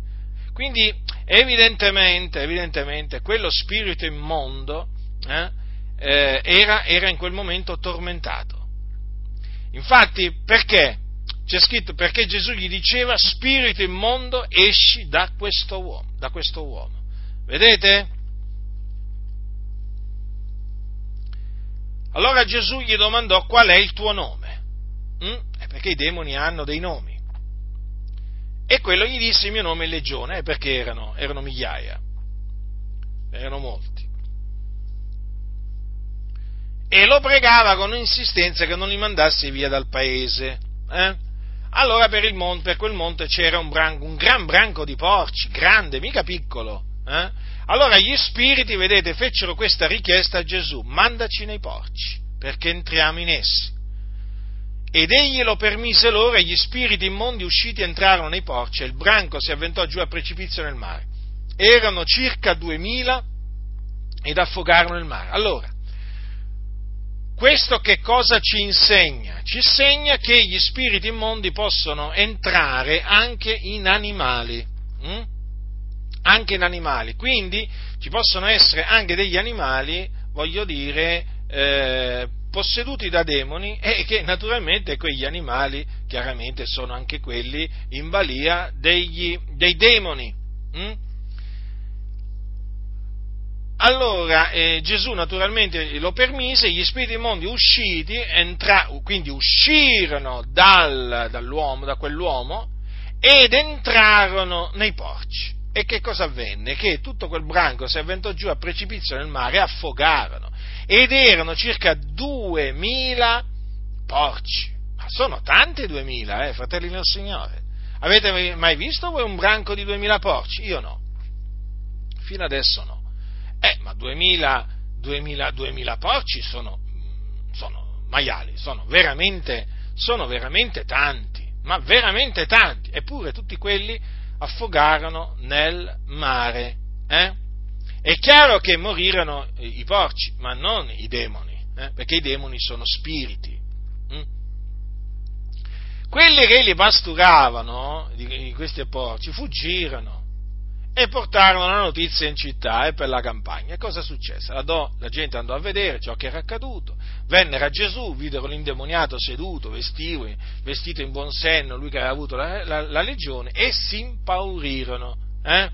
Quindi 0.52 0.94
evidentemente, 1.24 2.40
evidentemente 2.40 3.20
quello 3.20 3.50
spirito 3.50 4.06
immondo 4.06 4.90
eh, 5.26 5.50
eh, 5.98 6.40
era, 6.44 6.84
era 6.84 7.08
in 7.08 7.16
quel 7.16 7.32
momento 7.32 7.80
tormentato. 7.80 8.68
Infatti, 9.72 10.32
perché? 10.46 10.98
C'è 11.44 11.58
scritto 11.58 11.94
perché 11.94 12.26
Gesù 12.26 12.52
gli 12.52 12.68
diceva 12.68 13.14
spirito 13.16 13.82
immondo 13.82 14.46
esci 14.48 15.08
da 15.08 15.32
questo 15.36 15.82
uomo, 15.82 16.12
da 16.16 16.30
questo 16.30 16.64
uomo. 16.64 16.94
Vedete? 17.44 18.17
Allora 22.12 22.44
Gesù 22.44 22.80
gli 22.80 22.96
domandò 22.96 23.46
qual 23.46 23.68
è 23.68 23.76
il 23.76 23.92
tuo 23.92 24.12
nome, 24.12 24.62
mm? 25.22 25.68
perché 25.68 25.90
i 25.90 25.94
demoni 25.94 26.36
hanno 26.36 26.64
dei 26.64 26.78
nomi. 26.78 27.16
E 28.66 28.80
quello 28.80 29.06
gli 29.06 29.18
disse 29.18 29.46
il 29.46 29.52
mio 29.52 29.62
nome 29.62 29.84
è 29.84 29.88
Legione, 29.88 30.42
perché 30.42 30.74
erano, 30.74 31.14
erano 31.16 31.40
migliaia, 31.40 31.98
erano 33.30 33.58
molti. 33.58 34.06
E 36.90 37.06
lo 37.06 37.20
pregava 37.20 37.76
con 37.76 37.94
insistenza 37.94 38.64
che 38.64 38.74
non 38.74 38.88
li 38.88 38.96
mandasse 38.96 39.50
via 39.50 39.68
dal 39.68 39.88
paese. 39.88 40.58
Eh? 40.90 41.16
Allora 41.70 42.08
per, 42.08 42.32
monte, 42.32 42.62
per, 42.62 42.76
quel 42.76 42.92
monte 42.92 43.26
c'era 43.26 43.58
un, 43.58 43.68
branco, 43.68 44.04
un, 44.04 44.16
gran 44.16 44.46
branco 44.46 44.86
di 44.86 44.96
porci, 44.96 45.48
grande, 45.50 46.00
mica 46.00 46.22
piccolo. 46.22 46.82
Eh? 47.06 47.30
Allora 47.70 47.98
gli 47.98 48.16
spiriti, 48.16 48.76
vedete, 48.76 49.12
fecero 49.14 49.54
questa 49.54 49.86
richiesta 49.86 50.38
a 50.38 50.44
Gesù, 50.44 50.80
mandaci 50.80 51.44
nei 51.44 51.58
porci, 51.58 52.18
perché 52.38 52.70
entriamo 52.70 53.20
in 53.20 53.28
essi. 53.28 53.76
Ed 54.90 55.10
egli 55.10 55.42
lo 55.42 55.56
permise 55.56 56.08
loro 56.08 56.36
e 56.36 56.44
gli 56.44 56.56
spiriti 56.56 57.04
immondi 57.04 57.44
usciti 57.44 57.82
entrarono 57.82 58.28
nei 58.28 58.42
porci 58.42 58.82
e 58.82 58.86
il 58.86 58.94
branco 58.94 59.36
si 59.38 59.52
avventò 59.52 59.84
giù 59.84 59.98
a 59.98 60.06
precipizio 60.06 60.62
nel 60.62 60.76
mare. 60.76 61.04
Erano 61.56 62.04
circa 62.06 62.54
duemila 62.54 63.22
ed 64.22 64.38
affogarono 64.38 64.96
il 64.96 65.04
mare. 65.04 65.28
Allora, 65.28 65.68
questo 67.36 67.80
che 67.80 68.00
cosa 68.00 68.40
ci 68.40 68.62
insegna? 68.62 69.42
Ci 69.42 69.56
insegna 69.56 70.16
che 70.16 70.42
gli 70.42 70.58
spiriti 70.58 71.08
immondi 71.08 71.52
possono 71.52 72.14
entrare 72.14 73.02
anche 73.02 73.52
in 73.52 73.86
animali. 73.86 74.64
Hm? 75.02 75.36
Anche 76.28 76.54
in 76.54 76.62
animali. 76.62 77.14
Quindi 77.14 77.68
ci 77.98 78.10
possono 78.10 78.46
essere 78.46 78.84
anche 78.84 79.14
degli 79.14 79.36
animali, 79.36 80.08
voglio 80.32 80.64
dire, 80.64 81.24
eh, 81.48 82.28
posseduti 82.50 83.08
da 83.08 83.22
demoni 83.22 83.78
e 83.80 84.04
che 84.04 84.22
naturalmente 84.22 84.96
quegli 84.96 85.24
animali 85.24 85.84
chiaramente 86.06 86.66
sono 86.66 86.92
anche 86.92 87.20
quelli 87.20 87.68
in 87.90 88.10
balia, 88.10 88.70
degli, 88.78 89.38
dei 89.56 89.76
demoni. 89.76 90.34
Hm? 90.72 90.92
allora 93.80 94.50
eh, 94.50 94.80
Gesù 94.82 95.12
naturalmente 95.12 95.98
lo 95.98 96.12
permise, 96.12 96.70
gli 96.70 96.82
spiriti 96.84 97.12
immondi 97.12 97.46
usciti, 97.46 98.14
entra, 98.16 98.88
quindi 99.04 99.30
uscirono 99.30 100.44
dal, 100.48 101.28
dall'uomo, 101.30 101.84
da 101.84 101.94
quell'uomo 101.94 102.70
ed 103.20 103.52
entrarono 103.52 104.70
nei 104.74 104.92
porci. 104.94 105.57
E 105.78 105.84
che 105.84 106.00
cosa 106.00 106.24
avvenne? 106.24 106.74
Che 106.74 106.98
tutto 106.98 107.28
quel 107.28 107.44
branco 107.44 107.86
si 107.86 107.98
avventò 107.98 108.32
giù 108.32 108.48
a 108.48 108.56
precipizio 108.56 109.16
nel 109.16 109.28
mare 109.28 109.58
e 109.58 109.60
affogarono. 109.60 110.50
Ed 110.86 111.12
erano 111.12 111.54
circa 111.54 111.94
duemila 111.94 113.44
porci. 114.04 114.74
Ma 114.96 115.04
sono 115.06 115.40
tanti 115.40 115.86
duemila, 115.86 116.48
eh, 116.48 116.52
fratelli 116.52 116.88
del 116.88 117.04
Signore. 117.04 117.62
Avete 118.00 118.56
mai 118.56 118.74
visto 118.74 119.08
voi 119.12 119.22
un 119.22 119.36
branco 119.36 119.76
di 119.76 119.84
duemila 119.84 120.18
porci? 120.18 120.64
Io 120.64 120.80
no. 120.80 120.98
Fino 122.22 122.42
adesso 122.42 122.82
no. 122.82 123.00
Eh, 123.60 123.78
ma 123.82 123.94
2000, 123.94 124.66
2000, 125.00 125.50
2000 125.52 125.96
porci 125.98 126.40
sono, 126.42 126.80
sono 127.52 128.02
maiali, 128.08 128.56
sono 128.56 128.84
veramente, 128.86 129.64
sono 129.94 130.26
veramente 130.26 130.84
tanti, 130.84 131.48
ma 131.62 131.78
veramente 131.78 132.46
tanti. 132.46 132.90
Eppure 132.92 133.30
tutti 133.30 133.56
quelli 133.56 134.17
affogarono 134.38 135.36
nel 135.40 135.96
mare. 136.06 136.76
Eh? 137.08 137.32
È 138.00 138.12
chiaro 138.14 138.58
che 138.58 138.76
morirono 138.76 139.46
i 139.58 139.84
porci, 139.84 140.34
ma 140.38 140.54
non 140.54 140.88
i 140.90 141.08
demoni, 141.08 141.56
eh? 141.76 141.90
perché 141.94 142.16
i 142.16 142.20
demoni 142.20 142.58
sono 142.58 142.84
spiriti. 142.84 143.58
Hm? 144.10 144.22
Quelli 146.08 146.46
che 146.46 146.62
li 146.62 146.74
pasturavano, 146.74 148.10
questi 148.54 148.86
porci, 148.86 149.32
fuggirono 149.32 150.18
e 150.98 151.06
portarono 151.06 151.68
la 151.68 151.82
notizia 151.82 152.26
in 152.26 152.34
città 152.34 152.88
e 152.88 152.92
per 152.92 153.08
la 153.08 153.20
campagna. 153.20 153.74
E 153.74 153.76
cosa 153.76 154.02
successe? 154.02 154.52
La, 154.52 154.64
la, 154.98 155.08
gente 155.08 155.36
andò 155.36 155.54
a 155.54 155.60
vedere 155.60 156.00
ciò 156.00 156.16
che 156.16 156.26
era 156.26 156.38
accaduto, 156.38 156.96
vennero 157.28 157.64
a 157.64 157.70
Gesù, 157.70 158.16
videro 158.16 158.48
l'indemoniato 158.48 159.16
seduto, 159.16 159.70
vestito, 159.70 160.28
vestito 160.64 161.00
in 161.00 161.12
buon 161.12 161.30
senno, 161.30 161.76
lui 161.76 161.88
che 161.88 161.98
aveva 161.98 162.12
avuto 162.12 162.34
la, 162.34 162.64
la, 162.64 162.80
la 162.80 163.02
legione, 163.02 163.52
e 163.52 163.70
si 163.70 164.00
impaurirono. 164.00 165.16
Eh? 165.44 165.70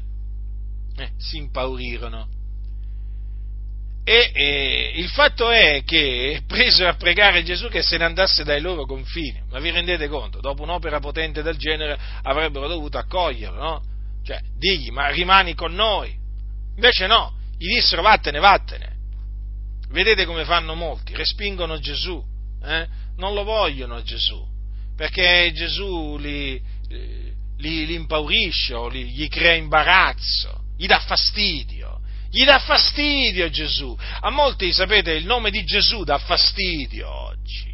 Eh, 0.96 1.10
si 1.16 1.38
impaurirono. 1.38 2.28
E 4.04 4.30
eh, 4.34 4.92
il 4.96 5.08
fatto 5.08 5.50
è 5.50 5.82
che 5.86 6.42
presero 6.46 6.90
a 6.90 6.96
pregare 6.96 7.42
Gesù 7.42 7.68
che 7.68 7.80
se 7.80 7.96
ne 7.96 8.04
andasse 8.04 8.44
dai 8.44 8.60
loro 8.60 8.84
confini. 8.84 9.40
Ma 9.48 9.58
vi 9.58 9.70
rendete 9.70 10.06
conto? 10.06 10.40
Dopo 10.40 10.62
un'opera 10.62 11.00
potente 11.00 11.40
del 11.40 11.56
genere 11.56 11.98
avrebbero 12.24 12.68
dovuto 12.68 12.98
accoglierlo, 12.98 13.58
no? 13.58 13.92
Cioè, 14.24 14.40
digli, 14.56 14.90
ma 14.90 15.08
rimani 15.08 15.54
con 15.54 15.74
noi. 15.74 16.12
Invece 16.74 17.06
no, 17.06 17.34
gli 17.56 17.68
dissero 17.74 18.02
vattene, 18.02 18.38
vattene. 18.38 18.92
Vedete 19.90 20.24
come 20.24 20.44
fanno 20.44 20.74
molti, 20.74 21.14
respingono 21.14 21.78
Gesù, 21.78 22.22
eh? 22.64 22.88
non 23.16 23.34
lo 23.34 23.44
vogliono 23.44 24.02
Gesù, 24.02 24.44
perché 24.96 25.52
Gesù 25.54 26.16
li, 26.18 26.60
li, 26.88 27.86
li 27.86 27.94
impaurisce 27.94 28.74
o 28.74 28.88
li, 28.88 29.10
gli 29.10 29.28
crea 29.28 29.54
imbarazzo, 29.54 30.64
gli 30.76 30.86
dà 30.86 30.98
fastidio. 30.98 32.00
Gli 32.30 32.44
dà 32.44 32.58
fastidio 32.58 33.48
Gesù. 33.48 33.96
A 34.20 34.28
molti, 34.30 34.72
sapete, 34.72 35.12
il 35.12 35.24
nome 35.24 35.52
di 35.52 35.62
Gesù 35.62 36.02
dà 36.02 36.18
fastidio 36.18 37.08
oggi. 37.08 37.73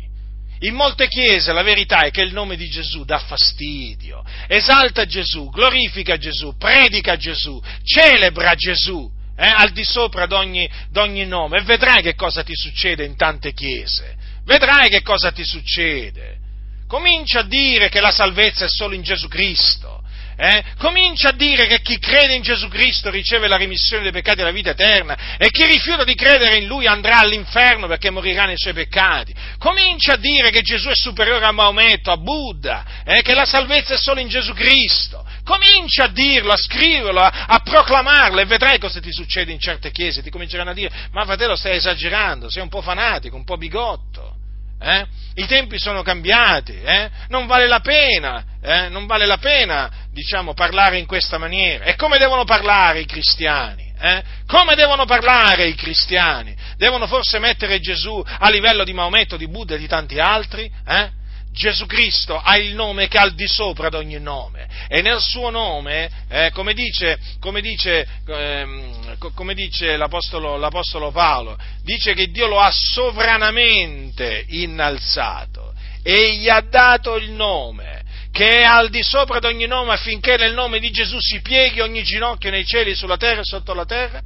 In 0.62 0.74
molte 0.74 1.08
chiese 1.08 1.52
la 1.52 1.62
verità 1.62 2.02
è 2.02 2.10
che 2.10 2.20
il 2.20 2.32
nome 2.32 2.56
di 2.56 2.68
Gesù 2.68 3.04
dà 3.04 3.18
fastidio, 3.18 4.22
esalta 4.46 5.06
Gesù, 5.06 5.48
glorifica 5.48 6.18
Gesù, 6.18 6.54
predica 6.58 7.16
Gesù, 7.16 7.60
celebra 7.82 8.54
Gesù, 8.54 9.10
eh, 9.36 9.46
al 9.46 9.70
di 9.70 9.84
sopra 9.84 10.26
d'ogni, 10.26 10.68
d'ogni 10.90 11.24
nome. 11.24 11.58
E 11.58 11.62
vedrai 11.62 12.02
che 12.02 12.14
cosa 12.14 12.42
ti 12.42 12.54
succede 12.54 13.04
in 13.04 13.16
tante 13.16 13.54
chiese, 13.54 14.16
vedrai 14.44 14.90
che 14.90 15.00
cosa 15.00 15.32
ti 15.32 15.44
succede. 15.44 16.36
Comincia 16.86 17.40
a 17.40 17.44
dire 17.44 17.88
che 17.88 18.00
la 18.00 18.10
salvezza 18.10 18.66
è 18.66 18.68
solo 18.68 18.94
in 18.94 19.02
Gesù 19.02 19.28
Cristo, 19.28 19.99
eh, 20.42 20.64
comincia 20.78 21.28
a 21.28 21.32
dire 21.32 21.66
che 21.66 21.82
chi 21.82 21.98
crede 21.98 22.32
in 22.32 22.40
Gesù 22.40 22.68
Cristo 22.68 23.10
riceve 23.10 23.46
la 23.46 23.58
remissione 23.58 24.04
dei 24.04 24.10
peccati 24.10 24.40
e 24.40 24.44
la 24.44 24.50
vita 24.50 24.70
eterna 24.70 25.36
e 25.36 25.50
chi 25.50 25.66
rifiuta 25.66 26.02
di 26.02 26.14
credere 26.14 26.56
in 26.56 26.66
Lui 26.66 26.86
andrà 26.86 27.18
all'inferno 27.18 27.86
perché 27.86 28.08
morirà 28.08 28.46
nei 28.46 28.56
suoi 28.56 28.72
peccati. 28.72 29.34
Comincia 29.58 30.14
a 30.14 30.16
dire 30.16 30.48
che 30.48 30.62
Gesù 30.62 30.88
è 30.88 30.94
superiore 30.94 31.44
a 31.44 31.52
Maometto, 31.52 32.10
a 32.10 32.16
Buddha, 32.16 32.86
eh, 33.04 33.20
che 33.20 33.34
la 33.34 33.44
salvezza 33.44 33.92
è 33.92 33.98
solo 33.98 34.20
in 34.20 34.28
Gesù 34.28 34.54
Cristo. 34.54 35.26
Comincia 35.44 36.04
a 36.04 36.08
dirlo, 36.08 36.52
a 36.52 36.56
scriverlo, 36.56 37.20
a, 37.20 37.44
a, 37.46 37.58
proclamarlo 37.58 38.40
e 38.40 38.46
vedrai 38.46 38.78
cosa 38.78 38.98
ti 38.98 39.12
succede 39.12 39.52
in 39.52 39.60
certe 39.60 39.90
chiese. 39.90 40.22
Ti 40.22 40.30
cominceranno 40.30 40.70
a 40.70 40.74
dire, 40.74 40.90
ma 41.12 41.26
fratello 41.26 41.54
stai 41.54 41.76
esagerando, 41.76 42.48
sei 42.48 42.62
un 42.62 42.70
po' 42.70 42.80
fanatico, 42.80 43.36
un 43.36 43.44
po' 43.44 43.58
bigotto. 43.58 44.39
Eh? 44.82 45.06
I 45.34 45.46
tempi 45.46 45.78
sono 45.78 46.02
cambiati, 46.02 46.80
eh? 46.80 47.10
non 47.28 47.46
vale 47.46 47.66
la 47.66 47.80
pena, 47.80 48.44
eh? 48.62 48.88
non 48.88 49.06
vale 49.06 49.26
la 49.26 49.36
pena, 49.36 49.90
diciamo, 50.10 50.54
parlare 50.54 50.98
in 50.98 51.06
questa 51.06 51.38
maniera. 51.38 51.84
E 51.84 51.96
come 51.96 52.18
devono 52.18 52.44
parlare 52.44 53.00
i 53.00 53.06
cristiani? 53.06 53.92
Eh? 54.00 54.22
Come 54.46 54.74
devono 54.74 55.04
parlare 55.04 55.66
i 55.66 55.74
cristiani? 55.74 56.56
Devono 56.76 57.06
forse 57.06 57.38
mettere 57.38 57.78
Gesù 57.80 58.24
a 58.24 58.48
livello 58.48 58.82
di 58.82 58.94
Maometto, 58.94 59.36
di 59.36 59.48
Buddha 59.48 59.74
e 59.74 59.78
di 59.78 59.86
tanti 59.86 60.18
altri? 60.18 60.70
Gesù 61.52 61.86
Cristo 61.86 62.38
ha 62.38 62.56
il 62.56 62.74
nome 62.74 63.08
che 63.08 63.18
è 63.18 63.22
al 63.22 63.34
di 63.34 63.46
sopra 63.46 63.88
di 63.88 63.96
ogni 63.96 64.20
nome. 64.20 64.68
E 64.88 65.02
nel 65.02 65.20
suo 65.20 65.50
nome, 65.50 66.10
eh, 66.28 66.50
come, 66.52 66.74
dice, 66.74 67.18
come, 67.40 67.60
dice, 67.60 68.06
ehm, 68.26 69.18
come 69.34 69.54
dice 69.54 69.96
l'apostolo, 69.96 70.56
l'apostolo, 70.56 71.10
Paolo, 71.10 71.58
dice 71.82 72.14
che 72.14 72.30
Dio 72.30 72.46
lo 72.46 72.60
ha 72.60 72.70
sovranamente 72.72 74.44
innalzato. 74.48 75.74
E 76.02 76.36
gli 76.36 76.48
ha 76.48 76.60
dato 76.60 77.16
il 77.16 77.30
nome 77.30 77.98
che 78.32 78.60
è 78.60 78.62
al 78.62 78.90
di 78.90 79.02
sopra 79.02 79.40
di 79.40 79.46
ogni 79.46 79.66
nome 79.66 79.92
affinché 79.92 80.36
nel 80.36 80.54
nome 80.54 80.78
di 80.78 80.90
Gesù 80.90 81.18
si 81.18 81.40
pieghi 81.42 81.80
ogni 81.80 82.02
ginocchio 82.02 82.50
nei 82.50 82.64
cieli, 82.64 82.94
sulla 82.94 83.16
terra 83.16 83.40
e 83.40 83.44
sotto 83.44 83.74
la 83.74 83.84
terra 83.84 84.22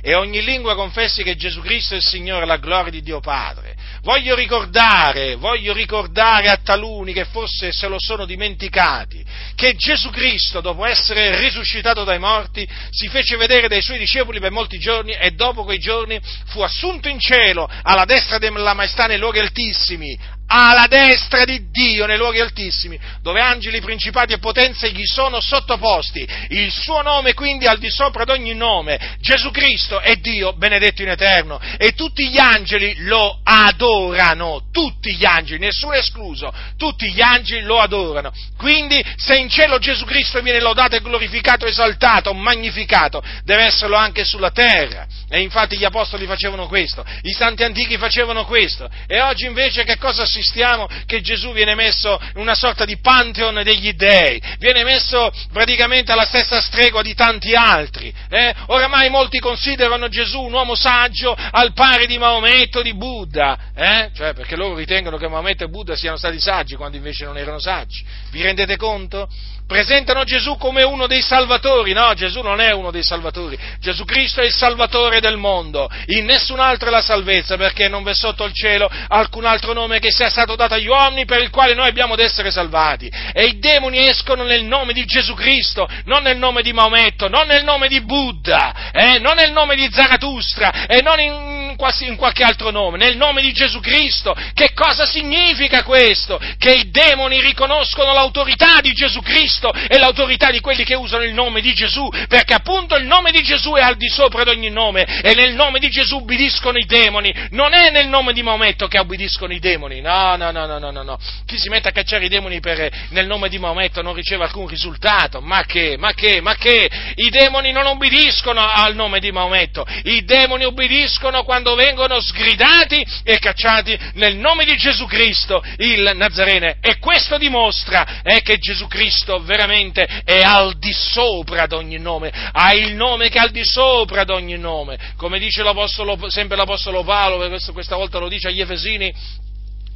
e 0.00 0.14
ogni 0.14 0.42
lingua 0.42 0.74
confessi 0.74 1.22
che 1.22 1.36
Gesù 1.36 1.60
Cristo 1.60 1.94
è 1.94 1.96
il 1.96 2.02
Signore, 2.02 2.46
la 2.46 2.56
gloria 2.56 2.90
di 2.90 3.02
Dio 3.02 3.20
Padre. 3.20 3.74
Voglio 4.02 4.34
ricordare, 4.34 5.34
voglio 5.34 5.72
ricordare 5.72 6.48
a 6.48 6.58
taluni 6.62 7.12
che 7.12 7.24
forse 7.24 7.72
se 7.72 7.88
lo 7.88 7.96
sono 7.98 8.24
dimenticati, 8.24 9.24
che 9.54 9.74
Gesù 9.74 10.10
Cristo, 10.10 10.60
dopo 10.60 10.84
essere 10.84 11.38
risuscitato 11.40 12.04
dai 12.04 12.18
morti, 12.18 12.68
si 12.90 13.08
fece 13.08 13.36
vedere 13.36 13.68
dai 13.68 13.82
suoi 13.82 13.98
discepoli 13.98 14.38
per 14.38 14.52
molti 14.52 14.78
giorni 14.78 15.12
e 15.12 15.32
dopo 15.32 15.64
quei 15.64 15.78
giorni 15.78 16.20
fu 16.46 16.60
assunto 16.60 17.08
in 17.08 17.18
cielo 17.18 17.68
alla 17.82 18.04
destra 18.04 18.38
della 18.38 18.74
maestà 18.74 19.06
nei 19.06 19.18
luoghi 19.18 19.40
altissimi, 19.40 20.16
alla 20.46 20.86
destra 20.88 21.44
di 21.44 21.70
Dio 21.70 22.06
nei 22.06 22.16
luoghi 22.16 22.40
altissimi, 22.40 22.98
dove 23.20 23.40
angeli, 23.40 23.80
principati 23.80 24.32
e 24.32 24.38
potenze 24.38 24.90
gli 24.90 25.04
sono 25.04 25.40
sottoposti. 25.40 26.26
Il 26.50 26.70
suo 26.70 27.02
nome 27.02 27.34
quindi 27.34 27.66
al 27.66 27.78
di 27.78 27.90
sopra 27.90 28.24
di 28.24 28.30
ogni 28.30 28.54
nome. 28.54 29.16
Gesù 29.20 29.50
Cristo 29.50 30.00
è 30.00 30.16
Dio 30.16 30.52
benedetto 30.54 31.02
in 31.02 31.08
eterno 31.08 31.60
e 31.78 31.92
tutti 31.92 32.28
gli 32.28 32.38
angeli 32.38 32.94
lo 33.04 33.40
adorano, 33.42 34.68
tutti 34.72 35.14
gli 35.14 35.24
angeli, 35.24 35.58
nessuno 35.58 35.94
escluso, 35.94 36.52
tutti 36.76 37.10
gli 37.10 37.20
angeli 37.20 37.62
lo 37.62 37.80
adorano. 37.80 38.32
Quindi 38.56 39.04
se 39.16 39.36
in 39.36 39.48
cielo 39.48 39.78
Gesù 39.78 40.04
Cristo 40.04 40.40
viene 40.40 40.60
lodato 40.60 40.96
e 40.96 41.00
glorificato, 41.00 41.66
esaltato, 41.66 42.32
magnificato, 42.32 43.22
deve 43.44 43.64
esserlo 43.64 43.96
anche 43.96 44.24
sulla 44.24 44.50
terra. 44.50 45.06
E 45.28 45.40
infatti 45.40 45.76
gli 45.76 45.84
apostoli 45.84 46.26
facevano 46.26 46.66
questo, 46.68 47.04
i 47.22 47.32
santi 47.32 47.64
antichi 47.64 47.98
facevano 47.98 48.44
questo. 48.44 48.88
E 49.06 49.20
oggi 49.20 49.46
invece 49.46 49.84
che 49.84 49.98
cosa 49.98 50.24
assistiamo? 50.36 50.86
Che 51.06 51.20
Gesù 51.20 51.52
viene 51.52 51.74
messo 51.74 52.20
in 52.34 52.40
una 52.40 52.54
sorta 52.54 52.84
di 52.84 52.98
pantheon 52.98 53.62
degli 53.62 53.92
dei, 53.92 54.40
viene 54.58 54.84
messo 54.84 55.32
praticamente 55.52 56.12
alla 56.12 56.24
stessa 56.24 56.60
stregua 56.60 57.02
di 57.02 57.14
tanti 57.14 57.54
altri. 57.54 58.12
Eh? 58.28 58.54
Oramai 58.66 59.08
molti 59.08 59.38
considerano 59.38 60.08
Gesù 60.08 60.42
un 60.42 60.52
uomo 60.52 60.74
saggio 60.74 61.34
al 61.34 61.72
pari 61.72 62.06
di 62.06 62.18
Maometto, 62.18 62.82
di 62.82 62.94
Buddha, 62.94 63.58
eh? 63.74 64.10
cioè 64.14 64.34
perché 64.34 64.56
loro 64.56 64.74
ritengono 64.76 65.16
che 65.16 65.28
Maometto 65.28 65.64
e 65.64 65.68
Buddha 65.68 65.96
siano 65.96 66.16
stati 66.16 66.38
saggi 66.38 66.76
quando 66.76 66.96
invece 66.96 67.24
non 67.24 67.38
erano 67.38 67.58
saggi. 67.58 68.04
Vi 68.30 68.42
rendete 68.42 68.76
conto? 68.76 69.28
Presentano 69.66 70.24
Gesù 70.24 70.56
come 70.56 70.82
uno 70.82 71.06
dei 71.06 71.22
salvatori, 71.22 71.92
no, 71.92 72.14
Gesù 72.14 72.40
non 72.40 72.60
è 72.60 72.72
uno 72.72 72.90
dei 72.90 73.02
salvatori, 73.02 73.58
Gesù 73.80 74.04
Cristo 74.04 74.40
è 74.40 74.44
il 74.44 74.52
salvatore 74.52 75.20
del 75.20 75.36
mondo, 75.36 75.88
in 76.06 76.24
nessun 76.24 76.60
altro 76.60 76.88
è 76.88 76.90
la 76.90 77.02
salvezza, 77.02 77.56
perché 77.56 77.88
non 77.88 78.02
v'è 78.02 78.14
sotto 78.14 78.44
il 78.44 78.54
cielo 78.54 78.88
alcun 79.08 79.44
altro 79.44 79.72
nome 79.72 79.98
che 79.98 80.10
sia 80.10 80.28
stato 80.28 80.54
dato 80.54 80.74
agli 80.74 80.86
uomini 80.86 81.24
per 81.24 81.42
il 81.42 81.50
quale 81.50 81.74
noi 81.74 81.88
abbiamo 81.88 82.14
ad 82.14 82.20
essere 82.20 82.50
salvati. 82.50 83.10
E 83.32 83.46
i 83.46 83.58
demoni 83.58 84.06
escono 84.06 84.44
nel 84.44 84.64
nome 84.64 84.92
di 84.92 85.04
Gesù 85.04 85.34
Cristo, 85.34 85.88
non 86.04 86.22
nel 86.22 86.38
nome 86.38 86.62
di 86.62 86.72
Maometto, 86.72 87.28
non 87.28 87.46
nel 87.46 87.64
nome 87.64 87.88
di 87.88 88.00
Buddha, 88.02 88.90
eh, 88.92 89.18
non 89.18 89.34
nel 89.36 89.52
nome 89.52 89.74
di 89.74 89.88
Zarathustra, 89.90 90.86
e 90.86 91.02
non 91.02 91.18
in 91.20 91.56
in 92.00 92.16
qualche 92.16 92.42
altro 92.42 92.70
nome, 92.70 92.96
nel 92.96 93.16
nome 93.16 93.42
di 93.42 93.52
Gesù 93.52 93.80
Cristo. 93.80 94.34
Che 94.54 94.72
cosa 94.72 95.04
significa 95.04 95.82
questo? 95.82 96.40
Che 96.56 96.70
i 96.70 96.90
demoni 96.90 97.40
riconoscono 97.40 98.14
l'autorità 98.14 98.80
di 98.80 98.92
Gesù 98.92 99.20
Cristo 99.20 99.55
e 99.88 99.98
l'autorità 99.98 100.50
di 100.50 100.60
quelli 100.60 100.84
che 100.84 100.94
usano 100.94 101.24
il 101.24 101.32
nome 101.32 101.60
di 101.60 101.72
Gesù, 101.72 102.08
perché 102.28 102.54
appunto 102.54 102.96
il 102.96 103.06
nome 103.06 103.30
di 103.30 103.42
Gesù 103.42 103.72
è 103.72 103.82
al 103.82 103.96
di 103.96 104.08
sopra 104.08 104.44
di 104.44 104.50
ogni 104.50 104.70
nome 104.70 105.04
e 105.22 105.34
nel 105.34 105.54
nome 105.54 105.78
di 105.78 105.88
Gesù 105.88 106.16
ubbidiscono 106.18 106.78
i 106.78 106.84
demoni. 106.84 107.34
Non 107.50 107.72
è 107.72 107.90
nel 107.90 108.08
nome 108.08 108.32
di 108.32 108.42
Maometto 108.42 108.86
che 108.88 108.98
ubbidiscono 108.98 109.52
i 109.52 109.58
demoni, 109.58 110.00
no, 110.00 110.36
no, 110.36 110.50
no, 110.50 110.66
no, 110.66 110.78
no, 110.78 111.02
no. 111.02 111.18
Chi 111.46 111.58
si 111.58 111.68
mette 111.68 111.88
a 111.88 111.92
cacciare 111.92 112.26
i 112.26 112.28
demoni 112.28 112.60
per, 112.60 112.90
nel 113.10 113.26
nome 113.26 113.48
di 113.48 113.58
Maometto 113.58 114.02
non 114.02 114.14
riceve 114.14 114.44
alcun 114.44 114.66
risultato, 114.66 115.40
ma 115.40 115.64
che, 115.64 115.96
ma 115.98 116.12
che, 116.12 116.40
ma 116.40 116.54
che? 116.54 116.90
I 117.14 117.30
demoni 117.30 117.72
non 117.72 117.86
ubbidiscono 117.86 118.60
al 118.60 118.94
nome 118.94 119.20
di 119.20 119.32
Maometto, 119.32 119.86
i 120.04 120.24
demoni 120.24 120.64
ubbidiscono 120.64 121.44
quando 121.44 121.74
vengono 121.74 122.20
sgridati 122.20 123.04
e 123.24 123.38
cacciati 123.38 123.98
nel 124.14 124.36
nome 124.36 124.64
di 124.64 124.76
Gesù 124.76 125.06
Cristo, 125.06 125.62
il 125.78 126.12
Nazarene. 126.14 126.78
E 126.80 126.98
questo 126.98 127.38
dimostra 127.38 128.22
eh, 128.22 128.42
che 128.42 128.58
Gesù 128.58 128.86
Cristo 128.86 129.42
veramente 129.46 130.04
è 130.24 130.40
al 130.40 130.76
di 130.76 130.92
sopra 130.92 131.66
di 131.66 131.74
ogni 131.74 131.98
nome, 131.98 132.30
ha 132.52 132.74
il 132.74 132.94
nome 132.94 133.30
che 133.30 133.38
è 133.38 133.40
al 133.40 133.50
di 133.50 133.64
sopra 133.64 134.24
di 134.24 134.32
ogni 134.32 134.58
nome. 134.58 134.98
Come 135.16 135.38
dice 135.38 135.62
l'Apostolo, 135.62 136.28
sempre 136.28 136.56
l'Apostolo 136.56 137.02
Paolo, 137.02 137.48
questa 137.72 137.96
volta 137.96 138.18
lo 138.18 138.28
dice 138.28 138.48
agli 138.48 138.60
Efesini, 138.60 139.14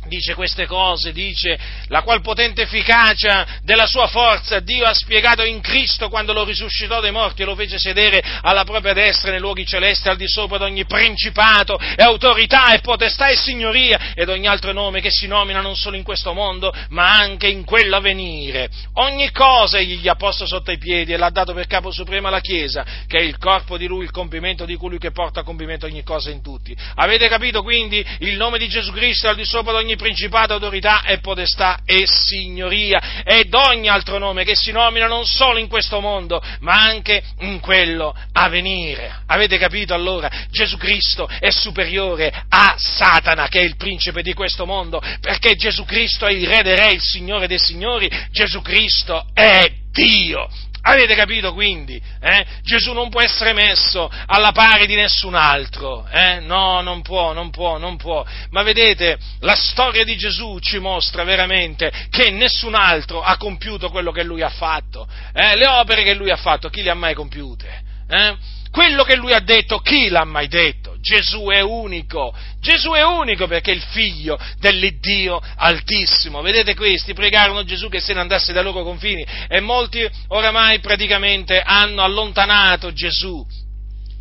dice 0.06 0.34
queste 0.34 0.66
cose, 0.66 1.12
dice 1.12 1.58
la 1.88 2.02
qual 2.02 2.20
potente 2.22 2.62
efficacia 2.62 3.46
della 3.62 3.86
sua 3.86 4.06
forza 4.06 4.60
Dio 4.60 4.84
ha 4.84 4.94
spiegato 4.94 5.44
in 5.44 5.60
Cristo 5.60 6.08
quando 6.08 6.32
lo 6.32 6.44
risuscitò 6.44 7.00
dai 7.00 7.12
morti 7.12 7.42
e 7.42 7.44
lo 7.44 7.54
fece 7.54 7.78
sedere 7.78 8.22
alla 8.42 8.64
propria 8.64 8.92
destra 8.92 9.30
nei 9.30 9.40
luoghi 9.40 9.66
celesti 9.66 10.08
al 10.08 10.16
di 10.16 10.28
sopra 10.28 10.58
di 10.58 10.64
ogni 10.64 10.86
principato 10.86 11.78
e 11.78 12.02
autorità 12.02 12.72
e 12.72 12.80
potestà 12.80 13.28
e 13.28 13.36
signoria 13.36 14.12
ed 14.14 14.28
ogni 14.28 14.46
altro 14.46 14.72
nome 14.72 15.00
che 15.00 15.10
si 15.10 15.26
nomina 15.26 15.60
non 15.60 15.76
solo 15.76 15.96
in 15.96 16.02
questo 16.02 16.32
mondo 16.32 16.72
ma 16.90 17.12
anche 17.12 17.48
in 17.48 17.64
quello 17.64 17.96
a 17.96 18.00
venire. 18.00 18.68
Ogni 18.94 19.30
cosa 19.30 19.78
egli 19.78 19.98
gli 19.98 20.08
ha 20.08 20.14
posto 20.14 20.46
sotto 20.46 20.70
i 20.70 20.78
piedi 20.78 21.12
e 21.12 21.16
l'ha 21.16 21.30
dato 21.30 21.52
per 21.52 21.66
capo 21.66 21.90
supremo 21.90 22.28
alla 22.28 22.40
Chiesa 22.40 22.84
che 23.06 23.18
è 23.18 23.22
il 23.22 23.36
corpo 23.38 23.76
di 23.76 23.86
lui, 23.86 24.04
il 24.04 24.10
compimento 24.10 24.64
di 24.64 24.76
colui 24.76 24.98
che 24.98 25.10
porta 25.10 25.40
a 25.40 25.44
compimento 25.44 25.86
ogni 25.86 26.02
cosa 26.02 26.30
in 26.30 26.42
tutti. 26.42 26.74
Avete 26.94 27.28
capito 27.28 27.62
quindi? 27.62 28.04
Il 28.20 28.36
nome 28.36 28.58
di 28.58 28.68
Gesù 28.68 28.92
Cristo 28.92 29.28
al 29.28 29.36
di 29.36 29.44
sopra 29.44 29.72
di 29.72 29.84
ogni 29.84 29.89
principato, 29.96 30.54
autorità 30.54 31.02
e 31.02 31.18
potestà 31.18 31.80
e 31.84 32.04
signoria 32.06 33.22
ed 33.24 33.52
ogni 33.54 33.88
altro 33.88 34.18
nome 34.18 34.44
che 34.44 34.54
si 34.54 34.72
nomina 34.72 35.06
non 35.06 35.24
solo 35.26 35.58
in 35.58 35.68
questo 35.68 36.00
mondo, 36.00 36.42
ma 36.60 36.74
anche 36.74 37.22
in 37.40 37.60
quello 37.60 38.14
a 38.32 38.48
venire. 38.48 39.22
Avete 39.26 39.58
capito 39.58 39.94
allora? 39.94 40.30
Gesù 40.50 40.76
Cristo 40.76 41.28
è 41.28 41.50
superiore 41.50 42.32
a 42.48 42.74
Satana, 42.78 43.48
che 43.48 43.60
è 43.60 43.64
il 43.64 43.76
principe 43.76 44.22
di 44.22 44.32
questo 44.32 44.66
mondo, 44.66 45.02
perché 45.20 45.56
Gesù 45.56 45.84
Cristo 45.84 46.26
è 46.26 46.32
il 46.32 46.46
re 46.46 46.62
dei 46.62 46.76
re, 46.76 46.92
il 46.92 47.02
Signore 47.02 47.46
dei 47.46 47.58
signori, 47.58 48.10
Gesù 48.30 48.62
Cristo 48.62 49.26
è 49.34 49.70
Dio. 49.90 50.48
Avete 50.82 51.14
capito 51.14 51.52
quindi? 51.52 52.00
Eh? 52.20 52.46
Gesù 52.62 52.92
non 52.92 53.10
può 53.10 53.20
essere 53.20 53.52
messo 53.52 54.10
alla 54.26 54.52
pari 54.52 54.86
di 54.86 54.94
nessun 54.94 55.34
altro, 55.34 56.06
eh? 56.10 56.40
no, 56.40 56.80
non 56.80 57.02
può, 57.02 57.32
non 57.32 57.50
può, 57.50 57.76
non 57.78 57.96
può. 57.96 58.24
Ma 58.50 58.62
vedete, 58.62 59.18
la 59.40 59.54
storia 59.54 60.04
di 60.04 60.16
Gesù 60.16 60.58
ci 60.60 60.78
mostra 60.78 61.22
veramente 61.24 61.92
che 62.10 62.30
nessun 62.30 62.74
altro 62.74 63.20
ha 63.20 63.36
compiuto 63.36 63.90
quello 63.90 64.10
che 64.10 64.22
lui 64.22 64.42
ha 64.42 64.48
fatto. 64.48 65.06
Eh? 65.34 65.56
Le 65.56 65.66
opere 65.66 66.02
che 66.02 66.14
lui 66.14 66.30
ha 66.30 66.36
fatto, 66.36 66.70
chi 66.70 66.82
le 66.82 66.90
ha 66.90 66.94
mai 66.94 67.14
compiute? 67.14 67.82
Eh? 68.08 68.36
Quello 68.70 69.04
che 69.04 69.16
lui 69.16 69.32
ha 69.32 69.40
detto, 69.40 69.80
chi 69.80 70.08
l'ha 70.08 70.24
mai 70.24 70.48
detto? 70.48 70.89
Gesù 71.00 71.46
è 71.46 71.60
unico, 71.60 72.34
Gesù 72.60 72.90
è 72.92 73.02
unico 73.02 73.46
perché 73.46 73.72
è 73.72 73.74
il 73.74 73.82
figlio 73.82 74.38
dell'Iddio 74.58 75.40
Altissimo. 75.56 76.42
Vedete 76.42 76.74
questi 76.74 77.14
pregarono 77.14 77.64
Gesù 77.64 77.88
che 77.88 78.00
se 78.00 78.12
ne 78.12 78.20
andasse 78.20 78.52
dai 78.52 78.62
loro 78.62 78.82
confini 78.82 79.26
e 79.48 79.60
molti 79.60 80.08
oramai 80.28 80.80
praticamente 80.80 81.60
hanno 81.60 82.02
allontanato 82.02 82.92
Gesù 82.92 83.44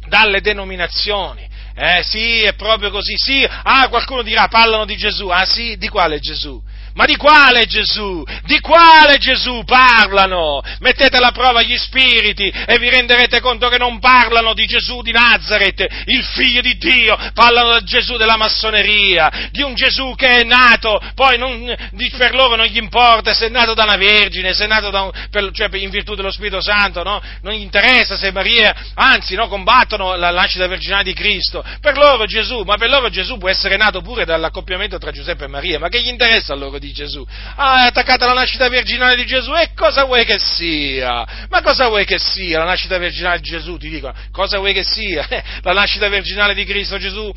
dalle 0.08 0.42
denominazioni. 0.42 1.48
Eh 1.76 2.04
sì, 2.04 2.42
è 2.42 2.56
proprio 2.56 2.90
così, 2.90 3.16
sì. 3.16 3.48
Ah, 3.48 3.88
qualcuno 3.88 4.22
dirà, 4.22 4.48
parlano 4.48 4.86
di 4.86 4.98
Gesù. 4.98 5.28
Ah 5.28 5.46
sì, 5.46 5.78
di 5.78 5.88
quale 5.88 6.20
Gesù? 6.20 6.62
Ma 7.00 7.06
di 7.06 7.16
quale 7.16 7.66
Gesù? 7.66 8.26
Di 8.44 8.60
quale 8.60 9.20
Gesù 9.20 9.64
parlano? 9.64 10.62
Mettete 10.80 11.16
alla 11.16 11.32
prova 11.32 11.62
gli 11.62 11.78
spiriti 11.78 12.50
e 12.50 12.78
vi 12.78 12.90
renderete 12.90 13.40
conto 13.40 13.70
che 13.70 13.78
non 13.78 14.00
parlano 14.00 14.54
di 14.54 14.66
Gesù 14.66 15.02
di 15.02 15.14
Nazareth, 15.14 15.88
il 16.08 16.22
figlio 16.26 16.60
di 16.60 16.78
Dio, 16.78 17.18
parlano 17.34 17.72
del 17.72 17.84
Gesù 17.84 18.18
della 18.18 18.36
massoneria, 18.36 19.48
di 19.50 19.62
un 19.62 19.76
Gesù 19.76 20.14
che 20.18 20.42
è 20.42 20.44
nato, 20.44 21.02
poi 21.16 21.38
non, 21.38 21.74
per 22.18 22.36
loro 22.36 22.58
non 22.58 22.66
gli 22.66 22.76
importa 22.76 23.34
se 23.34 23.46
è 23.46 23.50
nato 23.50 23.74
da 23.74 23.84
una 23.84 23.96
vergine, 23.96 24.54
se 24.54 24.66
è 24.66 24.68
nato 24.68 24.90
un, 24.90 25.10
per, 25.32 25.52
cioè 25.54 25.70
in 25.78 25.92
virtù 25.92 26.16
dello 26.16 26.32
Spirito 26.32 26.62
Santo, 26.62 27.02
no? 27.04 27.22
Non 27.44 27.54
gli 27.54 27.62
interessa 27.62 28.18
se 28.18 28.30
Maria, 28.34 28.76
anzi, 28.96 29.36
no, 29.36 29.48
combattono 29.48 30.18
la 30.18 30.32
nascita 30.32 30.68
virginale 30.68 31.04
di 31.04 31.14
Cristo. 31.14 31.64
Per 31.80 31.96
loro 31.96 32.26
Gesù, 32.26 32.64
ma 32.64 32.76
per 32.76 32.90
loro 32.90 33.08
Gesù 33.08 33.38
può 33.38 33.48
essere 33.48 33.78
nato 33.78 34.02
pure 34.02 34.26
dall'accoppiamento 34.26 34.98
tra 34.98 35.12
Giuseppe 35.12 35.46
e 35.46 35.48
Maria, 35.48 35.80
ma 35.80 35.88
che 35.88 36.02
gli 36.02 36.10
interessa 36.10 36.52
a 36.52 36.58
loro 36.58 36.78
di 36.78 36.88
di 36.90 36.94
Gesù. 36.94 37.26
Ah, 37.56 37.84
è 37.84 37.88
attaccata 37.88 38.26
alla 38.26 38.34
nascita 38.34 38.68
virginale 38.68 39.16
di 39.16 39.26
Gesù 39.26 39.54
e 39.54 39.72
cosa 39.76 40.04
vuoi 40.06 40.26
che 40.26 40.38
sia? 40.40 41.48
Ma 41.50 41.62
cosa 41.62 41.88
vuoi 41.88 42.06
che 42.06 42.20
sia 42.20 42.60
la 42.60 42.66
nascita 42.66 42.98
virginale 42.98 43.40
di 43.40 43.50
Gesù? 43.50 43.78
Ti 43.78 43.90
dicono, 43.90 44.14
cosa 44.32 44.58
vuoi 44.58 44.74
che 44.74 44.84
sia? 44.84 45.28
la 45.62 45.74
nascita 45.74 46.10
virginale 46.10 46.54
di 46.54 46.66
Cristo 46.66 46.98
Gesù 46.98 47.32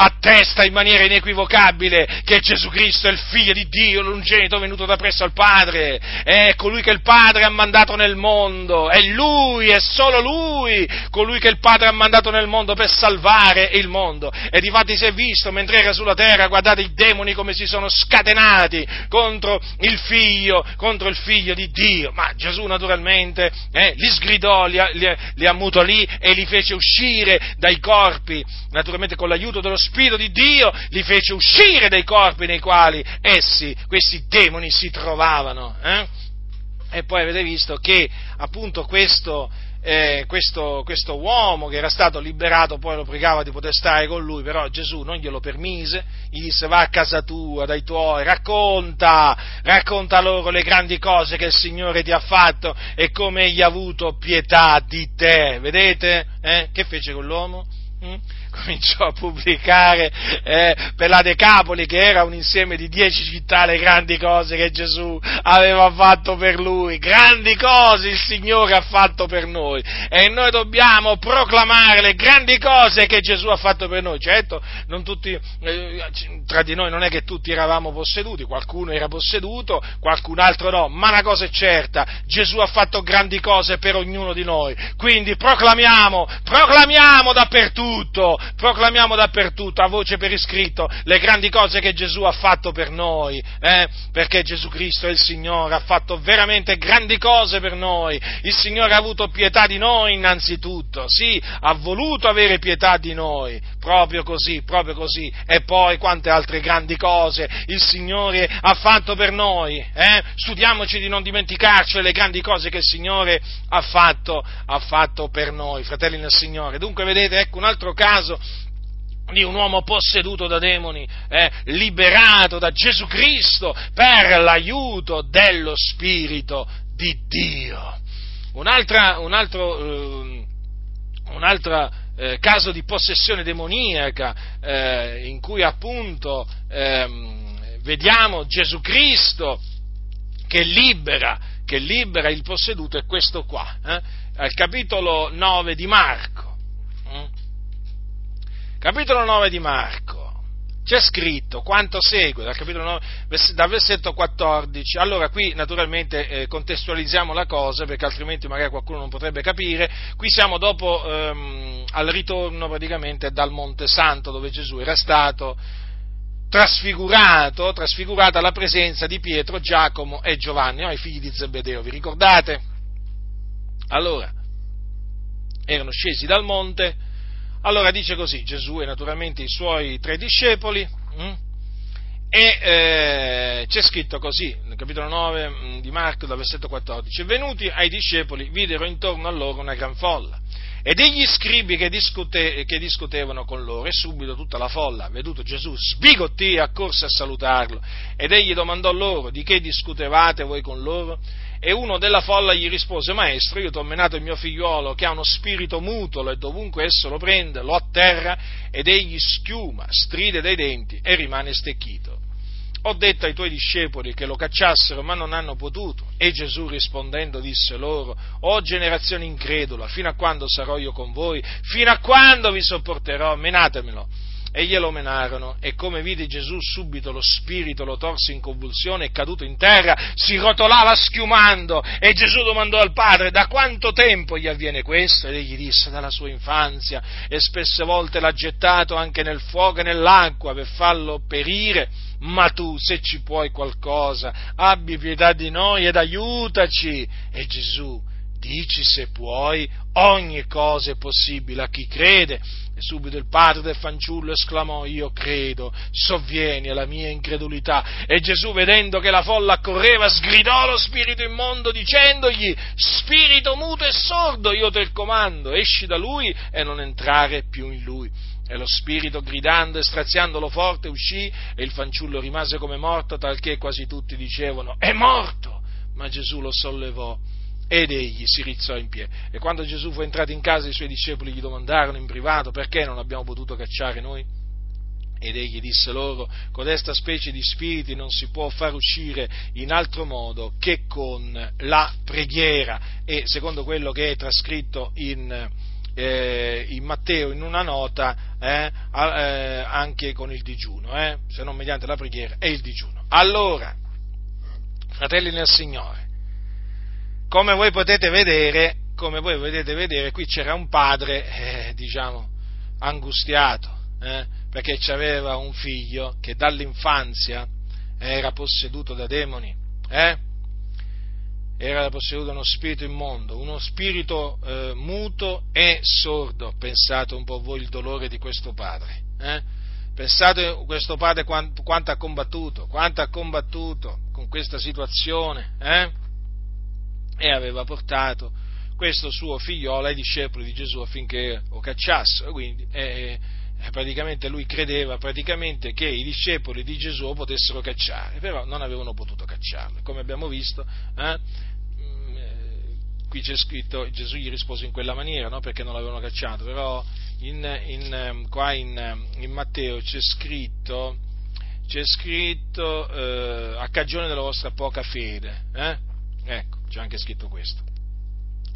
attesta 0.00 0.64
in 0.64 0.72
maniera 0.72 1.04
inequivocabile 1.04 2.22
che 2.24 2.38
Gesù 2.38 2.68
Cristo 2.68 3.08
è 3.08 3.10
il 3.10 3.18
figlio 3.18 3.52
di 3.52 3.66
Dio, 3.68 4.00
l'ungenito 4.00 4.58
venuto 4.60 4.86
da 4.86 4.96
presso 4.96 5.24
al 5.24 5.32
Padre, 5.32 6.00
è 6.22 6.54
colui 6.54 6.82
che 6.82 6.90
il 6.90 7.02
Padre 7.02 7.42
ha 7.42 7.48
mandato 7.48 7.96
nel 7.96 8.14
mondo, 8.14 8.88
è 8.90 9.00
Lui, 9.02 9.68
è 9.68 9.80
solo 9.80 10.20
Lui, 10.20 10.88
colui 11.10 11.40
che 11.40 11.48
il 11.48 11.58
Padre 11.58 11.88
ha 11.88 11.92
mandato 11.92 12.30
nel 12.30 12.46
mondo 12.46 12.74
per 12.74 12.88
salvare 12.88 13.70
il 13.72 13.88
mondo. 13.88 14.30
E 14.50 14.60
difatti 14.60 14.96
si 14.96 15.04
è 15.04 15.12
visto 15.12 15.50
mentre 15.50 15.78
era 15.78 15.92
sulla 15.92 16.14
terra, 16.14 16.46
guardate 16.46 16.82
i 16.82 16.94
demoni 16.94 17.32
come 17.32 17.52
si 17.52 17.66
sono 17.66 17.88
scatenati 17.88 18.86
contro 19.08 19.60
il 19.80 19.98
figlio, 19.98 20.64
contro 20.76 21.08
il 21.08 21.16
figlio 21.16 21.54
di 21.54 21.70
Dio. 21.72 22.12
Ma 22.12 22.32
Gesù 22.36 22.64
naturalmente 22.66 23.50
eh, 23.72 23.94
li 23.96 24.08
sgridò, 24.08 24.66
li, 24.66 24.80
li, 24.92 25.16
li 25.34 25.46
ammutolì 25.46 26.08
e 26.20 26.34
li 26.34 26.46
fece 26.46 26.74
uscire 26.74 27.54
dai 27.56 27.80
corpi, 27.80 28.44
naturalmente 28.70 29.16
con 29.16 29.28
l'aiuto 29.28 29.60
dello 29.60 29.76
Spirito 29.76 29.87
Spirito 29.88 30.16
di 30.16 30.30
Dio 30.30 30.70
li 30.90 31.02
fece 31.02 31.32
uscire 31.32 31.88
dai 31.88 32.04
corpi 32.04 32.46
nei 32.46 32.60
quali 32.60 33.02
essi, 33.22 33.74
questi 33.86 34.24
demoni, 34.28 34.70
si 34.70 34.90
trovavano. 34.90 35.76
Eh? 35.82 36.06
E 36.90 37.04
poi 37.04 37.22
avete 37.22 37.42
visto 37.42 37.76
che 37.76 38.08
appunto 38.38 38.84
questo, 38.84 39.50
eh, 39.82 40.24
questo, 40.26 40.82
questo, 40.84 41.18
uomo 41.18 41.68
che 41.68 41.76
era 41.76 41.88
stato 41.88 42.18
liberato 42.18 42.78
poi 42.78 42.96
lo 42.96 43.04
pregava 43.04 43.42
di 43.42 43.50
poter 43.50 43.72
stare 43.72 44.06
con 44.06 44.22
lui, 44.24 44.42
però 44.42 44.68
Gesù 44.68 45.02
non 45.02 45.16
glielo 45.16 45.40
permise, 45.40 46.04
gli 46.30 46.42
disse 46.42 46.66
va 46.66 46.80
a 46.80 46.88
casa 46.88 47.22
tua, 47.22 47.66
dai 47.66 47.82
tuoi, 47.82 48.24
racconta, 48.24 49.36
racconta 49.62 50.20
loro 50.20 50.50
le 50.50 50.62
grandi 50.62 50.98
cose 50.98 51.36
che 51.36 51.46
il 51.46 51.54
Signore 51.54 52.02
ti 52.02 52.12
ha 52.12 52.20
fatto 52.20 52.74
e 52.94 53.10
come 53.10 53.44
egli 53.44 53.62
ha 53.62 53.66
avuto 53.66 54.16
pietà 54.16 54.82
di 54.86 55.08
te. 55.14 55.58
Vedete? 55.60 56.26
Eh? 56.40 56.68
Che 56.72 56.84
fece 56.84 57.12
con 57.12 57.26
l'uomo? 57.26 57.66
Mm? 58.04 58.14
Cominciò 58.58 59.06
a 59.06 59.12
pubblicare 59.12 60.10
eh, 60.44 60.76
per 60.96 61.08
la 61.08 61.22
Decapoli, 61.22 61.86
che 61.86 61.98
era 61.98 62.24
un 62.24 62.34
insieme 62.34 62.76
di 62.76 62.88
dieci 62.88 63.24
città, 63.24 63.66
le 63.66 63.78
grandi 63.78 64.18
cose 64.18 64.56
che 64.56 64.70
Gesù 64.70 65.18
aveva 65.42 65.90
fatto 65.92 66.36
per 66.36 66.58
lui, 66.58 66.98
grandi 66.98 67.56
cose 67.56 68.08
il 68.08 68.18
Signore 68.18 68.74
ha 68.74 68.80
fatto 68.82 69.26
per 69.26 69.46
noi. 69.46 69.82
E 70.08 70.28
noi 70.28 70.50
dobbiamo 70.50 71.16
proclamare 71.16 72.00
le 72.00 72.14
grandi 72.14 72.58
cose 72.58 73.06
che 73.06 73.20
Gesù 73.20 73.48
ha 73.48 73.56
fatto 73.56 73.88
per 73.88 74.02
noi. 74.02 74.18
Certo, 74.18 74.62
tutti, 75.04 75.38
eh, 75.60 76.04
tra 76.46 76.62
di 76.62 76.74
noi 76.74 76.90
non 76.90 77.02
è 77.02 77.08
che 77.08 77.22
tutti 77.22 77.50
eravamo 77.50 77.92
posseduti, 77.92 78.44
qualcuno 78.44 78.92
era 78.92 79.08
posseduto, 79.08 79.82
qualcun 80.00 80.38
altro 80.38 80.70
no, 80.70 80.88
ma 80.88 81.08
una 81.08 81.22
cosa 81.22 81.44
è 81.44 81.50
certa, 81.50 82.06
Gesù 82.26 82.58
ha 82.58 82.66
fatto 82.66 83.02
grandi 83.02 83.40
cose 83.40 83.78
per 83.78 83.96
ognuno 83.96 84.32
di 84.32 84.44
noi, 84.44 84.76
quindi 84.96 85.36
proclamiamo, 85.36 86.28
proclamiamo 86.44 87.32
dappertutto, 87.32 88.38
proclamiamo 88.56 89.14
dappertutto, 89.16 89.82
a 89.82 89.88
voce 89.88 90.16
per 90.16 90.32
iscritto, 90.32 90.88
le 91.04 91.18
grandi 91.18 91.48
cose 91.50 91.80
che 91.80 91.92
Gesù 91.92 92.22
ha 92.22 92.32
fatto 92.32 92.72
per 92.72 92.90
noi, 92.90 93.42
eh? 93.60 93.88
perché 94.12 94.42
Gesù 94.42 94.68
Cristo 94.68 95.06
è 95.06 95.10
il 95.10 95.18
Signore, 95.18 95.74
ha 95.74 95.80
fatto 95.80 96.18
veramente 96.20 96.76
grandi 96.76 97.18
cose 97.18 97.60
per 97.60 97.74
noi, 97.74 98.20
il 98.42 98.54
Signore 98.54 98.94
ha 98.94 98.98
avuto 98.98 99.28
pietà 99.28 99.66
di 99.66 99.78
noi 99.78 100.14
innanzitutto, 100.14 101.04
sì, 101.08 101.40
ha 101.60 101.74
voluto 101.74 102.28
avere 102.28 102.58
pietà 102.58 102.96
di 102.96 103.14
noi, 103.14 103.60
proprio 103.80 104.22
così, 104.22 104.62
proprio 104.64 104.94
così, 104.94 105.32
e 105.46 105.62
poi 105.62 105.98
quante 105.98 106.30
altre 106.30 106.60
grandi 106.60 106.96
cose 106.96 107.48
il 107.66 107.80
Signore 107.80 108.48
ha 108.60 108.74
fatto 108.74 109.14
per 109.14 109.32
noi, 109.32 109.78
eh? 109.78 110.22
studiamoci 110.34 110.98
di 110.98 111.08
non 111.08 111.22
dimenticarci 111.22 112.00
le 112.00 112.12
grandi 112.12 112.40
cose 112.40 112.70
che 112.70 112.78
il 112.78 112.82
Signore 112.82 113.40
ha 113.68 113.80
fatto, 113.80 114.44
ha 114.66 114.78
fatto 114.78 115.28
per 115.28 115.52
noi, 115.52 115.82
fratelli 115.82 116.18
nel 116.18 116.30
Signore. 116.30 116.78
Dunque 116.78 117.04
vedete, 117.04 117.38
ecco 117.38 117.58
un 117.58 117.64
altro 117.64 117.92
caso 117.92 118.37
di 119.32 119.42
un 119.42 119.54
uomo 119.54 119.82
posseduto 119.82 120.46
da 120.46 120.58
demoni, 120.58 121.06
eh, 121.28 121.50
liberato 121.64 122.58
da 122.58 122.70
Gesù 122.70 123.06
Cristo 123.06 123.74
per 123.92 124.40
l'aiuto 124.40 125.22
dello 125.22 125.74
Spirito 125.74 126.68
di 126.94 127.16
Dio. 127.28 127.98
Un'altra, 128.54 129.18
un 129.18 129.34
altro, 129.34 129.78
eh, 129.78 130.46
un 131.30 131.42
altro 131.42 131.90
eh, 132.16 132.38
caso 132.40 132.72
di 132.72 132.82
possessione 132.82 133.42
demoniaca 133.44 134.34
eh, 134.60 135.28
in 135.28 135.40
cui 135.40 135.62
appunto 135.62 136.48
ehm, 136.68 137.80
vediamo 137.82 138.46
Gesù 138.46 138.80
Cristo 138.80 139.60
che 140.48 140.64
libera, 140.64 141.38
che 141.64 141.78
libera, 141.78 142.30
il 142.30 142.42
posseduto 142.42 142.98
è 142.98 143.04
questo 143.04 143.44
qua, 143.44 143.76
eh, 143.84 144.00
al 144.36 144.52
capitolo 144.54 145.30
9 145.32 145.74
di 145.74 145.86
Marco. 145.86 146.47
Capitolo 148.78 149.24
9 149.24 149.50
di 149.50 149.58
Marco, 149.58 150.40
c'è 150.84 151.00
scritto 151.00 151.62
quanto 151.62 151.98
segue 152.00 152.44
dal 152.44 152.56
capitolo 152.56 152.84
9, 152.84 153.04
dal 153.52 153.68
versetto 153.68 154.12
14. 154.12 154.98
Allora 154.98 155.30
qui 155.30 155.52
naturalmente 155.54 156.28
eh, 156.28 156.46
contestualizziamo 156.46 157.32
la 157.32 157.44
cosa 157.44 157.86
perché 157.86 158.04
altrimenti 158.04 158.46
magari 158.46 158.70
qualcuno 158.70 158.98
non 158.98 159.08
potrebbe 159.08 159.42
capire. 159.42 159.90
Qui 160.16 160.30
siamo 160.30 160.58
dopo 160.58 161.04
ehm, 161.04 161.86
al 161.90 162.06
ritorno 162.06 162.68
praticamente 162.68 163.32
dal 163.32 163.50
Monte 163.50 163.88
Santo 163.88 164.30
dove 164.30 164.48
Gesù 164.48 164.78
era 164.78 164.94
stato 164.94 165.58
trasfigurato, 166.48 167.72
trasfigurata 167.72 168.40
la 168.40 168.52
presenza 168.52 169.08
di 169.08 169.18
Pietro, 169.18 169.58
Giacomo 169.58 170.22
e 170.22 170.36
Giovanni, 170.36 170.82
no? 170.82 170.92
i 170.92 170.96
figli 170.96 171.18
di 171.18 171.32
Zebedeo, 171.32 171.82
vi 171.82 171.90
ricordate? 171.90 172.60
Allora, 173.88 174.32
erano 175.64 175.90
scesi 175.90 176.26
dal 176.26 176.44
monte 176.44 177.06
allora 177.62 177.90
dice 177.90 178.14
così 178.14 178.44
Gesù 178.44 178.80
e 178.80 178.86
naturalmente 178.86 179.42
i 179.42 179.48
suoi 179.48 179.98
tre 179.98 180.16
discepoli, 180.16 180.86
hm? 181.16 181.32
e 182.30 182.58
eh, 182.60 183.66
c'è 183.66 183.82
scritto 183.82 184.18
così, 184.18 184.54
nel 184.64 184.76
capitolo 184.76 185.08
9 185.08 185.48
hm, 185.48 185.80
di 185.80 185.90
Marco, 185.90 186.26
dal 186.26 186.36
versetto 186.36 186.68
14, 186.68 187.22
venuti 187.24 187.68
ai 187.68 187.88
discepoli 187.88 188.50
videro 188.50 188.84
intorno 188.84 189.28
a 189.28 189.30
loro 189.30 189.60
una 189.60 189.74
gran 189.74 189.94
folla, 189.94 190.38
e 190.82 190.94
degli 190.94 191.24
scribi 191.26 191.76
che, 191.76 191.88
discute, 191.88 192.64
che, 192.64 192.78
discutevano 192.78 193.44
con 193.44 193.64
loro, 193.64 193.86
e 193.86 193.92
subito 193.92 194.36
tutta 194.36 194.58
la 194.58 194.68
folla, 194.68 195.08
veduto 195.08 195.42
Gesù, 195.42 195.74
sbigottì 195.76 196.54
e 196.54 196.60
accorse 196.60 197.06
a 197.06 197.08
salutarlo, 197.08 197.82
ed 198.16 198.30
egli 198.30 198.54
domandò 198.54 198.92
loro, 198.92 199.30
di 199.30 199.42
che 199.42 199.60
discutevate 199.60 200.44
voi 200.44 200.60
con 200.60 200.82
loro? 200.82 201.18
E 201.60 201.72
uno 201.72 201.98
della 201.98 202.20
folla 202.20 202.54
gli 202.54 202.68
rispose, 202.68 203.12
maestro, 203.12 203.58
io 203.60 203.70
ti 203.70 203.78
ho 203.78 203.82
menato 203.82 204.16
il 204.16 204.22
mio 204.22 204.36
figliuolo 204.36 204.94
che 204.94 205.04
ha 205.04 205.10
uno 205.10 205.24
spirito 205.24 205.80
mutolo 205.80 206.30
e 206.30 206.36
dovunque 206.36 206.84
esso 206.84 207.08
lo 207.08 207.18
prende 207.18 207.62
lo 207.62 207.74
atterra 207.74 208.38
ed 208.70 208.86
egli 208.86 209.18
schiuma, 209.18 209.86
stride 209.88 210.40
dai 210.40 210.54
denti 210.54 211.00
e 211.02 211.14
rimane 211.16 211.52
stecchito. 211.52 212.26
Ho 212.82 212.92
detto 212.92 213.26
ai 213.26 213.34
tuoi 213.34 213.50
discepoli 213.50 214.14
che 214.14 214.24
lo 214.24 214.36
cacciassero, 214.36 215.02
ma 215.02 215.14
non 215.14 215.32
hanno 215.32 215.56
potuto. 215.56 216.04
E 216.16 216.30
Gesù 216.30 216.68
rispondendo 216.68 217.40
disse 217.40 217.76
loro, 217.76 218.16
O 218.40 218.60
generazione 218.60 219.24
incredula, 219.24 219.88
fino 219.88 220.08
a 220.08 220.14
quando 220.14 220.44
sarò 220.48 220.78
io 220.78 220.92
con 220.92 221.12
voi? 221.12 221.42
Fino 221.62 221.90
a 221.90 221.98
quando 221.98 222.52
vi 222.52 222.62
sopporterò? 222.62 223.34
Menatemelo 223.34 224.08
e 224.52 224.64
glielo 224.64 224.90
menarono. 224.90 225.56
E 225.60 225.74
come 225.74 226.02
vide 226.02 226.26
Gesù 226.26 226.58
subito 226.60 227.12
lo 227.12 227.20
spirito 227.20 227.84
lo 227.84 227.96
torse 227.96 228.32
in 228.32 228.40
convulsione 228.40 229.06
e 229.06 229.10
caduto 229.10 229.44
in 229.44 229.56
terra 229.56 229.96
si 230.14 230.36
rotolava 230.36 230.94
schiumando. 230.94 231.82
E 231.98 232.12
Gesù 232.12 232.42
domandò 232.42 232.78
al 232.78 232.92
padre 232.92 233.30
da 233.30 233.46
quanto 233.46 233.92
tempo 233.92 234.38
gli 234.38 234.48
avviene 234.48 234.82
questo? 234.82 235.28
Ed 235.28 235.34
egli 235.34 235.56
disse 235.56 235.90
dalla 235.90 236.10
sua 236.10 236.28
infanzia. 236.28 237.02
E 237.28 237.40
spesse 237.40 237.84
volte 237.84 238.20
l'ha 238.20 238.32
gettato 238.32 238.94
anche 238.94 239.22
nel 239.22 239.40
fuoco 239.40 239.80
e 239.80 239.84
nell'acqua 239.84 240.54
per 240.54 240.66
farlo 240.66 241.20
perire. 241.26 241.88
Ma 242.20 242.48
tu 242.50 242.76
se 242.78 243.00
ci 243.00 243.22
puoi 243.22 243.50
qualcosa 243.50 244.34
abbi 244.56 244.98
pietà 244.98 245.32
di 245.32 245.50
noi 245.50 245.86
ed 245.86 245.96
aiutaci. 245.96 247.08
E 247.32 247.46
Gesù 247.46 248.02
dici 248.38 248.82
se 248.84 249.08
puoi 249.08 249.68
ogni 249.94 250.46
cosa 250.46 250.92
è 250.92 250.96
possibile 250.96 251.62
a 251.62 251.68
chi 251.68 251.86
crede 251.86 252.40
e 252.78 252.80
subito 252.80 253.16
il 253.16 253.28
padre 253.28 253.60
del 253.60 253.74
fanciullo 253.74 254.30
esclamò, 254.30 254.84
io 254.84 255.10
credo, 255.10 255.74
sovvieni 255.90 256.68
alla 256.68 256.86
mia 256.86 257.08
incredulità. 257.08 258.04
E 258.06 258.20
Gesù, 258.20 258.52
vedendo 258.52 259.00
che 259.00 259.10
la 259.10 259.22
folla 259.22 259.54
accorreva, 259.54 260.08
sgridò 260.08 260.70
lo 260.70 260.78
spirito 260.78 261.24
immondo 261.24 261.72
dicendogli, 261.72 262.54
spirito 262.76 263.56
muto 263.56 263.84
e 263.84 263.90
sordo, 263.90 264.52
io 264.52 264.70
te 264.70 264.78
il 264.78 264.92
comando, 264.92 265.52
esci 265.52 265.86
da 265.86 265.96
lui 265.96 266.32
e 266.52 266.62
non 266.62 266.80
entrare 266.80 267.48
più 267.50 267.68
in 267.72 267.82
lui. 267.82 268.08
E 268.46 268.56
lo 268.56 268.66
spirito, 268.66 269.22
gridando 269.22 269.78
e 269.78 269.82
straziandolo 269.82 270.48
forte, 270.48 270.86
uscì 270.86 271.26
e 271.26 271.64
il 271.64 271.72
fanciullo 271.72 272.20
rimase 272.20 272.58
come 272.58 272.76
morto, 272.76 273.18
talché 273.18 273.58
quasi 273.58 273.88
tutti 273.88 274.16
dicevano, 274.16 274.76
è 274.78 274.92
morto! 274.92 275.62
Ma 275.96 276.08
Gesù 276.08 276.40
lo 276.40 276.52
sollevò 276.52 277.18
ed 277.68 277.90
egli 277.90 278.24
si 278.24 278.42
rizzò 278.42 278.76
in 278.76 278.88
piedi. 278.88 279.12
E 279.30 279.38
quando 279.38 279.64
Gesù 279.64 279.92
fu 279.92 280.00
entrato 280.00 280.32
in 280.32 280.40
casa, 280.40 280.68
i 280.68 280.72
suoi 280.72 280.88
discepoli 280.88 281.32
gli 281.32 281.40
domandarono 281.40 281.98
in 281.98 282.06
privato 282.06 282.50
perché 282.50 282.84
non 282.84 282.98
abbiamo 282.98 283.24
potuto 283.24 283.54
cacciare 283.54 284.00
noi. 284.00 284.24
Ed 285.20 285.36
egli 285.36 285.60
disse 285.60 285.90
loro, 285.92 286.30
codesta 286.52 286.94
specie 286.94 287.32
di 287.32 287.42
spiriti 287.42 287.94
non 287.94 288.08
si 288.08 288.30
può 288.30 288.48
far 288.48 288.72
uscire 288.72 289.28
in 289.54 289.72
altro 289.72 290.04
modo 290.04 290.54
che 290.58 290.86
con 290.86 291.52
la 291.58 291.92
preghiera. 292.04 292.80
E 293.04 293.24
secondo 293.26 293.64
quello 293.64 293.92
che 293.92 294.12
è 294.12 294.16
trascritto 294.16 294.92
in, 294.94 295.50
eh, 295.94 296.66
in 296.68 296.84
Matteo, 296.84 297.32
in 297.32 297.42
una 297.42 297.62
nota, 297.62 298.16
eh, 298.40 298.70
eh, 298.94 299.64
anche 299.66 300.12
con 300.12 300.32
il 300.32 300.42
digiuno, 300.42 300.96
eh, 300.96 301.18
se 301.28 301.42
non 301.42 301.56
mediante 301.56 301.86
la 301.86 301.96
preghiera, 301.96 302.36
è 302.38 302.46
il 302.46 302.60
digiuno. 302.60 303.04
Allora, 303.08 303.74
fratelli 304.90 305.32
nel 305.32 305.48
Signore, 305.48 306.07
come 307.28 307.54
voi 307.54 307.70
potete 307.70 308.08
vedere, 308.08 308.76
come 308.96 309.20
voi 309.20 309.36
potete 309.36 309.74
vedere 309.74 310.10
qui 310.10 310.24
c'era 310.26 310.54
un 310.54 310.68
padre, 310.68 311.68
eh, 311.68 311.74
diciamo, 311.74 312.28
angustiato, 312.78 313.70
eh, 314.00 314.26
perché 314.50 314.78
aveva 314.90 315.36
un 315.36 315.52
figlio 315.52 316.16
che 316.20 316.34
dall'infanzia 316.34 317.46
era 317.98 318.32
posseduto 318.32 318.94
da 318.94 319.06
demoni, 319.06 319.54
eh? 319.90 320.16
era 321.58 321.90
posseduto 321.90 322.26
da 322.26 322.32
uno 322.32 322.44
spirito 322.44 322.84
immondo, 322.84 323.36
uno 323.36 323.58
spirito 323.58 324.38
eh, 324.44 324.72
muto 324.74 325.42
e 325.52 325.80
sordo. 325.82 326.54
Pensate 326.56 327.14
un 327.14 327.24
po' 327.24 327.40
voi 327.40 327.60
il 327.60 327.68
dolore 327.68 328.08
di 328.08 328.16
questo 328.16 328.52
padre. 328.52 329.02
Eh? 329.18 329.42
Pensate 329.92 330.62
questo 330.64 330.96
padre 330.96 331.24
quanto, 331.24 331.64
quanto, 331.64 331.90
ha 331.90 331.96
combattuto, 331.96 332.68
quanto 332.68 333.00
ha 333.00 333.08
combattuto 333.08 333.98
con 334.12 334.28
questa 334.28 334.56
situazione. 334.56 335.56
Eh? 335.58 335.90
E 337.18 337.30
aveva 337.30 337.64
portato 337.64 338.32
questo 338.76 339.10
suo 339.10 339.38
figliolo 339.38 339.88
ai 339.88 339.94
discepoli 339.94 340.44
di 340.44 340.54
Gesù 340.54 340.78
affinché 340.78 341.42
lo 341.50 341.58
cacciassero, 341.58 342.30
quindi 342.30 342.64
eh, 342.70 343.18
praticamente 343.72 344.28
lui 344.28 344.46
credeva 344.46 344.98
praticamente 344.98 345.72
che 345.72 345.88
i 345.88 346.04
discepoli 346.04 346.62
di 346.62 346.78
Gesù 346.78 347.12
potessero 347.12 347.60
cacciare, 347.60 348.20
però 348.20 348.44
non 348.44 348.62
avevano 348.62 348.94
potuto 348.94 349.24
cacciarlo, 349.24 349.80
come 349.82 349.98
abbiamo 350.00 350.28
visto, 350.28 350.64
eh, 350.96 351.18
mm, 351.80 352.16
eh, 352.16 352.76
qui 353.08 353.20
c'è 353.20 353.36
scritto, 353.36 353.90
Gesù 353.90 354.16
gli 354.16 354.30
rispose 354.30 354.64
in 354.64 354.70
quella 354.70 354.94
maniera, 354.94 355.28
no? 355.28 355.40
perché 355.40 355.64
non 355.64 355.74
l'avevano 355.74 355.98
cacciato, 355.98 356.44
però 356.44 356.84
in, 357.20 357.60
in, 357.66 357.92
ehm, 357.92 358.28
qua 358.28 358.52
in, 358.52 358.78
ehm, 358.78 359.06
in, 359.18 359.32
Matteo 359.32 359.80
c'è 359.80 360.00
scritto, 360.00 360.96
c'è 361.66 361.82
scritto 361.84 362.88
eh, 362.88 363.56
a 363.58 363.68
cagione 363.70 364.06
della 364.06 364.20
vostra 364.20 364.52
poca 364.52 364.82
fede, 364.82 365.46
eh? 365.52 365.78
ecco, 366.24 366.57
c'è 366.68 366.80
anche 366.80 366.98
scritto 366.98 367.28
questo. 367.28 367.62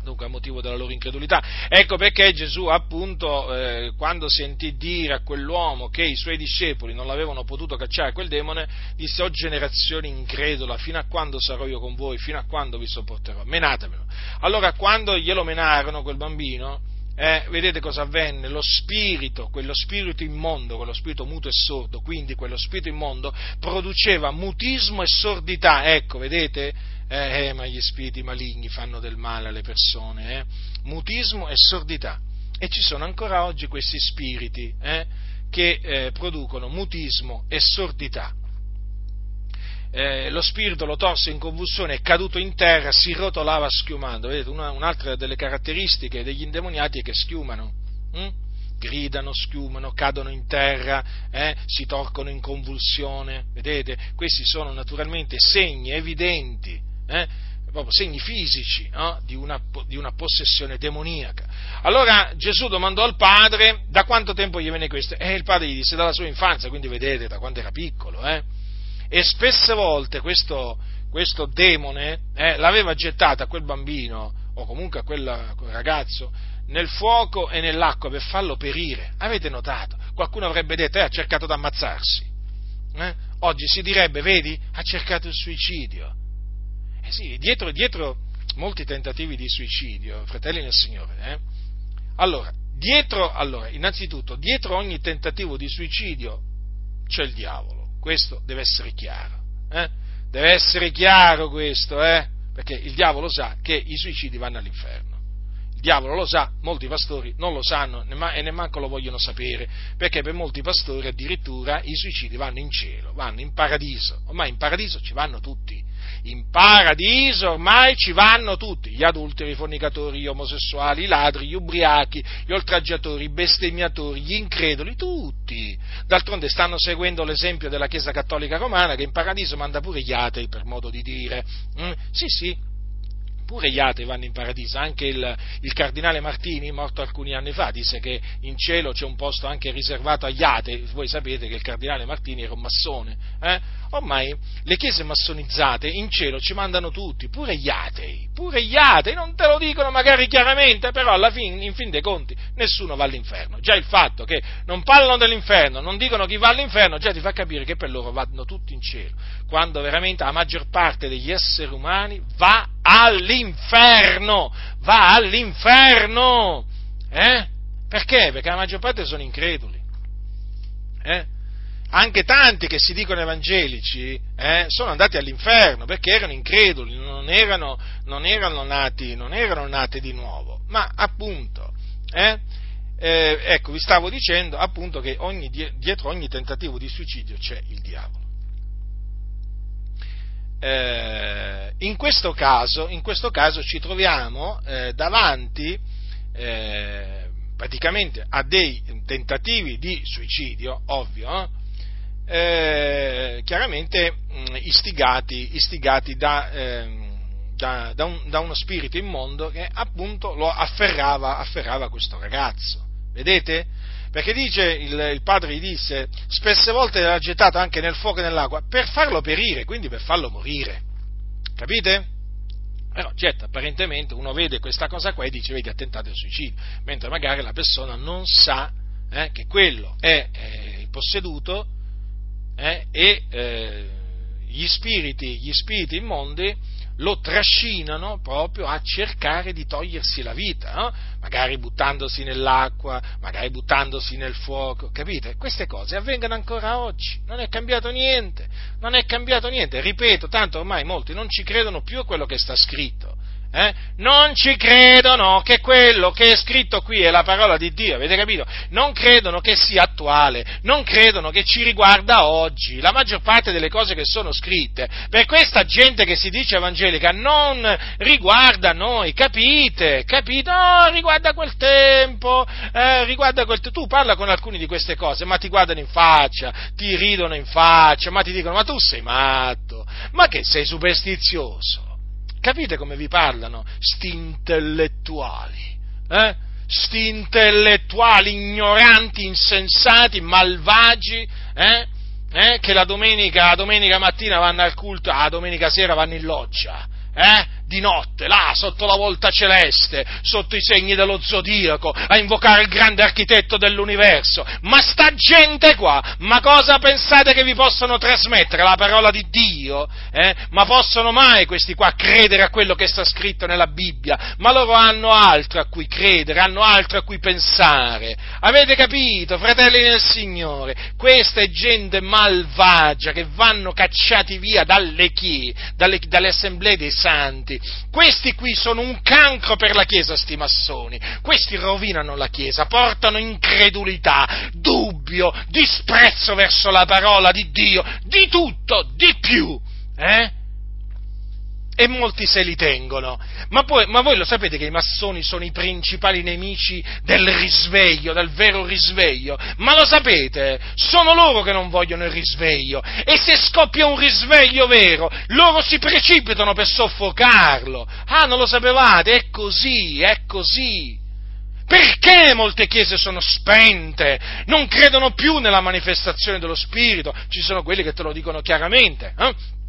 Dunque 0.03 0.27
a 0.27 0.29
motivo 0.29 0.61
della 0.61 0.77
loro 0.77 0.93
incredulità. 0.93 1.41
Ecco 1.69 1.97
perché 1.97 2.33
Gesù 2.33 2.67
appunto 2.67 3.55
eh, 3.55 3.93
quando 3.97 4.29
sentì 4.29 4.77
dire 4.77 5.15
a 5.15 5.23
quell'uomo 5.23 5.91
che 5.91 6.03
i 6.03 6.17
suoi 6.17 6.37
discepoli 6.37 6.93
non 6.93 7.07
l'avevano 7.07 7.45
potuto 7.45 7.77
cacciare 7.77 8.13
quel 8.13 8.27
demone, 8.27 8.67
disse, 8.97 9.23
o 9.23 9.27
oh, 9.27 9.31
generazione 9.31 10.09
incredula, 10.09 10.77
fino 10.77 10.99
a 10.99 11.05
quando 11.05 11.41
sarò 11.41 11.67
io 11.67 11.79
con 11.79 11.95
voi, 11.95 12.19
fino 12.19 12.39
a 12.39 12.45
quando 12.45 12.79
vi 12.79 12.87
sopporterò, 12.89 13.45
menatemelo. 13.45 14.05
Allora 14.41 14.73
quando 14.73 15.17
glielo 15.17 15.45
menarono 15.45 16.03
quel 16.03 16.17
bambino, 16.17 16.81
eh, 17.15 17.45
vedete 17.51 17.79
cosa 17.79 18.03
avvenne? 18.03 18.49
Lo 18.49 18.63
spirito, 18.63 19.49
quello 19.53 19.75
spirito 19.75 20.25
immondo, 20.25 20.77
quello 20.77 20.95
spirito 20.95 21.25
muto 21.25 21.47
e 21.47 21.53
sordo, 21.53 22.01
quindi 22.01 22.35
quello 22.35 22.57
spirito 22.57 22.89
immondo 22.89 23.33
produceva 23.61 24.33
mutismo 24.33 25.03
e 25.03 25.07
sordità. 25.07 25.95
Ecco, 25.95 26.19
vedete? 26.19 26.73
Eh, 27.13 27.49
eh, 27.49 27.53
ma 27.53 27.67
gli 27.67 27.79
spiriti 27.79 28.23
maligni 28.23 28.71
fanno 28.71 28.99
del 28.99 29.19
male 29.19 29.49
alle 29.49 29.61
persone, 29.61 30.39
eh? 30.39 30.45
mutismo 30.85 31.47
e 31.49 31.57
sordità. 31.57 32.19
E 32.59 32.69
ci 32.69 32.81
sono 32.81 33.05
ancora 33.05 33.45
oggi 33.45 33.67
questi 33.67 33.99
spiriti 34.01 34.73
eh, 34.81 35.07
che 35.51 35.79
eh, 35.83 36.13
producono 36.13 36.69
mutismo 36.69 37.45
e 37.49 37.61
sordità. 37.61 38.33
Eh, 39.91 40.31
lo 40.31 40.41
spirito 40.41 40.87
lo 40.87 40.97
torse 40.97 41.31
in 41.31 41.39
convulsione, 41.39 41.97
è 41.97 42.01
caduto 42.01 42.39
in 42.39 42.55
terra, 42.55 42.91
si 42.93 43.13
rotolava 43.13 43.69
schiumando. 43.69 44.29
Vedete, 44.29 44.49
una, 44.49 44.71
un'altra 44.71 45.15
delle 45.15 45.37
caratteristiche 45.37 46.25
degli 46.25 46.43
indemoniati 46.43 47.01
è 47.01 47.03
che 47.03 47.13
schiumano. 47.13 47.73
Hm? 48.15 48.29
gridano, 48.79 49.33
schiumano, 49.33 49.93
cadono 49.93 50.29
in 50.29 50.45
terra, 50.49 51.05
eh, 51.31 51.55
si 51.67 51.87
torcono 51.87 52.31
in 52.31 52.41
convulsione, 52.41 53.45
vedete? 53.53 53.97
Questi 54.17 54.45
sono 54.45 54.73
naturalmente 54.73 55.37
segni 55.39 55.93
evidenti, 55.93 56.91
eh, 57.07 57.29
proprio 57.73 57.93
segni 57.93 58.21
fisici 58.21 58.89
no? 58.91 59.19
di, 59.25 59.35
una, 59.35 59.59
di, 59.87 59.97
una, 59.97 60.13
possessione 60.13 60.77
demoniaca. 60.77 61.45
Allora 61.83 62.33
Gesù 62.37 62.69
domandò 62.69 63.03
al 63.03 63.17
padre 63.17 63.85
da 63.89 64.05
quanto 64.05 64.35
tempo 64.35 64.61
gli 64.61 64.69
viene 64.69 64.89
questo? 64.89 65.17
E 65.17 65.35
il 65.35 65.43
padre 65.43 65.69
gli 65.69 65.77
disse 65.77 65.97
dalla 65.97 66.13
sua 66.13 66.27
infanzia, 66.27 66.69
quindi 66.69 66.89
vedete 66.89 67.27
da 67.27 67.39
quando 67.39 67.61
era 67.61 67.71
piccolo. 67.71 68.25
Eh? 68.27 68.43
E 69.09 69.23
spesse 69.23 69.73
volte 69.75 70.21
questo, 70.21 70.79
questo 71.11 71.47
demone 71.47 72.21
eh, 72.35 72.57
l'aveva 72.59 72.95
gettata 72.95 73.45
a 73.45 73.47
quel 73.47 73.65
bambino 73.65 74.33
o 74.55 74.67
comunque 74.67 75.01
a 75.01 75.03
quel, 75.03 75.27
a 75.27 75.55
quel 75.57 75.71
ragazzo 75.71 76.31
nel 76.67 76.89
fuoco 76.89 77.51
e 77.51 77.61
nell'acqua 77.61 78.11
per 78.11 78.23
farlo 78.23 78.57
perire. 78.57 79.15
Avete 79.19 79.49
notato? 79.49 79.97
Qualcuno 80.15 80.47
avrebbe 80.47 80.77
detto, 80.77 80.99
eh, 80.99 81.03
ha 81.03 81.09
cercato 81.09 81.47
di 81.47 81.53
ammazzarsi. 81.53 82.31
Eh? 82.95 83.15
Oggi 83.41 83.67
si 83.67 83.83
direbbe, 83.83 84.21
vedi, 84.21 84.59
ha 84.73 84.83
cercato 84.83 85.27
il 85.27 85.35
suicidio. 85.35 86.21
Eh 87.03 87.11
sì, 87.11 87.37
dietro, 87.39 87.71
dietro 87.73 88.17
molti 88.57 88.85
tentativi 88.85 89.37
di 89.37 89.49
suicidio, 89.49 90.25
fratelli 90.27 90.61
nel 90.61 90.73
Signore, 90.73 91.17
eh? 91.19 91.39
allora, 92.17 92.53
dietro, 92.77 93.33
allora, 93.33 93.69
innanzitutto, 93.69 94.37
dietro 94.37 94.77
ogni 94.77 95.01
tentativo 95.01 95.57
di 95.57 95.69
suicidio 95.69 96.41
c'è 97.07 97.23
il 97.23 97.33
diavolo, 97.33 97.91
questo 98.01 98.43
deve 98.45 98.63
essere 98.63 98.93
chiaro. 98.93 99.41
Eh? 99.71 99.89
Deve 100.31 100.51
essere 100.51 100.91
chiaro 100.91 101.49
questo, 101.49 102.03
eh? 102.03 102.27
Perché 102.55 102.75
il 102.75 102.95
diavolo 102.95 103.29
sa 103.31 103.57
che 103.63 103.75
i 103.75 103.97
suicidi 103.97 104.37
vanno 104.39 104.59
all'inferno. 104.59 105.12
Diavolo 105.83 106.15
lo 106.15 106.27
sa, 106.27 106.49
molti 106.61 106.87
pastori 106.87 107.35
non 107.39 107.53
lo 107.53 107.61
sanno 107.61 108.05
e 108.05 108.41
nemmeno 108.41 108.69
lo 108.75 108.87
vogliono 108.87 109.19
sapere, 109.19 109.69
perché 109.97 110.23
per 110.23 110.33
molti 110.33 110.63
pastori 110.63 111.09
addirittura 111.09 111.81
i 111.83 111.97
suicidi 111.97 112.37
vanno 112.37 112.61
in 112.61 112.71
cielo, 112.71 113.13
vanno 113.15 113.41
in 113.41 113.53
paradiso. 113.53 114.21
Ormai 114.27 114.51
in 114.51 114.59
paradiso 114.59 115.01
ci 115.01 115.13
vanno 115.13 115.41
tutti 115.41 115.91
in 116.25 116.51
paradiso 116.51 117.53
ormai 117.53 117.97
ci 117.97 118.13
vanno 118.13 118.57
tutti, 118.57 118.91
gli 118.91 119.03
adulteri, 119.03 119.53
i 119.53 119.55
fornicatori, 119.55 120.21
gli 120.21 120.27
omosessuali, 120.27 121.05
i 121.05 121.07
ladri, 121.07 121.49
gli 121.49 121.55
ubriachi, 121.55 122.25
gli 122.47 122.53
oltraggiatori, 122.53 123.25
i 123.25 123.33
bestemmiatori, 123.33 124.21
gli 124.21 124.35
increduli, 124.35 124.95
tutti. 124.95 125.77
D'altronde 126.07 126.49
stanno 126.49 126.79
seguendo 126.79 127.25
l'esempio 127.25 127.69
della 127.69 127.89
Chiesa 127.89 128.13
Cattolica 128.13 128.57
Romana 128.57 128.95
che 128.95 129.03
in 129.03 129.13
paradiso 129.13 129.57
manda 129.57 129.81
pure 129.81 130.01
gli 130.01 130.13
atei, 130.13 130.49
per 130.49 130.65
modo 130.65 130.91
di 130.91 131.03
dire. 131.03 131.45
Mm? 131.81 131.93
Sì, 132.13 132.27
sì, 132.29 132.57
pure 133.53 133.71
gli 133.71 133.79
atei 133.79 134.07
vanno 134.07 134.25
in 134.25 134.33
paradiso, 134.33 134.79
anche 134.79 135.05
il, 135.05 135.37
il, 135.61 135.73
cardinale 135.75 136.21
Martini, 136.21 136.73
morto 136.73 137.03
alcuni 137.03 137.35
anni 137.35 137.53
fa, 137.53 137.71
disse 137.71 138.01
che 138.01 138.19
in 138.41 138.57
cielo 138.57 138.93
c'è 138.93 139.05
un 139.05 139.15
posto 139.15 139.47
anche 139.47 139.71
riservato 139.73 140.25
agli 140.25 140.43
atei, 140.43 140.89
voi 140.95 141.07
sapete 141.07 141.49
che 141.49 141.57
il 141.57 141.61
cardinale 141.61 142.07
Martini 142.07 142.45
era 142.45 142.55
un 142.55 142.63
massone, 142.63 143.15
eh? 143.43 143.61
ormai 143.91 144.35
le 144.63 144.77
chiese 144.79 145.03
massonizzate 145.03 145.87
in 145.87 146.09
cielo 146.09 146.41
ci 146.41 146.55
mandano 146.55 146.91
tutti, 146.91 147.29
pure 147.29 147.55
gli 147.55 147.69
atei, 147.69 148.27
pure 148.33 148.65
gli 148.65 148.75
atei, 148.75 149.13
non 149.13 149.37
te 149.37 149.47
lo 149.47 149.59
dicono 149.59 149.91
magari 149.91 150.29
chiaramente, 150.29 150.91
però 150.91 151.13
alla 151.13 151.31
fine, 151.31 151.63
in 151.63 151.75
fin 151.75 151.91
dei 151.91 152.01
conti, 152.01 152.35
nessuno 152.55 152.97
va 152.97 153.05
all'inferno, 153.05 153.61
già 153.61 153.75
il 153.75 153.85
fatto 153.85 154.25
che 154.25 154.41
non 154.65 154.83
parlano 154.83 155.19
dell'inferno, 155.19 155.83
non 155.83 155.99
dicono 155.99 156.25
chi 156.25 156.39
va 156.39 156.49
all'inferno, 156.49 156.97
già 156.97 157.13
ti 157.13 157.21
fa 157.21 157.33
capire 157.33 157.65
che 157.67 157.77
per 157.77 157.91
loro 157.91 158.13
vanno 158.13 158.47
tutti 158.47 158.73
in 158.73 158.81
cielo, 158.81 159.13
quando 159.47 159.83
veramente 159.83 160.25
la 160.25 160.33
maggior 160.33 160.71
parte 160.71 161.11
degli 161.11 161.31
esseri 161.31 161.71
umani 161.71 162.19
va 162.39 162.67
all'inferno, 163.01 164.55
va 164.81 165.15
all'inferno. 165.15 166.65
Eh? 167.11 167.47
Perché? 167.89 168.31
Perché 168.33 168.49
la 168.49 168.57
maggior 168.57 168.81
parte 168.81 169.05
sono 169.05 169.23
increduli. 169.23 169.81
Eh? 171.03 171.27
Anche 171.91 172.25
tanti 172.25 172.69
che 172.69 172.79
si 172.79 172.95
dicono 172.95 173.21
evangelici 173.21 174.19
eh, 174.37 174.65
sono 174.69 174.91
andati 174.91 175.19
all'inferno 175.19 175.85
perché 175.85 176.13
erano 176.13 176.33
increduli, 176.33 176.97
non 176.97 177.29
erano, 177.29 177.79
non 178.05 178.25
erano, 178.25 178.63
nati, 178.63 179.15
non 179.15 179.35
erano 179.35 179.67
nati, 179.67 180.01
di 180.01 180.15
nuovo. 180.15 180.61
Ma 180.69 180.91
appunto, 180.95 181.75
eh, 182.15 182.39
eh, 182.99 183.41
ecco, 183.45 183.73
vi 183.73 183.79
stavo 183.79 184.09
dicendo 184.09 184.57
appunto 184.57 185.01
che 185.01 185.17
ogni, 185.19 185.51
dietro 185.51 186.09
ogni 186.09 186.29
tentativo 186.29 186.79
di 186.79 186.89
suicidio 186.89 187.37
c'è 187.37 187.61
il 187.69 187.81
diavolo 187.81 188.23
eh, 190.63 191.73
in, 191.79 191.97
questo 191.97 192.33
caso, 192.33 192.89
in, 192.89 193.03
questo 193.03 193.31
caso, 193.31 193.61
ci 193.65 193.81
troviamo 193.81 194.61
eh, 194.65 194.93
davanti 194.95 195.77
eh, 196.33 197.27
praticamente 197.57 198.25
a 198.29 198.45
dei 198.45 198.81
tentativi 199.05 199.77
di 199.79 200.01
suicidio, 200.05 200.83
ovvio, 200.87 201.51
eh, 202.27 203.43
chiaramente 203.45 204.13
mh, 204.13 204.57
istigati, 204.61 205.57
istigati 205.57 206.15
da, 206.15 206.51
ehm, 206.53 207.19
da, 207.57 207.93
da, 207.97 208.05
un, 208.05 208.21
da, 208.29 208.39
uno 208.39 208.55
spirito 208.55 208.97
immondo 208.97 209.51
che 209.51 209.69
appunto 209.69 210.35
lo 210.35 210.49
afferrava, 210.49 211.39
afferrava 211.39 211.89
questo 211.89 212.21
ragazzo. 212.21 212.87
Vedete? 213.13 213.67
Perché 214.13 214.35
dice, 214.35 214.71
il, 214.73 214.93
il 215.15 215.23
padre 215.23 215.55
gli 215.55 215.61
disse, 215.61 216.07
spesse 216.29 216.71
volte 216.71 217.01
l'ha 217.01 217.19
gettato 217.19 217.57
anche 217.57 217.81
nel 217.81 217.95
fuoco 217.95 218.21
e 218.21 218.23
nell'acqua 218.23 218.63
per 218.69 218.87
farlo 218.89 219.23
perire, 219.23 219.65
quindi 219.65 219.89
per 219.89 220.03
farlo 220.03 220.29
morire. 220.29 220.83
Capite? 221.57 222.07
Però 222.93 223.11
certo, 223.15 223.47
apparentemente 223.47 224.13
uno 224.13 224.35
vede 224.35 224.59
questa 224.59 224.87
cosa 224.87 225.15
qua 225.15 225.25
e 225.25 225.31
dice, 225.31 225.55
vedi, 225.55 225.71
ha 225.71 225.75
tentato 225.75 226.11
il 226.11 226.15
suicidio, 226.15 226.61
mentre 226.85 227.09
magari 227.09 227.41
la 227.41 227.53
persona 227.53 227.97
non 227.97 228.27
sa 228.27 228.71
eh, 229.11 229.31
che 229.33 229.47
quello 229.47 229.97
è 229.99 230.29
eh, 230.31 230.89
posseduto 230.91 231.67
eh, 232.55 232.85
e 232.93 233.23
eh, 233.31 233.89
gli 234.47 234.67
spiriti, 234.67 235.39
gli 235.39 235.53
spiriti 235.53 235.97
immondi 235.97 236.55
lo 236.97 237.21
trascinano 237.21 238.21
proprio 238.21 238.67
a 238.67 238.81
cercare 238.83 239.53
di 239.53 239.67
togliersi 239.67 240.23
la 240.23 240.33
vita, 240.33 240.73
no? 240.75 240.93
magari 241.21 241.59
buttandosi 241.59 242.25
nell'acqua, 242.25 243.01
magari 243.21 243.51
buttandosi 243.51 244.17
nel 244.17 244.35
fuoco, 244.35 244.91
capite? 244.91 245.37
Queste 245.37 245.67
cose 245.67 245.97
avvengono 245.97 246.35
ancora 246.35 246.79
oggi, 246.79 247.21
non 247.27 247.41
è 247.41 247.49
cambiato 247.49 247.91
niente, 247.91 248.47
non 248.81 248.95
è 248.95 249.05
cambiato 249.05 249.49
niente, 249.49 249.81
ripeto, 249.81 250.29
tanto 250.29 250.59
ormai 250.59 250.85
molti 250.85 251.15
non 251.15 251.29
ci 251.29 251.43
credono 251.43 251.83
più 251.83 252.01
a 252.01 252.05
quello 252.05 252.27
che 252.27 252.39
sta 252.39 252.55
scritto, 252.57 253.17
eh? 253.53 253.75
non 253.97 254.35
ci 254.35 254.57
credono 254.57 255.43
che 255.43 255.61
quello 255.61 256.11
che 256.11 256.33
è 256.33 256.37
scritto 256.37 256.81
qui 256.81 257.03
è 257.03 257.11
la 257.11 257.23
parola 257.23 257.59
di 257.59 257.73
Dio, 257.73 257.97
avete 257.97 258.17
capito? 258.17 258.47
Non 258.71 258.93
credono 258.93 259.41
che 259.41 259.55
sia 259.55 259.83
attuale, 259.83 260.45
non 260.63 260.83
credono 260.83 261.31
che 261.31 261.45
ci 261.45 261.63
riguarda 261.63 262.27
oggi. 262.27 262.81
La 262.81 262.93
maggior 262.93 263.21
parte 263.21 263.53
delle 263.53 263.69
cose 263.69 263.95
che 263.95 264.05
sono 264.05 264.33
scritte 264.33 264.89
per 265.11 265.27
questa 265.27 265.65
gente 265.65 266.05
che 266.05 266.17
si 266.17 266.31
dice 266.31 266.57
evangelica 266.57 267.11
non 267.11 267.79
riguarda 267.99 268.73
noi, 268.73 269.13
capite? 269.13 270.05
Capite? 270.05 270.51
No, 270.51 270.89
riguarda 270.91 271.35
quel 271.35 271.57
tempo, 271.57 272.47
eh, 272.73 273.05
riguarda 273.05 273.45
quel 273.45 273.61
tempo. 273.61 273.81
Tu 273.81 273.87
parla 273.87 274.17
con 274.17 274.29
alcuni 274.31 274.59
di 274.59 274.67
queste 274.67 274.97
cose, 274.97 275.25
ma 275.25 275.37
ti 275.37 275.49
guardano 275.49 275.81
in 275.81 275.87
faccia, 275.87 276.53
ti 276.75 276.97
ridono 276.97 277.35
in 277.35 277.45
faccia, 277.45 278.11
ma 278.11 278.23
ti 278.23 278.33
dicono 278.33 278.55
ma 278.55 278.65
tu 278.65 278.79
sei 278.79 279.03
matto, 279.03 279.87
ma 280.13 280.29
che 280.29 280.43
sei 280.43 280.65
superstizioso. 280.65 281.92
Capite 282.43 282.77
come 282.77 282.97
vi 282.97 283.07
parlano? 283.07 283.65
Sti 283.79 284.13
intellettuali, 284.13 285.79
eh? 286.09 286.35
Sti 286.67 287.09
intellettuali 287.09 288.33
ignoranti, 288.33 289.25
insensati, 289.25 290.21
malvagi, 290.21 291.25
eh? 291.55 291.87
Eh? 292.33 292.59
Che 292.59 292.73
la 292.73 292.85
domenica, 292.85 293.47
la 293.47 293.55
domenica 293.55 293.99
mattina 293.99 294.41
vanno 294.41 294.63
al 294.63 294.75
culto, 294.75 295.13
la 295.13 295.29
domenica 295.29 295.71
sera 295.71 295.95
vanno 295.95 296.15
in 296.15 296.25
loggia, 296.25 296.85
eh? 297.15 297.47
Di 297.73 297.81
notte, 297.81 298.29
là, 298.29 298.53
sotto 298.55 298.85
la 298.85 298.97
volta 298.97 299.31
celeste, 299.31 300.05
sotto 300.21 300.57
i 300.57 300.61
segni 300.61 300.95
dello 300.95 301.19
zodiaco, 301.19 301.89
a 301.91 302.19
invocare 302.19 302.61
il 302.61 302.69
grande 302.69 303.03
architetto 303.03 303.57
dell'universo. 303.57 304.45
Ma 304.63 304.83
sta 304.83 305.15
gente 305.15 305.75
qua, 305.77 306.17
ma 306.19 306.41
cosa 306.41 306.79
pensate 306.79 307.33
che 307.33 307.43
vi 307.45 307.55
possono 307.55 307.97
trasmettere? 307.97 308.63
La 308.63 308.75
parola 308.77 309.11
di 309.11 309.25
Dio? 309.31 309.89
Eh? 310.11 310.35
Ma 310.51 310.67
possono 310.67 311.13
mai 311.13 311.47
questi 311.47 311.73
qua 311.73 311.95
credere 311.97 312.43
a 312.43 312.51
quello 312.51 312.75
che 312.75 312.87
sta 312.87 313.05
scritto 313.05 313.47
nella 313.47 313.69
Bibbia? 313.69 314.35
Ma 314.37 314.53
loro 314.53 314.73
hanno 314.73 315.11
altro 315.11 315.59
a 315.59 315.67
cui 315.67 315.87
credere, 315.87 316.41
hanno 316.41 316.61
altro 316.61 316.99
a 316.99 317.03
cui 317.03 317.19
pensare. 317.21 318.15
Avete 318.41 318.75
capito, 318.75 319.39
fratelli 319.39 319.81
del 319.81 320.01
Signore? 320.01 320.77
Questa 320.99 321.41
è 321.41 321.49
gente 321.49 322.03
malvagia 322.03 323.13
che 323.13 323.27
vanno 323.35 323.73
cacciati 323.73 324.37
via 324.37 324.65
dalle 324.65 325.11
chiese, 325.13 325.55
dalle, 325.75 325.99
dalle 326.07 326.29
assemblee 326.29 326.77
dei 326.77 326.91
santi, 326.91 327.59
questi 327.91 328.35
qui 328.35 328.55
sono 328.55 328.81
un 328.81 329.01
cancro 329.03 329.57
per 329.57 329.75
la 329.75 329.85
Chiesa, 329.85 330.17
sti 330.17 330.37
massoni. 330.37 331.01
Questi 331.23 331.57
rovinano 331.57 332.17
la 332.17 332.29
Chiesa, 332.29 332.67
portano 332.67 333.19
incredulità, 333.19 334.51
dubbio, 334.53 335.33
disprezzo 335.49 336.35
verso 336.35 336.71
la 336.71 336.85
parola 336.85 337.31
di 337.31 337.51
Dio, 337.51 337.85
di 338.05 338.29
tutto, 338.29 338.87
di 338.95 339.15
più. 339.21 339.59
Eh? 339.97 340.41
E 341.75 341.89
molti 341.89 342.27
se 342.27 342.43
li 342.43 342.55
tengono. 342.55 343.19
Ma, 343.49 343.65
poi, 343.65 343.87
ma, 343.87 344.03
voi 344.03 344.17
lo 344.17 344.25
sapete 344.25 344.59
che 344.59 344.67
i 344.67 344.71
massoni 344.71 345.23
sono 345.23 345.45
i 345.45 345.53
principali 345.53 346.23
nemici 346.23 346.85
del 347.03 347.27
risveglio, 347.27 348.13
del 348.13 348.31
vero 348.31 348.65
risveglio? 348.65 349.39
Ma 349.57 349.75
lo 349.75 349.87
sapete? 349.87 350.61
Sono 350.75 351.15
loro 351.15 351.43
che 351.43 351.53
non 351.53 351.71
vogliono 351.71 352.05
il 352.05 352.11
risveglio. 352.11 352.83
E 353.05 353.17
se 353.17 353.37
scoppia 353.37 353.87
un 353.87 353.99
risveglio 353.99 354.67
vero, 354.67 355.11
loro 355.29 355.63
si 355.63 355.79
precipitano 355.79 356.53
per 356.53 356.67
soffocarlo. 356.67 357.89
Ah, 358.07 358.27
non 358.27 358.39
lo 358.39 358.47
sapevate? 358.47 359.15
È 359.15 359.31
così, 359.31 360.03
è 360.03 360.21
così. 360.27 361.01
Perché 361.67 362.35
molte 362.35 362.67
chiese 362.67 362.99
sono 362.99 363.21
spente? 363.21 364.21
Non 364.45 364.69
credono 364.69 365.13
più 365.13 365.39
nella 365.39 365.63
manifestazione 365.63 366.39
dello 366.39 366.55
Spirito. 366.55 367.15
Ci 367.29 367.41
sono 367.41 367.63
quelli 367.63 367.83
che 367.83 367.95
te 367.95 368.03
lo 368.03 368.13
dicono 368.13 368.43
chiaramente. 368.43 369.15
Eh? 369.19 369.61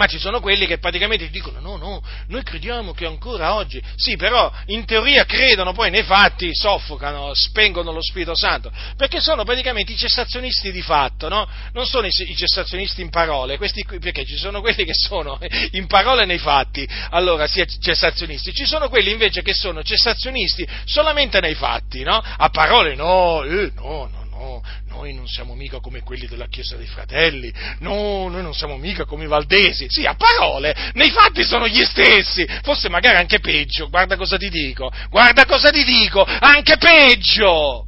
Ma 0.00 0.06
ci 0.06 0.18
sono 0.18 0.40
quelli 0.40 0.64
che 0.64 0.78
praticamente 0.78 1.28
dicono 1.28 1.60
no, 1.60 1.76
no, 1.76 2.02
noi 2.28 2.42
crediamo 2.42 2.94
che 2.94 3.04
ancora 3.04 3.52
oggi, 3.52 3.82
sì, 3.96 4.16
però 4.16 4.50
in 4.68 4.86
teoria 4.86 5.26
credono, 5.26 5.74
poi 5.74 5.90
nei 5.90 6.04
fatti 6.04 6.54
soffocano, 6.54 7.34
spengono 7.34 7.92
lo 7.92 8.00
Spirito 8.00 8.34
Santo, 8.34 8.72
perché 8.96 9.20
sono 9.20 9.44
praticamente 9.44 9.92
i 9.92 9.98
cessazionisti 9.98 10.72
di 10.72 10.80
fatto, 10.80 11.28
no? 11.28 11.46
Non 11.74 11.84
sono 11.84 12.06
i, 12.06 12.10
cessazionisti 12.10 13.02
in 13.02 13.10
parole, 13.10 13.58
questi, 13.58 13.84
perché 14.00 14.24
ci 14.24 14.38
sono 14.38 14.62
quelli 14.62 14.86
che 14.86 14.94
sono 14.94 15.38
in 15.72 15.86
parole 15.86 16.22
e 16.22 16.24
nei 16.24 16.38
fatti, 16.38 16.88
allora 17.10 17.46
sia 17.46 17.66
cessazionisti, 17.66 18.54
ci 18.54 18.64
sono 18.64 18.88
quelli 18.88 19.10
invece 19.10 19.42
che 19.42 19.52
sono 19.52 19.82
cessazionisti 19.82 20.66
solamente 20.86 21.40
nei 21.40 21.54
fatti, 21.54 22.04
no? 22.04 22.22
A 22.24 22.48
parole 22.48 22.94
no, 22.94 23.44
eh, 23.44 23.70
no, 23.74 24.08
no 24.10 24.19
no, 24.40 24.62
noi 24.86 25.12
non 25.12 25.28
siamo 25.28 25.54
mica 25.54 25.80
come 25.80 26.02
quelli 26.02 26.26
della 26.26 26.46
Chiesa 26.46 26.76
dei 26.76 26.86
Fratelli, 26.86 27.52
no, 27.80 28.28
noi 28.28 28.42
non 28.42 28.54
siamo 28.54 28.78
mica 28.78 29.04
come 29.04 29.24
i 29.24 29.28
Valdesi, 29.28 29.86
sì, 29.88 30.06
a 30.06 30.14
parole, 30.14 30.74
nei 30.94 31.10
fatti 31.10 31.44
sono 31.44 31.68
gli 31.68 31.84
stessi, 31.84 32.46
forse 32.62 32.88
magari 32.88 33.18
anche 33.18 33.40
peggio, 33.40 33.90
guarda 33.90 34.16
cosa 34.16 34.38
ti 34.38 34.48
dico, 34.48 34.90
guarda 35.10 35.44
cosa 35.44 35.70
ti 35.70 35.84
dico, 35.84 36.24
anche 36.24 36.78
peggio! 36.78 37.84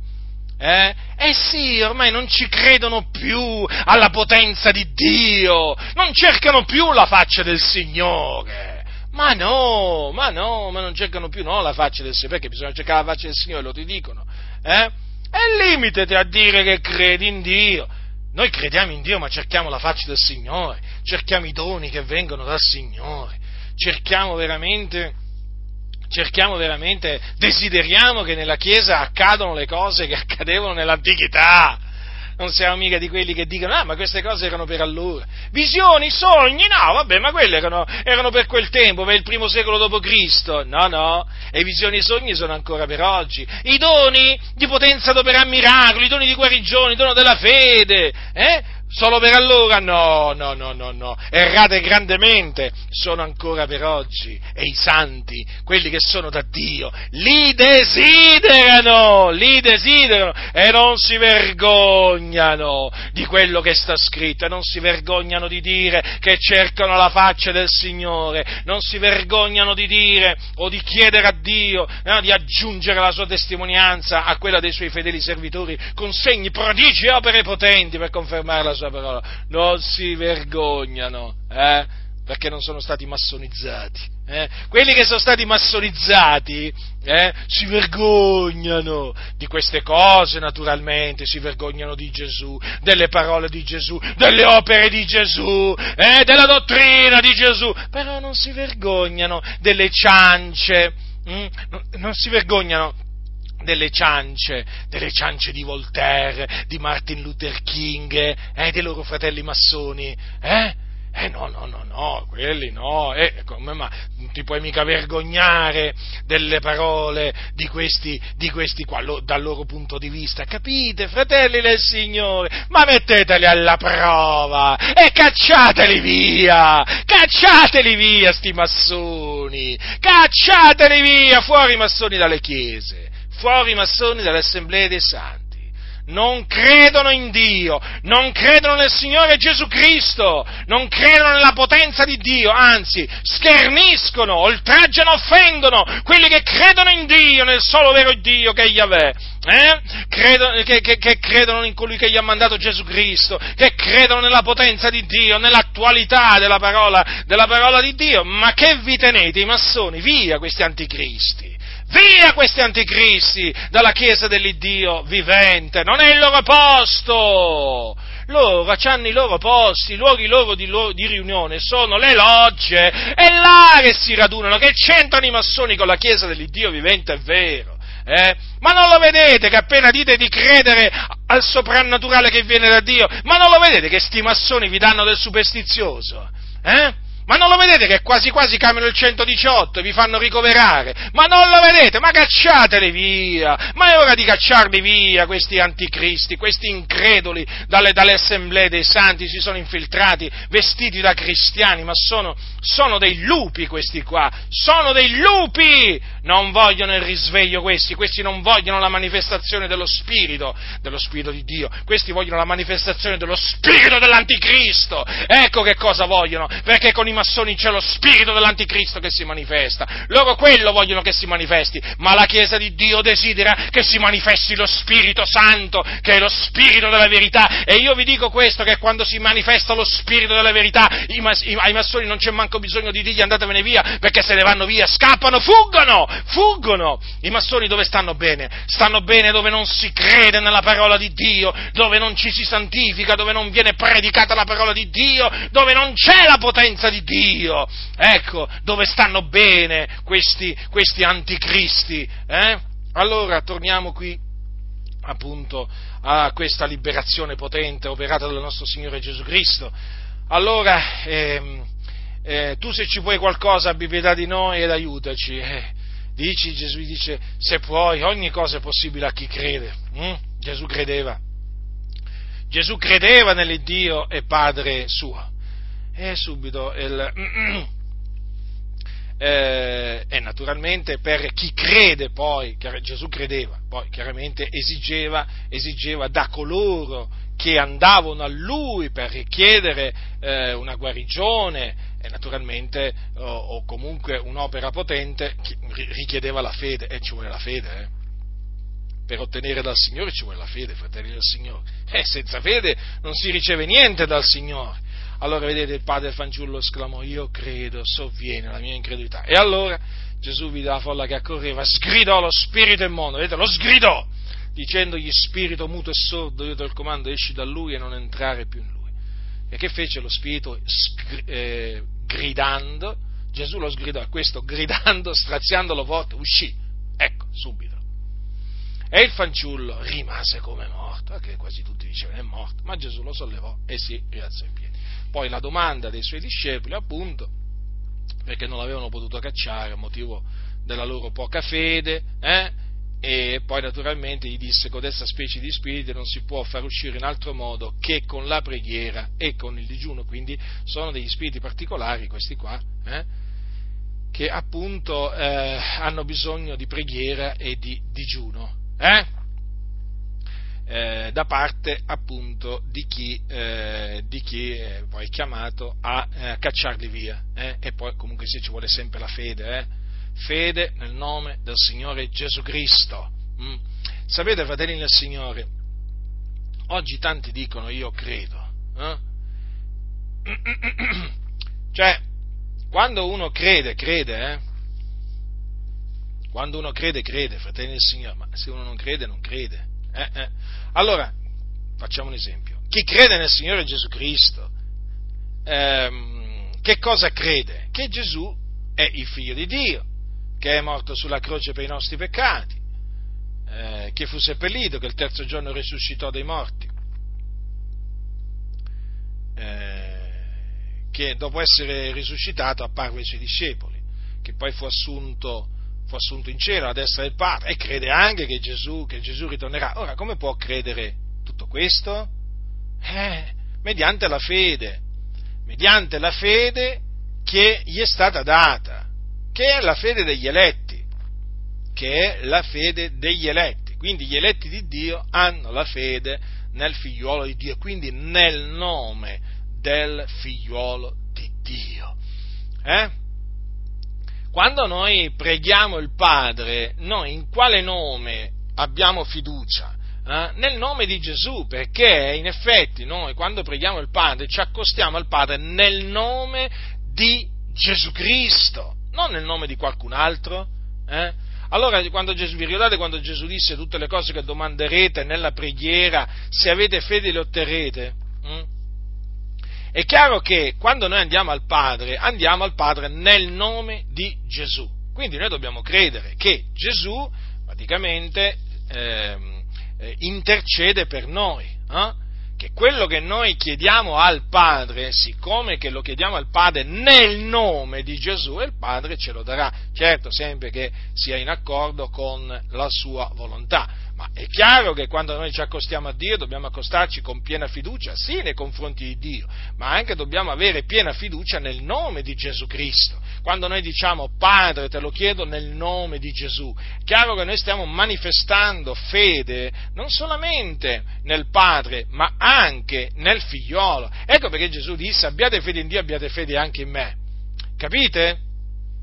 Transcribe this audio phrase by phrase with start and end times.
[0.58, 0.94] Eh?
[1.16, 7.06] eh sì, ormai non ci credono più alla potenza di Dio, non cercano più la
[7.06, 8.84] faccia del Signore.
[9.12, 12.72] Ma no, ma no, ma non cercano più no, la faccia del Signore, perché bisogna
[12.72, 14.24] cercare la faccia del Signore, lo ti dicono.
[14.62, 14.90] Eh?
[15.34, 17.88] E limitati a dire che credi in Dio.
[18.34, 22.44] Noi crediamo in Dio, ma cerchiamo la faccia del Signore, cerchiamo i doni che vengono
[22.44, 23.38] dal Signore,
[23.74, 25.14] cerchiamo veramente,
[26.08, 31.78] cerchiamo veramente, desideriamo che nella Chiesa accadano le cose che accadevano nell'antichità
[32.42, 35.24] non siamo mica di quelli che dicono, ah, ma queste cose erano per allora.
[35.52, 39.78] Visioni, sogni, no, vabbè, ma quelle erano, erano per quel tempo, per il primo secolo
[39.78, 40.64] d.C.
[40.66, 43.46] No, no, e i visioni e sogni sono ancora per oggi.
[43.62, 48.12] I doni di potenza ad operare miracoli, i doni di guarigione, il dono della fede,
[48.32, 48.62] eh?
[48.94, 49.78] Solo per allora?
[49.78, 51.16] No, no, no, no, no.
[51.30, 52.70] Errate grandemente.
[52.90, 54.38] Sono ancora per oggi.
[54.54, 61.16] E i santi, quelli che sono da Dio, li desiderano, li desiderano e non si
[61.16, 67.08] vergognano di quello che sta scritto e non si vergognano di dire che cercano la
[67.08, 72.30] faccia del Signore, non si vergognano di dire o di chiedere a Dio no, di
[72.30, 77.42] aggiungere la sua testimonianza a quella dei suoi fedeli servitori con segni, prodigi e opere
[77.42, 81.86] potenti per confermare la sua sua parola, non si vergognano, eh?
[82.24, 84.10] perché non sono stati massonizzati.
[84.26, 84.48] Eh?
[84.68, 86.72] Quelli che sono stati massonizzati
[87.04, 87.32] eh?
[87.46, 94.44] si vergognano di queste cose naturalmente, si vergognano di Gesù, delle parole di Gesù, delle
[94.44, 96.24] opere di Gesù, eh?
[96.24, 100.92] della dottrina di Gesù, però non si vergognano delle ciance,
[101.24, 101.46] hm?
[101.98, 102.94] non si vergognano
[103.64, 108.12] delle ciance, delle ciance di Voltaire, di Martin Luther King,
[108.54, 110.74] eh, dei loro fratelli massoni, eh?
[111.14, 115.92] Eh no, no, no, no, quelli no, eh, come ma non ti puoi mica vergognare
[116.24, 121.60] delle parole di questi, di questi qua, lo, dal loro punto di vista, capite, fratelli
[121.60, 131.42] del Signore, ma metteteli alla prova e cacciateli via, cacciateli via sti massoni, cacciateli via,
[131.42, 133.10] fuori i massoni dalle chiese
[133.42, 134.40] fuori i massoni dalle
[134.88, 135.40] dei santi.
[136.04, 142.16] Non credono in Dio, non credono nel Signore Gesù Cristo, non credono nella potenza di
[142.16, 148.62] Dio, anzi scherniscono, oltraggiano, offendono quelli che credono in Dio, nel solo vero Dio che
[148.62, 149.14] è Yahweh.
[149.44, 149.80] Eh?
[150.08, 154.20] Credono, che, che, che, credono in colui che gli ha mandato Gesù Cristo, che credono
[154.20, 159.40] nella potenza di Dio, nell'attualità della parola, della parola di Dio, ma che vi tenete
[159.40, 160.00] i massoni?
[160.00, 161.51] Via questi anticristi!
[161.92, 167.96] Via questi anticristi dalla Chiesa dell'Iddio vivente, non è il loro posto!
[168.26, 173.28] Loro hanno i loro posti, i luoghi loro di, di, riunione sono le logge, è
[173.30, 177.76] là che si radunano, che c'entrano i massoni con la Chiesa dell'Iddio vivente, è vero.
[178.04, 178.36] Eh?
[178.60, 180.90] Ma non lo vedete che appena dite di credere
[181.26, 185.04] al soprannaturale che viene da Dio, ma non lo vedete che sti massoni vi danno
[185.04, 186.28] del superstizioso?
[186.64, 186.94] Eh?
[187.24, 190.94] Ma non lo vedete che quasi quasi cambiano il 118 e vi fanno ricoverare?
[191.12, 192.00] Ma non lo vedete?
[192.00, 193.70] Ma cacciateli via!
[193.74, 199.28] Ma è ora di cacciarli via questi anticristi, questi increduli dalle, dalle assemblee dei santi,
[199.28, 205.16] si sono infiltrati vestiti da cristiani, ma sono, sono dei lupi questi qua, sono dei
[205.16, 206.00] lupi!
[206.22, 211.44] Non vogliono il risveglio questi, questi non vogliono la manifestazione dello Spirito, dello Spirito di
[211.44, 215.04] Dio, questi vogliono la manifestazione dello Spirito dell'Anticristo.
[215.26, 219.86] Ecco che cosa vogliono, perché con i massoni c'è lo Spirito dell'Anticristo che si manifesta.
[220.08, 224.54] Loro quello vogliono che si manifesti, ma la Chiesa di Dio desidera che si manifesti
[224.54, 227.64] lo Spirito Santo, che è lo Spirito della verità.
[227.64, 232.06] E io vi dico questo, che quando si manifesta lo Spirito della verità, ai massoni
[232.06, 236.06] non c'è manco bisogno di dirgli andatevene via, perché se ne vanno via, scappano, fuggono,
[236.26, 237.00] fuggono.
[237.22, 238.48] I massoni dove stanno bene?
[238.66, 243.14] Stanno bene dove non si crede nella parola di Dio, dove non ci si santifica,
[243.14, 247.66] dove non viene predicata la parola di Dio, dove non c'è la potenza di Dio.
[247.96, 252.08] Ecco, dove stanno bene questi, questi anticristi.
[252.26, 252.58] Eh?
[252.94, 254.18] Allora, torniamo qui
[255.04, 255.68] appunto
[256.02, 259.72] a questa liberazione potente operata dal nostro Signore Gesù Cristo.
[260.28, 261.64] Allora, ehm,
[262.24, 265.38] eh, tu se ci puoi qualcosa abbi pietà di noi ed aiutaci.
[265.38, 265.64] Eh,
[266.14, 269.72] dici, Gesù dice, se puoi, ogni cosa è possibile a chi crede.
[269.96, 270.14] Mm?
[270.38, 271.18] Gesù credeva.
[272.48, 275.30] Gesù credeva nell'Iddio e Padre suo.
[275.94, 277.12] E subito il,
[279.18, 287.08] eh, e naturalmente per chi crede poi, Gesù credeva, poi chiaramente esigeva, esigeva da coloro
[287.36, 294.70] che andavano a lui per richiedere eh, una guarigione e naturalmente o, o, comunque un'opera
[294.70, 295.34] potente
[295.92, 297.80] richiedeva la fede e ci vuole la fede.
[297.80, 298.00] Eh.
[299.06, 301.62] Per ottenere dal Signore ci vuole la fede, fratelli del Signore.
[301.90, 304.78] E senza fede non si riceve niente dal Signore.
[305.18, 309.22] Allora vedete il padre fanciullo esclamò io credo, sovviene la mia incredulità.
[309.22, 309.78] E allora
[310.18, 314.04] Gesù vide la folla che accorreva, sgridò lo spirito immondo, vedete, lo sgridò,
[314.52, 318.46] dicendogli spirito muto e sordo, io te il comando, esci da lui e non entrare
[318.46, 318.81] più in lui.
[319.52, 320.58] E che fece lo spirito?
[320.64, 322.96] Scri- eh, gridando,
[323.30, 326.56] Gesù lo sgridò a questo, gridando, straziandolo forte, uscì.
[326.96, 327.76] Ecco, subito.
[328.88, 333.12] E il fanciullo rimase come morto, che quasi tutti dicevano è morto, ma Gesù lo
[333.12, 334.78] sollevò e si rialzò in piedi.
[335.10, 337.28] Poi la domanda dei suoi discepoli, appunto,
[338.24, 340.22] perché non l'avevano potuto cacciare a motivo
[340.64, 342.50] della loro poca fede, eh?
[343.04, 346.98] E poi naturalmente gli disse che questa specie di spiriti non si può far uscire
[346.98, 351.40] in altro modo che con la preghiera e con il digiuno, quindi sono degli spiriti
[351.40, 353.04] particolari questi qua, eh,
[354.12, 359.04] che appunto eh, hanno bisogno di preghiera e di digiuno, eh,
[360.64, 366.86] eh da parte appunto di chi, eh, di chi è poi chiamato a eh, cacciarli
[366.86, 369.80] via, e poi comunque sì, ci vuole sempre la fede,
[370.14, 373.10] fede nel nome del Signore Gesù Cristo.
[373.40, 373.56] Mm.
[374.06, 375.46] Sapete, fratelli del Signore,
[376.68, 378.48] oggi tanti dicono io credo.
[378.76, 378.96] Eh?
[381.72, 382.00] Cioè,
[382.70, 384.38] quando uno crede, crede, eh?
[386.30, 389.66] Quando uno crede, crede, fratelli del Signore, ma se uno non crede, non crede.
[389.92, 390.28] Eh, eh.
[390.72, 391.12] Allora,
[391.78, 392.60] facciamo un esempio.
[392.68, 394.50] Chi crede nel Signore Gesù Cristo,
[395.44, 397.68] ehm, che cosa crede?
[397.70, 398.34] Che Gesù
[398.74, 399.84] è il figlio di Dio
[400.42, 402.60] che è morto sulla croce per i nostri peccati,
[403.48, 406.68] eh, che fu seppellito, che il terzo giorno risuscitò dai morti,
[409.36, 410.10] eh,
[410.90, 413.80] che dopo essere risuscitato apparve ai suoi discepoli,
[414.20, 415.46] che poi fu assunto,
[415.86, 419.28] fu assunto in cielo a destra del Padre e crede anche che Gesù, che Gesù
[419.28, 419.78] ritornerà.
[419.78, 422.08] Ora, come può credere tutto questo?
[422.82, 423.32] Eh,
[423.62, 424.80] mediante la fede,
[425.44, 426.80] mediante la fede
[427.22, 428.81] che gli è stata data
[429.32, 430.82] che è la fede degli eletti,
[431.74, 433.76] che è la fede degli eletti.
[433.76, 436.20] Quindi gli eletti di Dio hanno la fede
[436.52, 439.20] nel figliuolo di Dio, quindi nel nome
[439.60, 441.96] del figliuolo di Dio.
[442.62, 442.90] Eh?
[444.30, 449.74] Quando noi preghiamo il Padre, noi in quale nome abbiamo fiducia?
[450.06, 450.30] Eh?
[450.34, 455.08] Nel nome di Gesù, perché in effetti noi quando preghiamo il Padre ci accostiamo al
[455.08, 456.50] Padre nel nome
[456.92, 460.46] di Gesù Cristo non nel nome di qualcun altro.
[460.88, 461.12] Eh?
[461.50, 466.08] Allora, quando Gesù, vi ricordate quando Gesù disse tutte le cose che domanderete nella preghiera,
[466.30, 467.92] se avete fede le otterrete?
[468.26, 468.42] Mm?
[469.72, 474.68] È chiaro che quando noi andiamo al Padre, andiamo al Padre nel nome di Gesù.
[474.92, 477.10] Quindi noi dobbiamo credere che Gesù
[477.46, 478.36] praticamente
[478.68, 479.42] ehm,
[479.78, 481.44] eh, intercede per noi.
[481.44, 481.92] Eh?
[482.42, 487.84] Che quello che noi chiediamo al Padre, siccome che lo chiediamo al Padre nel nome
[487.84, 492.66] di Gesù, il Padre ce lo darà, certo sempre che sia in accordo con la
[492.68, 493.68] sua volontà.
[493.94, 497.94] Ma è chiaro che quando noi ci accostiamo a Dio dobbiamo accostarci con piena fiducia,
[497.94, 502.48] sì nei confronti di Dio, ma anche dobbiamo avere piena fiducia nel nome di Gesù
[502.48, 502.98] Cristo.
[503.22, 506.54] Quando noi diciamo Padre te lo chiedo nel nome di Gesù.
[506.54, 513.90] È chiaro che noi stiamo manifestando fede non solamente nel Padre, ma anche nel figliolo.
[514.06, 516.96] Ecco perché Gesù disse abbiate fede in Dio, abbiate fede anche in me.
[517.56, 518.18] Capite?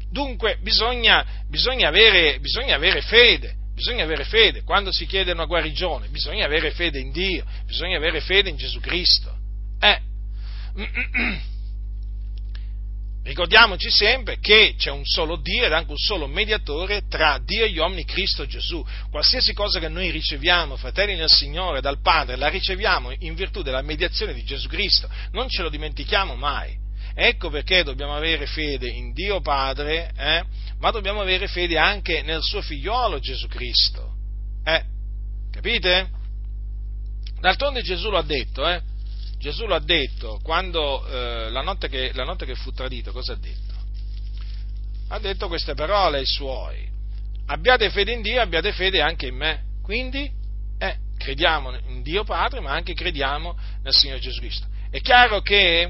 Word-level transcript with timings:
Dunque 0.10 0.58
bisogna, 0.62 1.26
bisogna, 1.48 1.90
avere, 1.90 2.40
bisogna 2.40 2.76
avere 2.76 3.02
fede 3.02 3.58
bisogna 3.80 4.04
avere 4.04 4.26
fede, 4.26 4.64
quando 4.64 4.92
si 4.92 5.06
chiede 5.06 5.32
una 5.32 5.46
guarigione, 5.46 6.10
bisogna 6.10 6.44
avere 6.44 6.72
fede 6.72 7.00
in 7.00 7.12
Dio, 7.12 7.46
bisogna 7.66 7.96
avere 7.96 8.20
fede 8.20 8.50
in 8.50 8.58
Gesù 8.58 8.82
Cristo. 8.82 9.34
Eh. 9.80 10.02
Ricordiamoci 13.24 13.92
sempre 13.92 14.40
che 14.40 14.76
c'è 14.78 14.90
un 14.90 15.04
solo 15.04 15.36
Dio 15.36 15.66
ed 15.66 15.74
anche 15.74 15.92
un 15.92 15.98
solo 15.98 16.26
mediatore 16.26 17.04
tra 17.08 17.40
Dio 17.44 17.66
e 17.66 17.72
gli 17.72 17.78
uomini, 17.78 18.06
Cristo 18.06 18.46
Gesù. 18.46 18.84
Qualsiasi 19.12 19.54
cosa 19.54 19.80
che 19.80 19.90
noi 19.90 20.10
riceviamo, 20.10 20.78
fratelli 20.78 21.16
nel 21.16 21.30
Signore, 21.30 21.82
dal 21.82 22.02
Padre, 22.02 22.38
la 22.38 22.48
riceviamo 22.48 23.14
in 23.20 23.36
virtù 23.36 23.62
della 23.62 23.82
mediazione 23.82 24.34
di 24.34 24.44
Gesù 24.44 24.68
Cristo. 24.68 25.10
Non 25.32 25.50
ce 25.50 25.62
lo 25.62 25.70
dimentichiamo 25.70 26.36
mai. 26.36 26.76
Ecco 27.14 27.50
perché 27.50 27.84
dobbiamo 27.84 28.16
avere 28.16 28.46
fede 28.46 28.88
in 28.88 29.12
Dio 29.12 29.42
Padre, 29.42 30.12
eh? 30.16 30.44
ma 30.80 30.90
dobbiamo 30.90 31.20
avere 31.20 31.48
fede 31.48 31.78
anche 31.78 32.22
nel 32.22 32.42
suo 32.42 32.62
figliolo 32.62 33.20
Gesù 33.20 33.48
Cristo. 33.48 34.14
Eh? 34.64 34.84
Capite? 35.52 36.10
D'altronde 37.42 37.82
Gesù 37.82 38.10
lo 38.10 38.18
ha 38.18 38.24
detto, 38.24 38.66
eh? 38.68 38.82
Gesù 39.40 39.66
lo 39.66 39.76
ha 39.76 39.80
detto 39.80 40.40
quando 40.44 41.08
eh, 41.08 41.50
la, 41.50 41.62
notte 41.62 41.88
che, 41.88 42.12
la 42.14 42.26
notte 42.26 42.46
che 42.46 42.56
fu 42.56 42.72
tradito, 42.72 43.12
cosa 43.14 43.34
ha 43.34 43.38
detto? 43.38 43.74
Ha 45.08 45.20
detto 45.20 45.48
queste 45.48 45.74
parole 45.74 46.18
ai 46.18 46.26
suoi. 46.26 46.88
Abbiate 47.48 47.90
fede 47.90 48.12
in 48.12 48.22
Dio, 48.22 48.42
abbiate 48.42 48.74
fede 48.74 49.02
anche 49.02 49.28
in 49.28 49.36
me. 49.36 49.64
Quindi, 49.82 50.30
eh, 50.78 50.98
crediamo 51.18 51.74
in 51.88 52.04
Dio 52.04 52.26
Padre, 52.26 52.60
ma 52.60 52.72
anche 52.72 52.94
crediamo 52.94 53.58
nel 53.82 53.94
Signore 53.94 54.20
Gesù 54.20 54.40
Cristo. 54.40 54.68
È 54.92 55.00
chiaro 55.00 55.42
che 55.42 55.90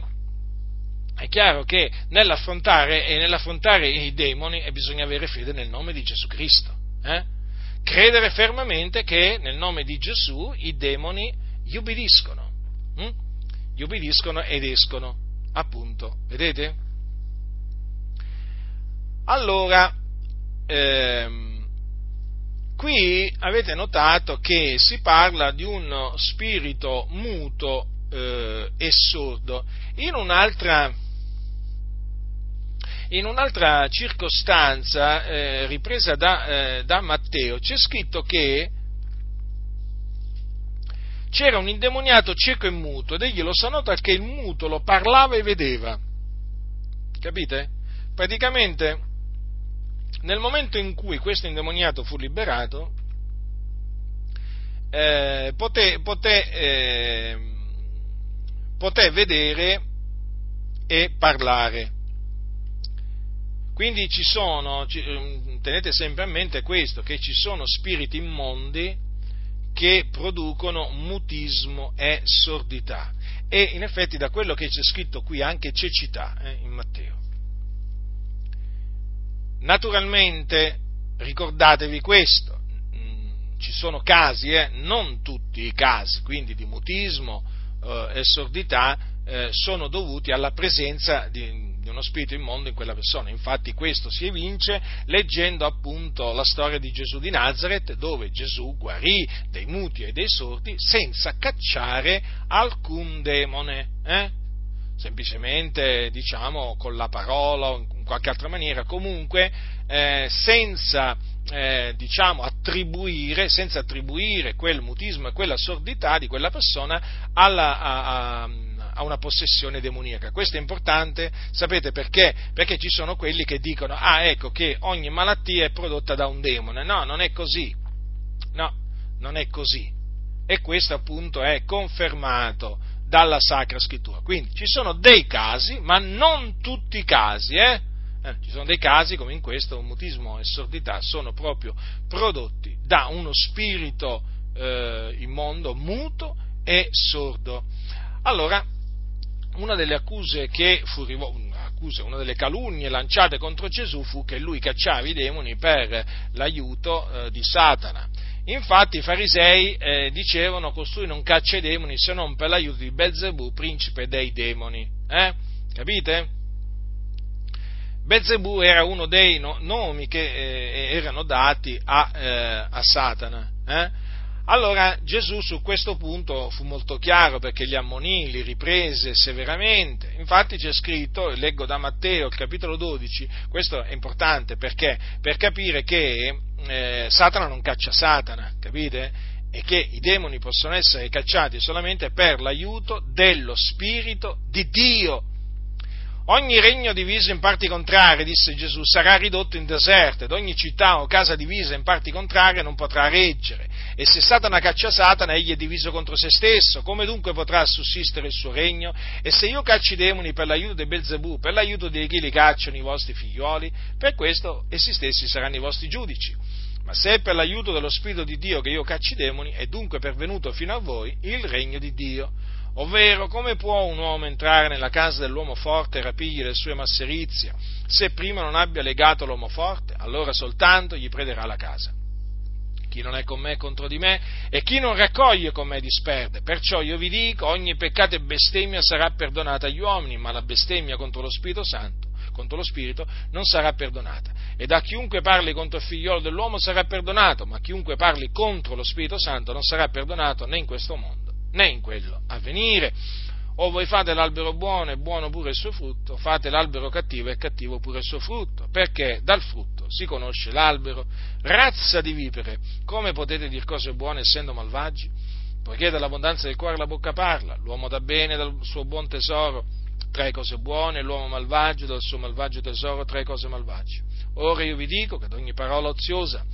è 1.16 1.28
chiaro 1.28 1.64
che 1.64 1.92
nell'affrontare, 2.10 3.06
e 3.08 3.18
nell'affrontare 3.18 3.90
i 3.90 4.14
demoni 4.14 4.64
bisogna 4.72 5.04
avere 5.04 5.28
fede 5.28 5.52
nel 5.52 5.68
nome 5.68 5.92
di 5.92 6.02
Gesù 6.02 6.28
Cristo. 6.28 6.72
Eh? 7.04 7.24
Credere 7.84 8.30
fermamente 8.30 9.04
che 9.04 9.38
nel 9.42 9.58
nome 9.58 9.84
di 9.84 9.98
Gesù 9.98 10.54
i 10.56 10.78
demoni 10.78 11.34
gli 11.66 11.76
ubbidiscono. 11.76 12.50
Hm? 12.96 13.28
Gli 13.80 13.84
ubbidiscono 13.84 14.42
ed 14.42 14.66
escono, 14.66 15.16
appunto. 15.54 16.18
Vedete? 16.28 16.76
Allora, 19.24 19.96
ehm, 20.66 21.66
qui 22.76 23.34
avete 23.40 23.76
notato 23.76 24.40
che 24.40 24.76
si 24.78 25.00
parla 25.00 25.52
di 25.52 25.64
uno 25.64 26.14
spirito 26.18 27.08
muto 27.12 27.86
eh, 28.12 28.70
e 28.78 28.90
sordo. 28.92 29.64
In 29.96 30.14
un'altra 30.14 30.94
in 33.12 33.26
un'altra 33.26 33.88
circostanza 33.88 35.24
eh, 35.24 35.68
ripresa 35.68 36.16
da, 36.16 36.80
eh, 36.80 36.84
da 36.84 37.00
Matteo 37.00 37.60
c'è 37.60 37.78
scritto 37.78 38.24
che 38.24 38.72
c'era 41.30 41.58
un 41.58 41.70
indemoniato 41.70 42.34
cieco 42.34 42.66
e 42.66 42.72
muto 42.72 43.16
ed 43.16 43.22
egli 43.22 43.42
lo 43.42 43.54
sanò 43.54 43.82
che 43.82 44.12
il 44.12 44.22
muto 44.22 44.68
lo 44.68 44.82
parlava 44.82 45.36
e 45.36 45.44
vedeva. 45.44 45.98
Capite? 47.20 47.70
Praticamente 48.16 49.08
nel 50.22 50.40
momento 50.40 50.78
in 50.78 50.96
cui 50.96 51.18
questo 51.18 51.48
indemoniato 51.48 52.04
fu 52.04 52.18
liberato, 52.18 52.92
eh, 54.90 55.54
poté, 55.56 56.00
poté, 56.02 56.52
eh, 56.52 57.38
poté 58.78 59.12
vedere 59.12 59.82
e 60.88 61.12
parlare. 61.18 61.92
Quindi 63.74 64.10
ci 64.10 64.24
sono, 64.24 64.86
ehm, 64.90 65.62
tenete 65.62 65.94
sempre 65.94 66.24
a 66.24 66.28
mente 66.28 66.62
questo, 66.64 67.02
che 67.02 67.18
ci 67.20 67.34
sono 67.34 67.66
spiriti 67.66 68.18
immondi 68.18 69.08
che 69.80 70.08
producono 70.12 70.90
mutismo 70.90 71.94
e 71.96 72.20
sordità. 72.26 73.14
E 73.48 73.62
in 73.62 73.82
effetti 73.82 74.18
da 74.18 74.30
quello 74.30 74.54
che 74.54 74.68
c'è 74.68 74.84
scritto 74.84 75.22
qui 75.22 75.42
anche 75.42 75.72
cecità 75.72 76.36
eh, 76.42 76.58
in 76.62 76.72
Matteo. 76.72 77.16
Naturalmente 79.62 80.80
ricordatevi 81.20 82.02
questo, 82.02 82.60
mm, 82.94 83.30
ci 83.58 83.72
sono 83.72 84.02
casi, 84.02 84.52
eh, 84.52 84.68
non 84.74 85.22
tutti 85.22 85.62
i 85.62 85.72
casi, 85.72 86.24
quindi 86.24 86.56
di 86.56 86.66
mutismo 86.66 87.42
eh, 87.82 88.10
e 88.16 88.24
sordità 88.26 88.98
eh, 89.24 89.48
sono 89.52 89.88
dovuti 89.88 90.34
alla 90.34 90.52
presenza 90.52 91.30
di, 91.30 91.69
di 91.80 91.90
uno 91.90 92.02
spirito 92.02 92.34
immondo 92.34 92.70
in 92.70 92.76
quella 92.76 92.94
persona. 92.94 93.30
Infatti 93.30 93.74
questo 93.74 94.10
si 94.10 94.26
evince 94.26 94.82
leggendo 95.06 95.66
appunto 95.66 96.32
la 96.34 96.44
storia 96.44 96.80
di 96.80 96.92
Gesù 96.92 97.20
di 97.20 97.30
Nazareth, 97.30 97.94
dove 97.94 98.30
Gesù 98.32 98.76
guarì 98.78 99.28
dei 99.50 99.66
muti 99.66 100.04
e 100.04 100.12
dei 100.12 100.28
sordi 100.28 100.74
senza 100.78 101.36
cacciare 101.38 102.22
alcun 102.48 103.22
demone. 103.22 103.88
Eh? 104.06 104.38
semplicemente 105.00 106.10
diciamo 106.12 106.76
con 106.78 106.98
la 106.98 107.08
parola 107.08 107.70
o 107.70 107.78
in 107.78 108.04
qualche 108.04 108.30
altra 108.30 108.50
maniera, 108.50 108.84
comunque 108.84 109.50
eh, 109.88 110.28
senza 110.30 111.16
eh, 111.52 111.94
diciamo, 111.98 112.44
attribuire, 112.44 113.50
senza 113.50 113.80
attribuire 113.80 114.56
quel 114.56 114.82
mutismo 114.82 115.30
e 115.30 115.32
quella 115.32 115.58
sordità 115.58 116.20
di 116.20 116.28
quella 116.28 116.52
persona 116.52 117.02
alla, 117.34 117.80
a, 117.80 118.42
a, 118.44 118.50
a 119.00 119.04
una 119.04 119.18
possessione 119.18 119.80
demoniaca. 119.80 120.32
Questo 120.32 120.58
è 120.58 120.60
importante, 120.60 121.32
sapete 121.52 121.94
perché? 121.94 122.36
Perché 122.54 122.78
ci 122.78 122.90
sono 122.90 123.16
quelli 123.16 123.46
che 123.46 123.60
dicono, 123.60 123.96
ah 123.98 124.24
ecco 124.24 124.52
che 124.52 124.76
ogni 124.82 125.10
malattia 125.10 125.66
è 125.66 125.72
prodotta 125.72 126.16
da 126.16 126.28
un 126.28 126.42
demone. 126.42 126.84
No, 126.84 127.06
non 127.06 127.22
è 127.22 127.32
così. 127.32 127.74
No, 128.54 128.74
non 129.20 129.38
è 129.38 129.48
così. 129.48 129.90
E 130.46 130.60
questo 130.60 130.96
appunto 130.96 131.42
è 131.42 131.64
confermato 131.64 132.78
dalla 133.08 133.40
Sacra 133.40 133.80
Scrittura. 133.80 134.20
Quindi 134.20 134.54
ci 134.54 134.68
sono 134.68 134.92
dei 134.92 135.26
casi, 135.28 135.80
ma 135.80 135.98
non 135.98 136.60
tutti 136.60 136.98
i 136.98 137.06
casi, 137.06 137.56
eh? 137.56 137.80
Eh, 138.22 138.36
ci 138.42 138.50
sono 138.50 138.66
dei 138.66 138.78
casi 138.78 139.16
come 139.16 139.32
in 139.32 139.40
questo, 139.40 139.82
mutismo 139.82 140.40
e 140.40 140.44
sordità 140.44 141.00
sono 141.00 141.32
proprio 141.32 141.74
prodotti 142.10 142.76
da 142.86 143.08
uno 143.08 143.30
spirito 143.32 144.24
eh, 144.56 145.16
immondo, 145.20 145.74
muto 145.74 146.36
e 146.66 146.90
sordo. 146.92 147.64
Allora, 148.24 148.62
una 149.60 149.76
delle 149.76 149.94
accuse 149.94 150.48
che 150.48 150.82
fu 150.86 151.06
accuse, 151.80 152.02
una 152.02 152.18
delle 152.18 152.36
calunnie 152.36 152.90
lanciate 152.90 153.38
contro 153.38 153.68
Gesù 153.68 154.04
fu 154.04 154.26
che 154.26 154.40
lui 154.40 154.60
cacciava 154.60 155.08
i 155.08 155.14
demoni 155.14 155.56
per 155.56 156.06
l'aiuto 156.34 157.10
eh, 157.12 157.32
di 157.32 157.42
Satana. 157.44 158.08
Infatti 158.46 158.98
i 158.98 159.02
farisei 159.02 159.76
eh, 159.76 160.10
dicevano 160.12 160.72
costui 160.72 161.06
non 161.06 161.24
caccia 161.24 161.58
i 161.58 161.62
demoni 161.62 161.98
se 161.98 162.14
non 162.14 162.36
per 162.36 162.50
l'aiuto 162.50 162.78
di 162.78 162.92
Belzebù, 162.92 163.54
principe 163.54 164.08
dei 164.08 164.32
demoni. 164.32 164.88
Eh? 165.08 165.34
Capite? 165.74 166.28
Belzebù 168.06 168.62
era 168.62 168.84
uno 168.84 169.06
dei 169.06 169.40
no, 169.40 169.58
nomi 169.60 170.08
che 170.08 170.20
eh, 170.20 170.96
erano 170.96 171.24
dati 171.24 171.80
a, 171.86 172.12
eh, 172.16 172.68
a 172.70 172.82
Satana. 172.82 173.52
Allora 174.52 174.98
Gesù 175.04 175.42
su 175.42 175.62
questo 175.62 175.96
punto 175.96 176.50
fu 176.50 176.64
molto 176.64 176.98
chiaro 176.98 177.38
perché 177.38 177.66
li 177.66 177.76
ammonì, 177.76 178.32
li 178.32 178.42
riprese 178.42 179.14
severamente. 179.14 180.16
Infatti 180.18 180.58
c'è 180.58 180.74
scritto, 180.74 181.30
leggo 181.30 181.68
da 181.68 181.78
Matteo, 181.78 182.26
il 182.26 182.36
capitolo 182.36 182.76
12, 182.76 183.30
questo 183.48 183.84
è 183.84 183.94
importante 183.94 184.58
perché? 184.58 184.98
Per 185.22 185.38
capire 185.38 185.84
che 185.84 186.36
eh, 186.68 187.08
Satana 187.10 187.46
non 187.46 187.62
caccia 187.62 187.92
Satana, 187.92 188.54
capite? 188.60 189.12
E 189.52 189.62
che 189.62 189.78
i 189.78 190.00
demoni 190.00 190.40
possono 190.40 190.74
essere 190.74 191.10
cacciati 191.10 191.60
solamente 191.60 192.10
per 192.10 192.42
l'aiuto 192.42 193.04
dello 193.14 193.54
Spirito 193.56 194.40
di 194.50 194.68
Dio. 194.70 195.29
Ogni 196.32 196.60
regno 196.60 196.94
diviso 196.94 197.32
in 197.32 197.40
parti 197.40 197.68
contrarie, 197.68 198.24
disse 198.24 198.54
Gesù, 198.54 198.84
sarà 198.84 199.16
ridotto 199.16 199.58
in 199.58 199.66
deserto 199.66 200.26
ed 200.26 200.32
ogni 200.32 200.56
città 200.56 201.02
o 201.02 201.08
casa 201.08 201.36
divisa 201.36 201.74
in 201.74 201.82
parti 201.82 202.12
contrarie 202.12 202.62
non 202.62 202.76
potrà 202.76 203.08
reggere. 203.08 203.68
E 203.96 204.06
se 204.06 204.22
Satana 204.22 204.60
caccia 204.60 204.92
Satana, 204.92 205.34
egli 205.34 205.52
è 205.52 205.56
diviso 205.56 205.90
contro 205.90 206.16
se 206.16 206.30
stesso. 206.30 206.84
Come 206.84 207.06
dunque 207.06 207.34
potrà 207.34 207.66
sussistere 207.66 208.28
il 208.28 208.34
suo 208.34 208.52
regno? 208.52 208.94
E 209.24 209.32
se 209.32 209.48
io 209.48 209.64
caccio 209.64 209.94
i 209.94 209.98
demoni 209.98 210.32
per 210.32 210.46
l'aiuto 210.46 210.76
di 210.76 210.86
Belzebù, 210.86 211.40
per 211.40 211.54
l'aiuto 211.54 211.88
di 211.88 212.06
chi 212.06 212.20
li 212.20 212.30
cacciano 212.30 212.78
i 212.78 212.82
vostri 212.82 213.14
figlioli, 213.14 213.72
per 213.98 214.14
questo 214.14 214.66
essi 214.70 214.94
stessi 214.94 215.28
saranno 215.28 215.56
i 215.56 215.60
vostri 215.60 215.88
giudici. 215.88 216.36
Ma 216.84 216.94
se 216.94 217.16
è 217.16 217.22
per 217.22 217.34
l'aiuto 217.34 217.72
dello 217.72 217.90
Spirito 217.90 218.24
di 218.24 218.38
Dio 218.38 218.62
che 218.62 218.70
io 218.70 218.84
caccio 218.84 219.14
i 219.14 219.18
demoni, 219.18 219.52
è 219.54 219.66
dunque 219.66 219.98
pervenuto 219.98 220.52
fino 220.52 220.76
a 220.76 220.80
voi 220.80 221.18
il 221.22 221.44
regno 221.46 221.80
di 221.80 221.92
Dio. 221.96 222.32
Ovvero, 222.80 223.28
come 223.28 223.58
può 223.58 223.84
un 223.84 223.98
uomo 223.98 224.26
entrare 224.26 224.70
nella 224.70 224.90
casa 224.90 225.20
dell'uomo 225.20 225.54
forte 225.54 226.00
e 226.00 226.02
rapigli 226.02 226.42
le 226.42 226.54
sue 226.54 226.74
masserizie, 226.74 227.54
se 227.86 228.12
prima 228.12 228.42
non 228.42 228.56
abbia 228.56 228.82
legato 228.82 229.26
l'uomo 229.26 229.50
forte? 229.50 229.96
Allora 229.98 230.32
soltanto 230.32 230.96
gli 230.96 231.10
prederà 231.10 231.46
la 231.46 231.58
casa. 231.58 231.92
Chi 232.88 233.02
non 233.02 233.16
è 233.16 233.24
con 233.26 233.42
me 233.42 233.52
è 233.52 233.58
contro 233.58 233.88
di 233.90 233.98
me, 233.98 234.22
e 234.50 234.64
chi 234.64 234.80
non 234.80 234.96
raccoglie 234.96 235.52
con 235.52 235.68
me 235.68 235.82
disperde. 235.82 236.42
Perciò 236.42 236.82
io 236.82 236.98
vi 236.98 237.10
dico, 237.10 237.48
ogni 237.48 237.76
peccato 237.76 238.16
e 238.16 238.22
bestemmia 238.22 238.82
sarà 238.82 239.12
perdonata 239.12 239.68
agli 239.68 239.80
uomini, 239.80 240.18
ma 240.18 240.32
la 240.32 240.42
bestemmia 240.42 240.96
contro 240.96 241.22
lo 241.22 241.30
Spirito 241.30 241.64
Santo 241.64 242.08
contro 242.32 242.58
lo 242.58 242.64
Spirito 242.64 243.06
non 243.32 243.44
sarà 243.44 243.74
perdonata. 243.74 244.32
E 244.56 244.66
da 244.66 244.80
chiunque 244.80 245.20
parli 245.20 245.52
contro 245.52 245.80
il 245.80 245.84
figliolo 245.84 246.22
dell'uomo 246.22 246.58
sarà 246.58 246.86
perdonato, 246.86 247.46
ma 247.46 247.60
chiunque 247.60 247.98
parli 247.98 248.32
contro 248.32 248.76
lo 248.76 248.84
Spirito 248.84 249.20
Santo 249.20 249.52
non 249.52 249.64
sarà 249.64 249.90
perdonato 249.90 250.46
né 250.46 250.58
in 250.58 250.66
questo 250.66 250.96
mondo 250.96 251.29
né 251.52 251.68
in 251.68 251.82
quello 251.82 252.22
a 252.28 252.40
venire. 252.40 252.94
O 253.62 253.72
voi 253.72 253.86
fate 253.86 254.14
l'albero 254.14 254.54
buono 254.54 254.92
e 254.92 254.98
buono 254.98 255.30
pure 255.30 255.50
il 255.50 255.56
suo 255.56 255.74
frutto, 255.74 256.16
fate 256.16 256.50
l'albero 256.50 256.88
cattivo 256.88 257.30
e 257.30 257.36
cattivo 257.36 257.80
pure 257.80 257.98
il 257.98 258.06
suo 258.06 258.20
frutto, 258.20 258.68
perché 258.72 259.20
dal 259.22 259.42
frutto 259.42 259.86
si 259.90 260.06
conosce 260.06 260.52
l'albero. 260.52 261.06
Razza 261.42 262.00
di 262.00 262.14
vipere, 262.14 262.58
come 262.86 263.12
potete 263.12 263.50
dire 263.50 263.66
cose 263.66 263.94
buone 263.94 264.22
essendo 264.22 264.54
malvagi? 264.54 265.10
Poiché 265.62 265.90
dall'abbondanza 265.90 266.48
del 266.48 266.56
cuore 266.56 266.78
la 266.78 266.88
bocca 266.88 267.12
parla, 267.12 267.58
l'uomo 267.58 267.90
dà 267.90 268.00
bene 268.00 268.38
dal 268.38 268.58
suo 268.62 268.86
buon 268.86 269.10
tesoro, 269.10 269.66
tre 270.10 270.32
cose 270.32 270.58
buone, 270.58 271.02
l'uomo 271.02 271.28
malvagio 271.28 271.86
dal 271.86 272.02
suo 272.02 272.18
malvagio 272.18 272.62
tesoro, 272.62 273.04
tre 273.04 273.26
cose 273.26 273.50
malvagie. 273.50 274.02
Ora 274.36 274.64
io 274.64 274.78
vi 274.78 274.88
dico 274.88 275.18
che 275.18 275.26
ad 275.26 275.34
ogni 275.34 275.54
parola 275.54 275.90
oziosa 275.90 276.46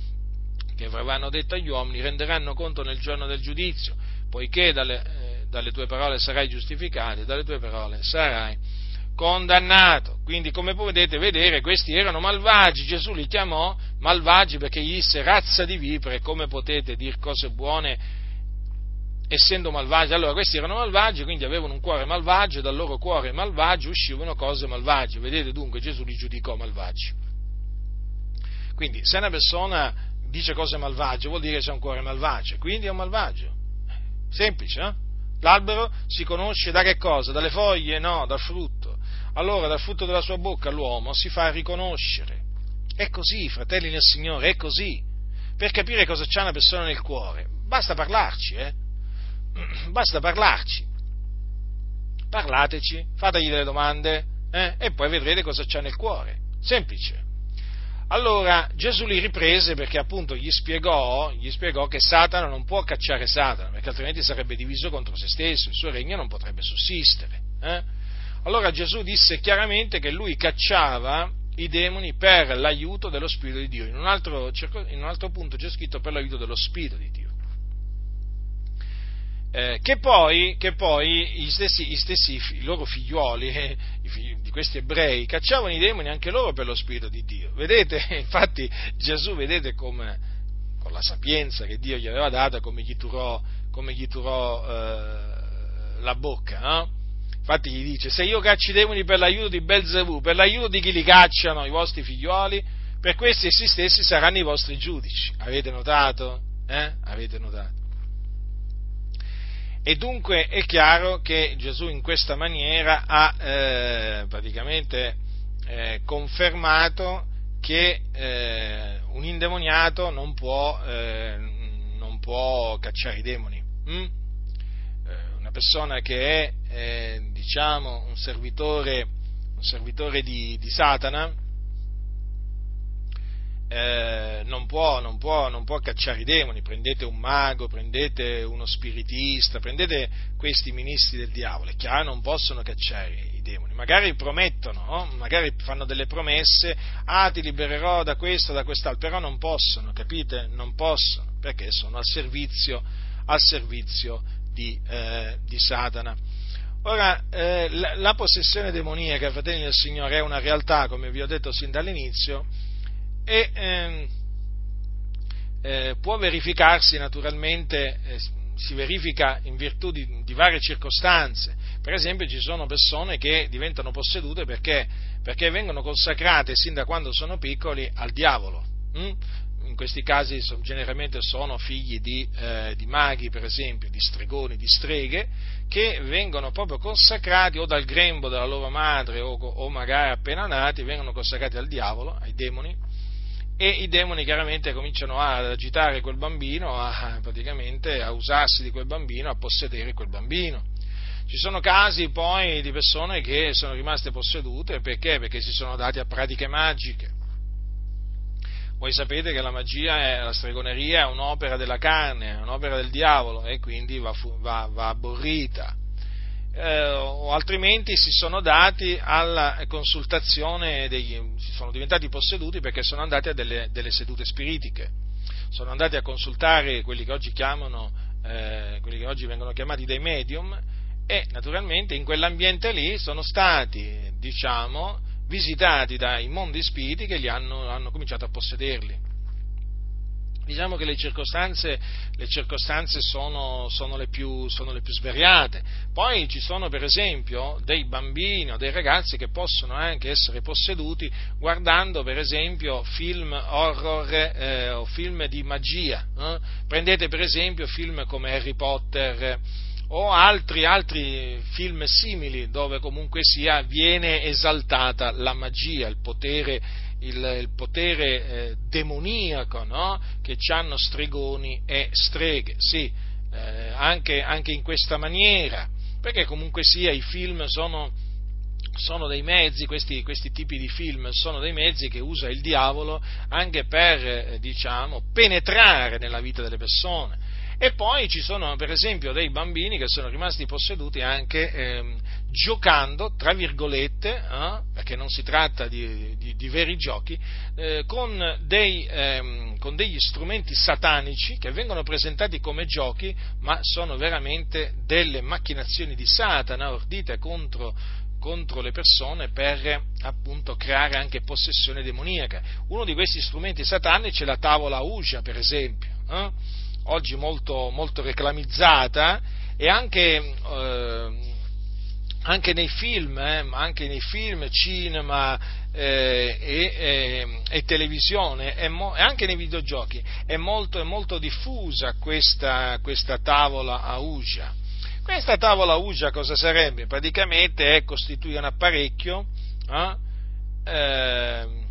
che 0.76 0.84
avranno 0.84 1.30
detto 1.30 1.54
agli 1.54 1.68
uomini 1.68 2.00
renderanno 2.00 2.52
conto 2.52 2.82
nel 2.82 2.98
giorno 2.98 3.26
del 3.26 3.40
giudizio, 3.40 3.94
poiché 4.30 4.72
dalle, 4.72 5.02
eh, 5.02 5.46
dalle 5.48 5.70
tue 5.70 5.86
parole 5.86 6.18
sarai 6.18 6.48
giustificato 6.48 7.20
e 7.20 7.24
dalle 7.24 7.44
tue 7.44 7.58
parole 7.58 8.02
sarai 8.02 8.56
condannato. 9.16 10.18
Quindi, 10.22 10.52
come 10.52 10.74
potete 10.74 11.18
vedere, 11.18 11.60
questi 11.60 11.94
erano 11.94 12.20
malvagi. 12.20 12.84
Gesù 12.84 13.14
li 13.14 13.26
chiamò 13.26 13.74
malvagi 13.98 14.58
perché 14.58 14.80
gli 14.80 14.94
disse 14.94 15.22
razza 15.22 15.64
di 15.64 15.78
vipere, 15.78 16.20
come 16.20 16.46
potete 16.46 16.94
dire 16.94 17.16
cose 17.18 17.50
buone 17.50 17.98
essendo 19.28 19.72
malvagi? 19.72 20.12
Allora, 20.12 20.32
questi 20.32 20.58
erano 20.58 20.74
malvagi, 20.74 21.24
quindi 21.24 21.44
avevano 21.44 21.72
un 21.72 21.80
cuore 21.80 22.04
malvagio, 22.04 22.60
e 22.60 22.62
dal 22.62 22.76
loro 22.76 22.98
cuore 22.98 23.32
malvagio 23.32 23.88
uscivano 23.88 24.36
cose 24.36 24.66
malvagie. 24.66 25.18
Vedete 25.18 25.50
dunque, 25.50 25.80
Gesù 25.80 26.04
li 26.04 26.14
giudicò 26.14 26.54
malvagi. 26.54 27.24
Quindi, 28.74 29.00
se 29.04 29.16
una 29.16 29.30
persona 29.30 29.92
dice 30.28 30.52
cose 30.52 30.76
malvagie, 30.76 31.28
vuol 31.28 31.40
dire 31.40 31.56
che 31.56 31.62
c'è 31.62 31.72
un 31.72 31.78
cuore 31.78 32.02
malvagio, 32.02 32.58
quindi 32.58 32.86
è 32.86 32.90
un 32.90 32.96
malvagio. 32.96 33.55
Semplice, 34.36 34.80
no? 34.80 34.94
L'albero 35.40 35.90
si 36.06 36.24
conosce 36.24 36.70
da 36.70 36.82
che 36.82 36.96
cosa? 36.96 37.32
Dalle 37.32 37.50
foglie? 37.50 37.98
No, 37.98 38.26
dal 38.26 38.38
frutto. 38.38 38.98
Allora 39.34 39.66
dal 39.66 39.80
frutto 39.80 40.04
della 40.04 40.20
sua 40.20 40.36
bocca 40.36 40.70
l'uomo 40.70 41.14
si 41.14 41.28
fa 41.30 41.50
riconoscere. 41.50 42.44
È 42.94 43.08
così, 43.08 43.48
fratelli 43.48 43.90
nel 43.90 44.02
Signore, 44.02 44.50
è 44.50 44.56
così. 44.56 45.02
Per 45.56 45.70
capire 45.70 46.04
cosa 46.04 46.24
c'è 46.24 46.42
una 46.42 46.52
persona 46.52 46.84
nel 46.84 47.00
cuore, 47.00 47.46
basta 47.66 47.94
parlarci, 47.94 48.54
eh? 48.54 48.72
Basta 49.90 50.20
parlarci. 50.20 50.84
Parlateci, 52.28 53.06
fategli 53.16 53.48
delle 53.48 53.64
domande 53.64 54.24
eh? 54.50 54.74
e 54.78 54.92
poi 54.92 55.08
vedrete 55.08 55.42
cosa 55.42 55.64
c'è 55.64 55.80
nel 55.80 55.96
cuore. 55.96 56.38
Semplice. 56.60 57.24
Allora 58.08 58.68
Gesù 58.74 59.04
li 59.04 59.18
riprese 59.18 59.74
perché 59.74 59.98
appunto 59.98 60.36
gli 60.36 60.50
spiegò, 60.50 61.32
gli 61.32 61.50
spiegò, 61.50 61.88
che 61.88 61.98
Satana 61.98 62.46
non 62.46 62.64
può 62.64 62.82
cacciare 62.82 63.26
Satana, 63.26 63.70
perché 63.70 63.88
altrimenti 63.88 64.22
sarebbe 64.22 64.54
diviso 64.54 64.90
contro 64.90 65.16
se 65.16 65.26
stesso, 65.26 65.68
il 65.68 65.74
suo 65.74 65.90
regno 65.90 66.16
non 66.16 66.28
potrebbe 66.28 66.62
sussistere. 66.62 67.40
Eh? 67.60 67.82
Allora 68.44 68.70
Gesù 68.70 69.02
disse 69.02 69.40
chiaramente 69.40 69.98
che 69.98 70.10
lui 70.10 70.36
cacciava 70.36 71.28
i 71.56 71.68
demoni 71.68 72.14
per 72.14 72.56
l'aiuto 72.56 73.08
dello 73.08 73.26
Spirito 73.26 73.58
di 73.58 73.68
Dio. 73.68 73.86
In 73.86 73.96
un 73.96 74.06
altro, 74.06 74.52
in 74.88 74.98
un 74.98 75.08
altro 75.08 75.30
punto 75.30 75.56
c'è 75.56 75.68
scritto 75.68 75.98
per 75.98 76.12
l'aiuto 76.12 76.36
dello 76.36 76.54
Spirito 76.54 76.96
di 76.96 77.10
Dio 77.10 77.26
eh, 79.56 79.78
che, 79.80 79.96
poi, 79.96 80.56
che 80.58 80.74
poi, 80.74 81.26
gli 81.34 81.48
stessi, 81.48 81.86
gli 81.86 81.96
stessi 81.96 82.38
i 82.52 82.62
loro 82.62 82.84
figlioli, 82.84 83.48
eh, 83.48 83.76
i 84.02 84.08
figli 84.08 84.45
questi 84.56 84.78
ebrei, 84.78 85.26
cacciavano 85.26 85.70
i 85.70 85.78
demoni 85.78 86.08
anche 86.08 86.30
loro 86.30 86.54
per 86.54 86.64
lo 86.64 86.74
Spirito 86.74 87.10
di 87.10 87.22
Dio. 87.24 87.52
Vedete, 87.52 88.06
infatti 88.16 88.70
Gesù, 88.96 89.34
vedete 89.34 89.74
come, 89.74 90.18
con 90.80 90.92
la 90.92 91.02
sapienza 91.02 91.66
che 91.66 91.76
Dio 91.76 91.98
gli 91.98 92.06
aveva 92.06 92.30
data, 92.30 92.60
come 92.60 92.80
gli 92.80 92.96
turò, 92.96 93.38
come 93.70 93.92
gli 93.92 94.08
turò 94.08 94.64
eh, 94.64 96.00
la 96.00 96.14
bocca, 96.14 96.58
no? 96.60 96.88
Infatti 97.36 97.70
gli 97.70 97.84
dice, 97.84 98.08
se 98.08 98.24
io 98.24 98.40
caccio 98.40 98.70
i 98.70 98.74
demoni 98.74 99.04
per 99.04 99.18
l'aiuto 99.18 99.48
di 99.48 99.60
Belzebù, 99.60 100.22
per 100.22 100.36
l'aiuto 100.36 100.68
di 100.68 100.80
chi 100.80 100.90
li 100.90 101.02
cacciano, 101.02 101.66
i 101.66 101.70
vostri 101.70 102.02
figlioli, 102.02 102.64
per 102.98 103.14
questi 103.14 103.48
essi 103.48 103.66
stessi 103.66 104.02
saranno 104.02 104.38
i 104.38 104.42
vostri 104.42 104.78
giudici. 104.78 105.34
Avete 105.36 105.70
notato? 105.70 106.40
Eh? 106.66 106.92
Avete 107.04 107.38
notato? 107.38 107.85
E 109.88 109.94
dunque 109.94 110.48
è 110.48 110.64
chiaro 110.64 111.20
che 111.20 111.54
Gesù 111.56 111.86
in 111.86 112.02
questa 112.02 112.34
maniera 112.34 113.04
ha 113.06 113.32
eh, 113.38 114.26
praticamente 114.28 115.14
eh, 115.64 116.00
confermato 116.04 117.26
che 117.60 118.00
eh, 118.12 118.98
un 119.12 119.24
indemoniato 119.24 120.10
non 120.10 120.34
può, 120.34 120.76
eh, 120.84 121.36
non 121.98 122.18
può, 122.18 122.76
cacciare 122.80 123.18
i 123.18 123.22
demoni. 123.22 123.62
Hm? 123.84 124.06
una 125.38 125.52
persona 125.52 126.00
che 126.00 126.42
è 126.42 126.52
eh, 126.68 127.20
diciamo, 127.30 128.06
un 128.08 128.16
servitore, 128.16 129.06
un 129.54 129.62
servitore 129.62 130.22
di, 130.22 130.58
di 130.58 130.68
Satana 130.68 131.32
eh, 133.68 134.42
non, 134.44 134.66
può, 134.66 135.00
non, 135.00 135.18
può, 135.18 135.48
non, 135.48 135.64
può, 135.64 135.78
cacciare 135.80 136.20
i 136.20 136.24
demoni, 136.24 136.62
prendete 136.62 137.04
un 137.04 137.16
mago, 137.16 137.66
prendete 137.66 138.42
uno 138.42 138.64
spiritista, 138.64 139.58
prendete 139.58 140.08
questi 140.36 140.70
ministri 140.70 141.18
del 141.18 141.30
diavolo, 141.30 141.70
è 141.70 141.74
chiaro, 141.76 142.04
non 142.04 142.20
possono 142.20 142.62
cacciare 142.62 143.30
i 143.34 143.42
demoni, 143.42 143.74
magari 143.74 144.14
promettono, 144.14 144.84
no? 144.84 145.08
magari 145.16 145.52
fanno 145.58 145.84
delle 145.84 146.06
promesse, 146.06 146.76
ah 147.06 147.30
ti 147.30 147.42
libererò 147.42 148.04
da 148.04 148.14
questo, 148.14 148.52
da 148.52 148.62
quest'altro, 148.62 149.08
però 149.08 149.18
non 149.18 149.38
possono, 149.38 149.92
capite? 149.92 150.46
Non 150.52 150.74
possono, 150.74 151.32
perché 151.40 151.66
sono 151.70 151.96
al 151.96 152.04
servizio, 152.04 152.82
al 153.26 153.40
servizio 153.40 154.22
di, 154.52 154.78
eh, 154.88 155.38
di 155.44 155.58
Satana. 155.58 156.16
Ora, 156.82 157.24
eh, 157.30 157.68
la, 157.70 157.96
la 157.96 158.14
possessione 158.14 158.70
demoniaca, 158.70 159.32
fratelli 159.32 159.62
del 159.62 159.72
Signore, 159.72 160.18
è 160.18 160.22
una 160.22 160.38
realtà, 160.38 160.86
come 160.86 161.10
vi 161.10 161.20
ho 161.20 161.26
detto 161.26 161.50
sin 161.50 161.72
dall'inizio, 161.72 162.46
e 163.26 163.50
ehm, 163.52 164.08
eh, 165.62 165.96
può 166.00 166.16
verificarsi 166.16 166.96
naturalmente, 166.96 167.98
eh, 168.06 168.18
si 168.54 168.74
verifica 168.74 169.40
in 169.42 169.56
virtù 169.56 169.90
di, 169.90 170.22
di, 170.24 170.32
varie 170.32 170.60
circostanze. 170.60 171.56
Per 171.82 171.92
esempio 171.92 172.26
ci 172.26 172.40
sono 172.40 172.66
persone 172.66 173.18
che 173.18 173.48
diventano 173.50 173.90
possedute 173.90 174.44
perché, 174.44 174.86
perché 175.22 175.50
vengono 175.50 175.82
consacrate 175.82 176.52
sin 176.54 176.72
da 176.72 176.84
quando 176.84 177.12
sono 177.12 177.36
piccoli 177.36 177.90
al 177.94 178.12
diavolo. 178.12 178.64
Hm? 178.94 179.12
In 179.64 179.74
questi 179.74 180.04
casi 180.04 180.40
generalmente 180.62 181.20
sono 181.20 181.58
figli 181.58 181.98
di, 181.98 182.26
eh, 182.36 182.74
di, 182.76 182.86
maghi, 182.86 183.30
per 183.30 183.44
esempio, 183.44 183.90
di 183.90 183.98
stregoni, 183.98 184.56
di 184.56 184.68
streghe, 184.68 185.26
che 185.68 185.98
vengono 186.02 186.52
proprio 186.52 186.78
consacrati 186.78 187.58
o 187.58 187.66
dal 187.66 187.84
grembo 187.84 188.28
della 188.28 188.46
loro 188.46 188.70
madre 188.70 189.20
o, 189.20 189.32
o 189.32 189.68
magari 189.68 190.12
appena 190.12 190.46
nati, 190.46 190.84
vengono 190.84 191.12
consacrati 191.12 191.56
al 191.56 191.66
diavolo, 191.66 192.16
ai 192.20 192.32
demoni, 192.34 192.74
e 193.56 193.68
i 193.68 193.88
demoni 193.88 194.24
chiaramente 194.24 194.72
cominciano 194.72 195.18
ad 195.18 195.46
agitare 195.46 196.00
quel 196.00 196.16
bambino, 196.16 196.78
a, 196.78 197.18
praticamente 197.22 198.02
a 198.02 198.10
usarsi 198.10 198.62
di 198.62 198.70
quel 198.70 198.86
bambino, 198.86 199.30
a 199.30 199.36
possedere 199.38 199.94
quel 199.94 200.08
bambino. 200.08 200.62
Ci 201.26 201.38
sono 201.38 201.60
casi 201.60 202.10
poi 202.10 202.60
di 202.62 202.70
persone 202.70 203.20
che 203.20 203.52
sono 203.52 203.72
rimaste 203.72 204.10
possedute 204.10 204.80
perché? 204.80 205.18
Perché 205.18 205.40
si 205.40 205.52
sono 205.52 205.74
dati 205.74 205.98
a 205.98 206.04
pratiche 206.04 206.46
magiche. 206.46 207.10
Voi 208.78 208.92
sapete 208.92 209.32
che 209.32 209.40
la 209.40 209.50
magia, 209.50 210.00
è, 210.00 210.22
la 210.22 210.34
stregoneria 210.34 211.00
è 211.00 211.10
un'opera 211.10 211.56
della 211.56 211.78
carne, 211.78 212.32
è 212.32 212.40
un'opera 212.42 212.76
del 212.76 212.90
diavolo 212.90 213.44
e 213.46 213.58
quindi 213.58 213.98
va, 213.98 214.14
va, 214.38 214.68
va 214.70 214.88
abborrita 214.88 215.74
eh, 216.56 216.88
o 216.88 217.32
altrimenti 217.32 217.96
si 217.96 218.10
sono 218.10 218.40
dati 218.40 218.98
alla 219.00 219.62
consultazione, 219.68 220.88
degli, 220.88 221.20
sono 221.52 221.70
diventati 221.70 222.08
posseduti 222.08 222.60
perché 222.60 222.82
sono 222.82 223.02
andati 223.02 223.28
a 223.28 223.34
delle, 223.34 223.68
delle 223.70 223.90
sedute 223.90 224.24
spiritiche, 224.24 224.88
sono 225.50 225.70
andati 225.70 225.96
a 225.96 226.02
consultare 226.02 226.80
quelli 226.80 227.04
che 227.04 227.12
oggi 227.12 227.32
chiamano, 227.32 227.92
eh, 228.24 228.78
quelli 228.80 228.98
che 228.98 229.06
oggi 229.06 229.26
vengono 229.26 229.52
chiamati 229.52 229.84
dei 229.84 229.98
medium 229.98 230.58
e 231.06 231.26
naturalmente 231.30 231.94
in 231.94 232.04
quell'ambiente 232.04 232.72
lì 232.72 232.96
sono 232.98 233.22
stati, 233.22 234.10
diciamo, 234.18 234.98
visitati 235.28 235.96
dai 235.96 236.26
mondi 236.28 236.62
spiriti 236.62 237.06
che 237.06 237.18
li 237.18 237.28
hanno, 237.28 237.68
hanno 237.68 237.90
cominciato 237.90 238.24
a 238.24 238.30
possederli 238.30 239.14
diciamo 240.46 240.76
che 240.76 240.84
le 240.84 240.96
circostanze, 240.96 241.78
le 242.14 242.26
circostanze 242.28 243.00
sono, 243.00 243.68
sono, 243.68 243.96
le 243.96 244.06
più, 244.06 244.48
sono, 244.48 244.72
le 244.72 244.80
più, 244.80 244.92
svariate. 244.94 245.62
Poi 245.92 246.28
ci 246.28 246.40
sono 246.40 246.68
per 246.68 246.84
esempio 246.84 247.60
dei 247.64 247.84
bambini 247.84 248.52
o 248.52 248.56
dei 248.56 248.70
ragazzi 248.70 249.16
che 249.16 249.28
possono 249.28 249.74
anche 249.74 250.08
essere 250.08 250.40
posseduti 250.40 251.10
guardando 251.38 252.02
per 252.04 252.18
esempio 252.18 252.82
film 252.84 253.32
horror 253.32 254.12
eh, 254.12 254.70
o 254.70 254.84
film 254.84 255.26
di 255.26 255.42
magia. 255.42 256.06
Eh? 256.16 256.38
Prendete 256.68 257.08
per 257.08 257.20
esempio 257.20 257.66
film 257.66 258.06
come 258.06 258.32
Harry 258.32 258.54
Potter 258.54 259.38
o 259.88 260.10
altri, 260.10 260.64
altri 260.64 261.40
film 261.52 261.84
simili 261.84 262.50
dove 262.50 262.80
comunque 262.80 263.20
sia 263.22 263.62
viene 263.62 264.22
esaltata 264.22 265.12
la 265.12 265.32
magia, 265.32 265.86
il 265.86 265.98
potere, 266.02 266.60
il, 267.06 267.36
il 267.40 267.48
potere 267.54 268.26
eh, 268.26 268.56
demoniaco 268.68 269.64
no? 269.64 270.00
che 270.22 270.36
hanno 270.52 270.76
stregoni 270.76 271.62
e 271.66 271.88
streghe. 271.92 272.54
Sì, 272.58 272.90
eh, 273.32 273.68
anche, 273.74 274.22
anche 274.22 274.52
in 274.52 274.62
questa 274.62 274.96
maniera 274.96 275.68
perché 276.06 276.24
comunque 276.24 276.62
sia 276.62 276.92
i 276.92 277.00
film 277.00 277.46
sono, 277.46 277.90
sono 278.76 279.08
dei 279.08 279.22
mezzi, 279.22 279.66
questi, 279.66 280.04
questi, 280.04 280.30
tipi 280.30 280.56
di 280.56 280.68
film 280.68 281.08
sono 281.10 281.40
dei 281.40 281.52
mezzi 281.52 281.88
che 281.88 281.98
usa 281.98 282.28
il 282.28 282.40
diavolo 282.40 283.02
anche 283.30 283.64
per, 283.64 284.06
eh, 284.06 284.38
diciamo, 284.38 285.02
penetrare 285.12 285.98
nella 285.98 286.20
vita 286.20 286.42
delle 286.42 286.58
persone. 286.58 287.18
E 287.58 287.72
poi 287.72 288.08
ci 288.08 288.20
sono 288.20 288.54
per 288.54 288.70
esempio 288.70 289.12
dei 289.12 289.30
bambini 289.30 289.78
che 289.78 289.88
sono 289.88 290.08
rimasti 290.08 290.46
posseduti 290.46 291.00
anche 291.00 291.50
ehm, 291.50 291.98
giocando, 292.36 293.14
tra 293.16 293.32
virgolette, 293.32 294.14
eh, 294.14 294.60
perché 294.74 294.94
non 294.94 295.08
si 295.08 295.22
tratta 295.22 295.68
di, 295.68 296.14
di, 296.18 296.36
di 296.36 296.48
veri 296.50 296.76
giochi, 296.76 297.18
eh, 297.56 297.84
con, 297.86 298.38
dei, 298.42 298.86
ehm, 298.86 299.56
con, 299.58 299.74
degli 299.74 299.98
strumenti 299.98 300.54
satanici 300.54 301.38
che 301.38 301.50
vengono 301.50 301.82
presentati 301.82 302.38
come 302.38 302.66
giochi, 302.66 303.16
ma 303.40 303.58
sono 303.62 303.96
veramente 303.96 304.74
delle 304.84 305.22
macchinazioni 305.22 305.94
di 305.94 306.04
Satana 306.04 306.72
ordite 306.72 307.16
contro, 307.16 307.74
contro 308.20 308.60
le 308.60 308.70
persone 308.70 309.30
per 309.30 309.82
appunto 310.02 310.56
creare 310.56 310.96
anche 310.96 311.22
possessione 311.22 311.82
demoniaca. 311.82 312.42
Uno 312.68 312.84
di 312.84 312.92
questi 312.92 313.22
strumenti 313.22 313.64
satanici 313.64 314.24
è 314.24 314.26
la 314.26 314.36
tavola 314.36 314.80
Uja, 314.80 315.22
per 315.22 315.38
esempio. 315.38 315.88
Eh? 316.10 316.30
oggi 316.88 317.16
molto, 317.16 317.70
molto 317.70 318.02
reclamizzata 318.02 319.20
e 319.56 319.68
anche, 319.68 320.16
eh, 320.16 321.34
anche 322.26 322.52
nei 322.52 322.68
film, 322.68 323.18
eh, 323.18 323.46
anche 323.52 323.86
nei 323.86 324.00
film, 324.00 324.48
cinema 324.50 325.38
eh, 325.72 326.36
e, 326.40 326.74
e, 326.76 327.40
e, 327.48 327.62
televisione 327.64 328.56
e, 328.56 328.68
mo, 328.68 328.92
anche 328.92 329.26
nei 329.26 329.36
videogiochi 329.36 330.02
è 330.26 330.36
molto, 330.36 330.80
è 330.80 330.84
molto 330.84 331.18
diffusa 331.18 331.94
questa, 332.00 332.78
questa 332.82 333.18
tavola 333.18 333.82
a 333.82 333.98
Uja. 333.98 334.52
Questa 335.02 335.36
tavola 335.36 335.76
Uja 335.76 336.10
cosa 336.10 336.34
sarebbe? 336.34 336.86
Praticamente 336.86 337.76
è 337.76 337.84
costituire 337.84 338.38
un 338.38 338.44
apparecchio 338.44 339.26
eh, 339.70 339.96
ehm, 340.64 341.64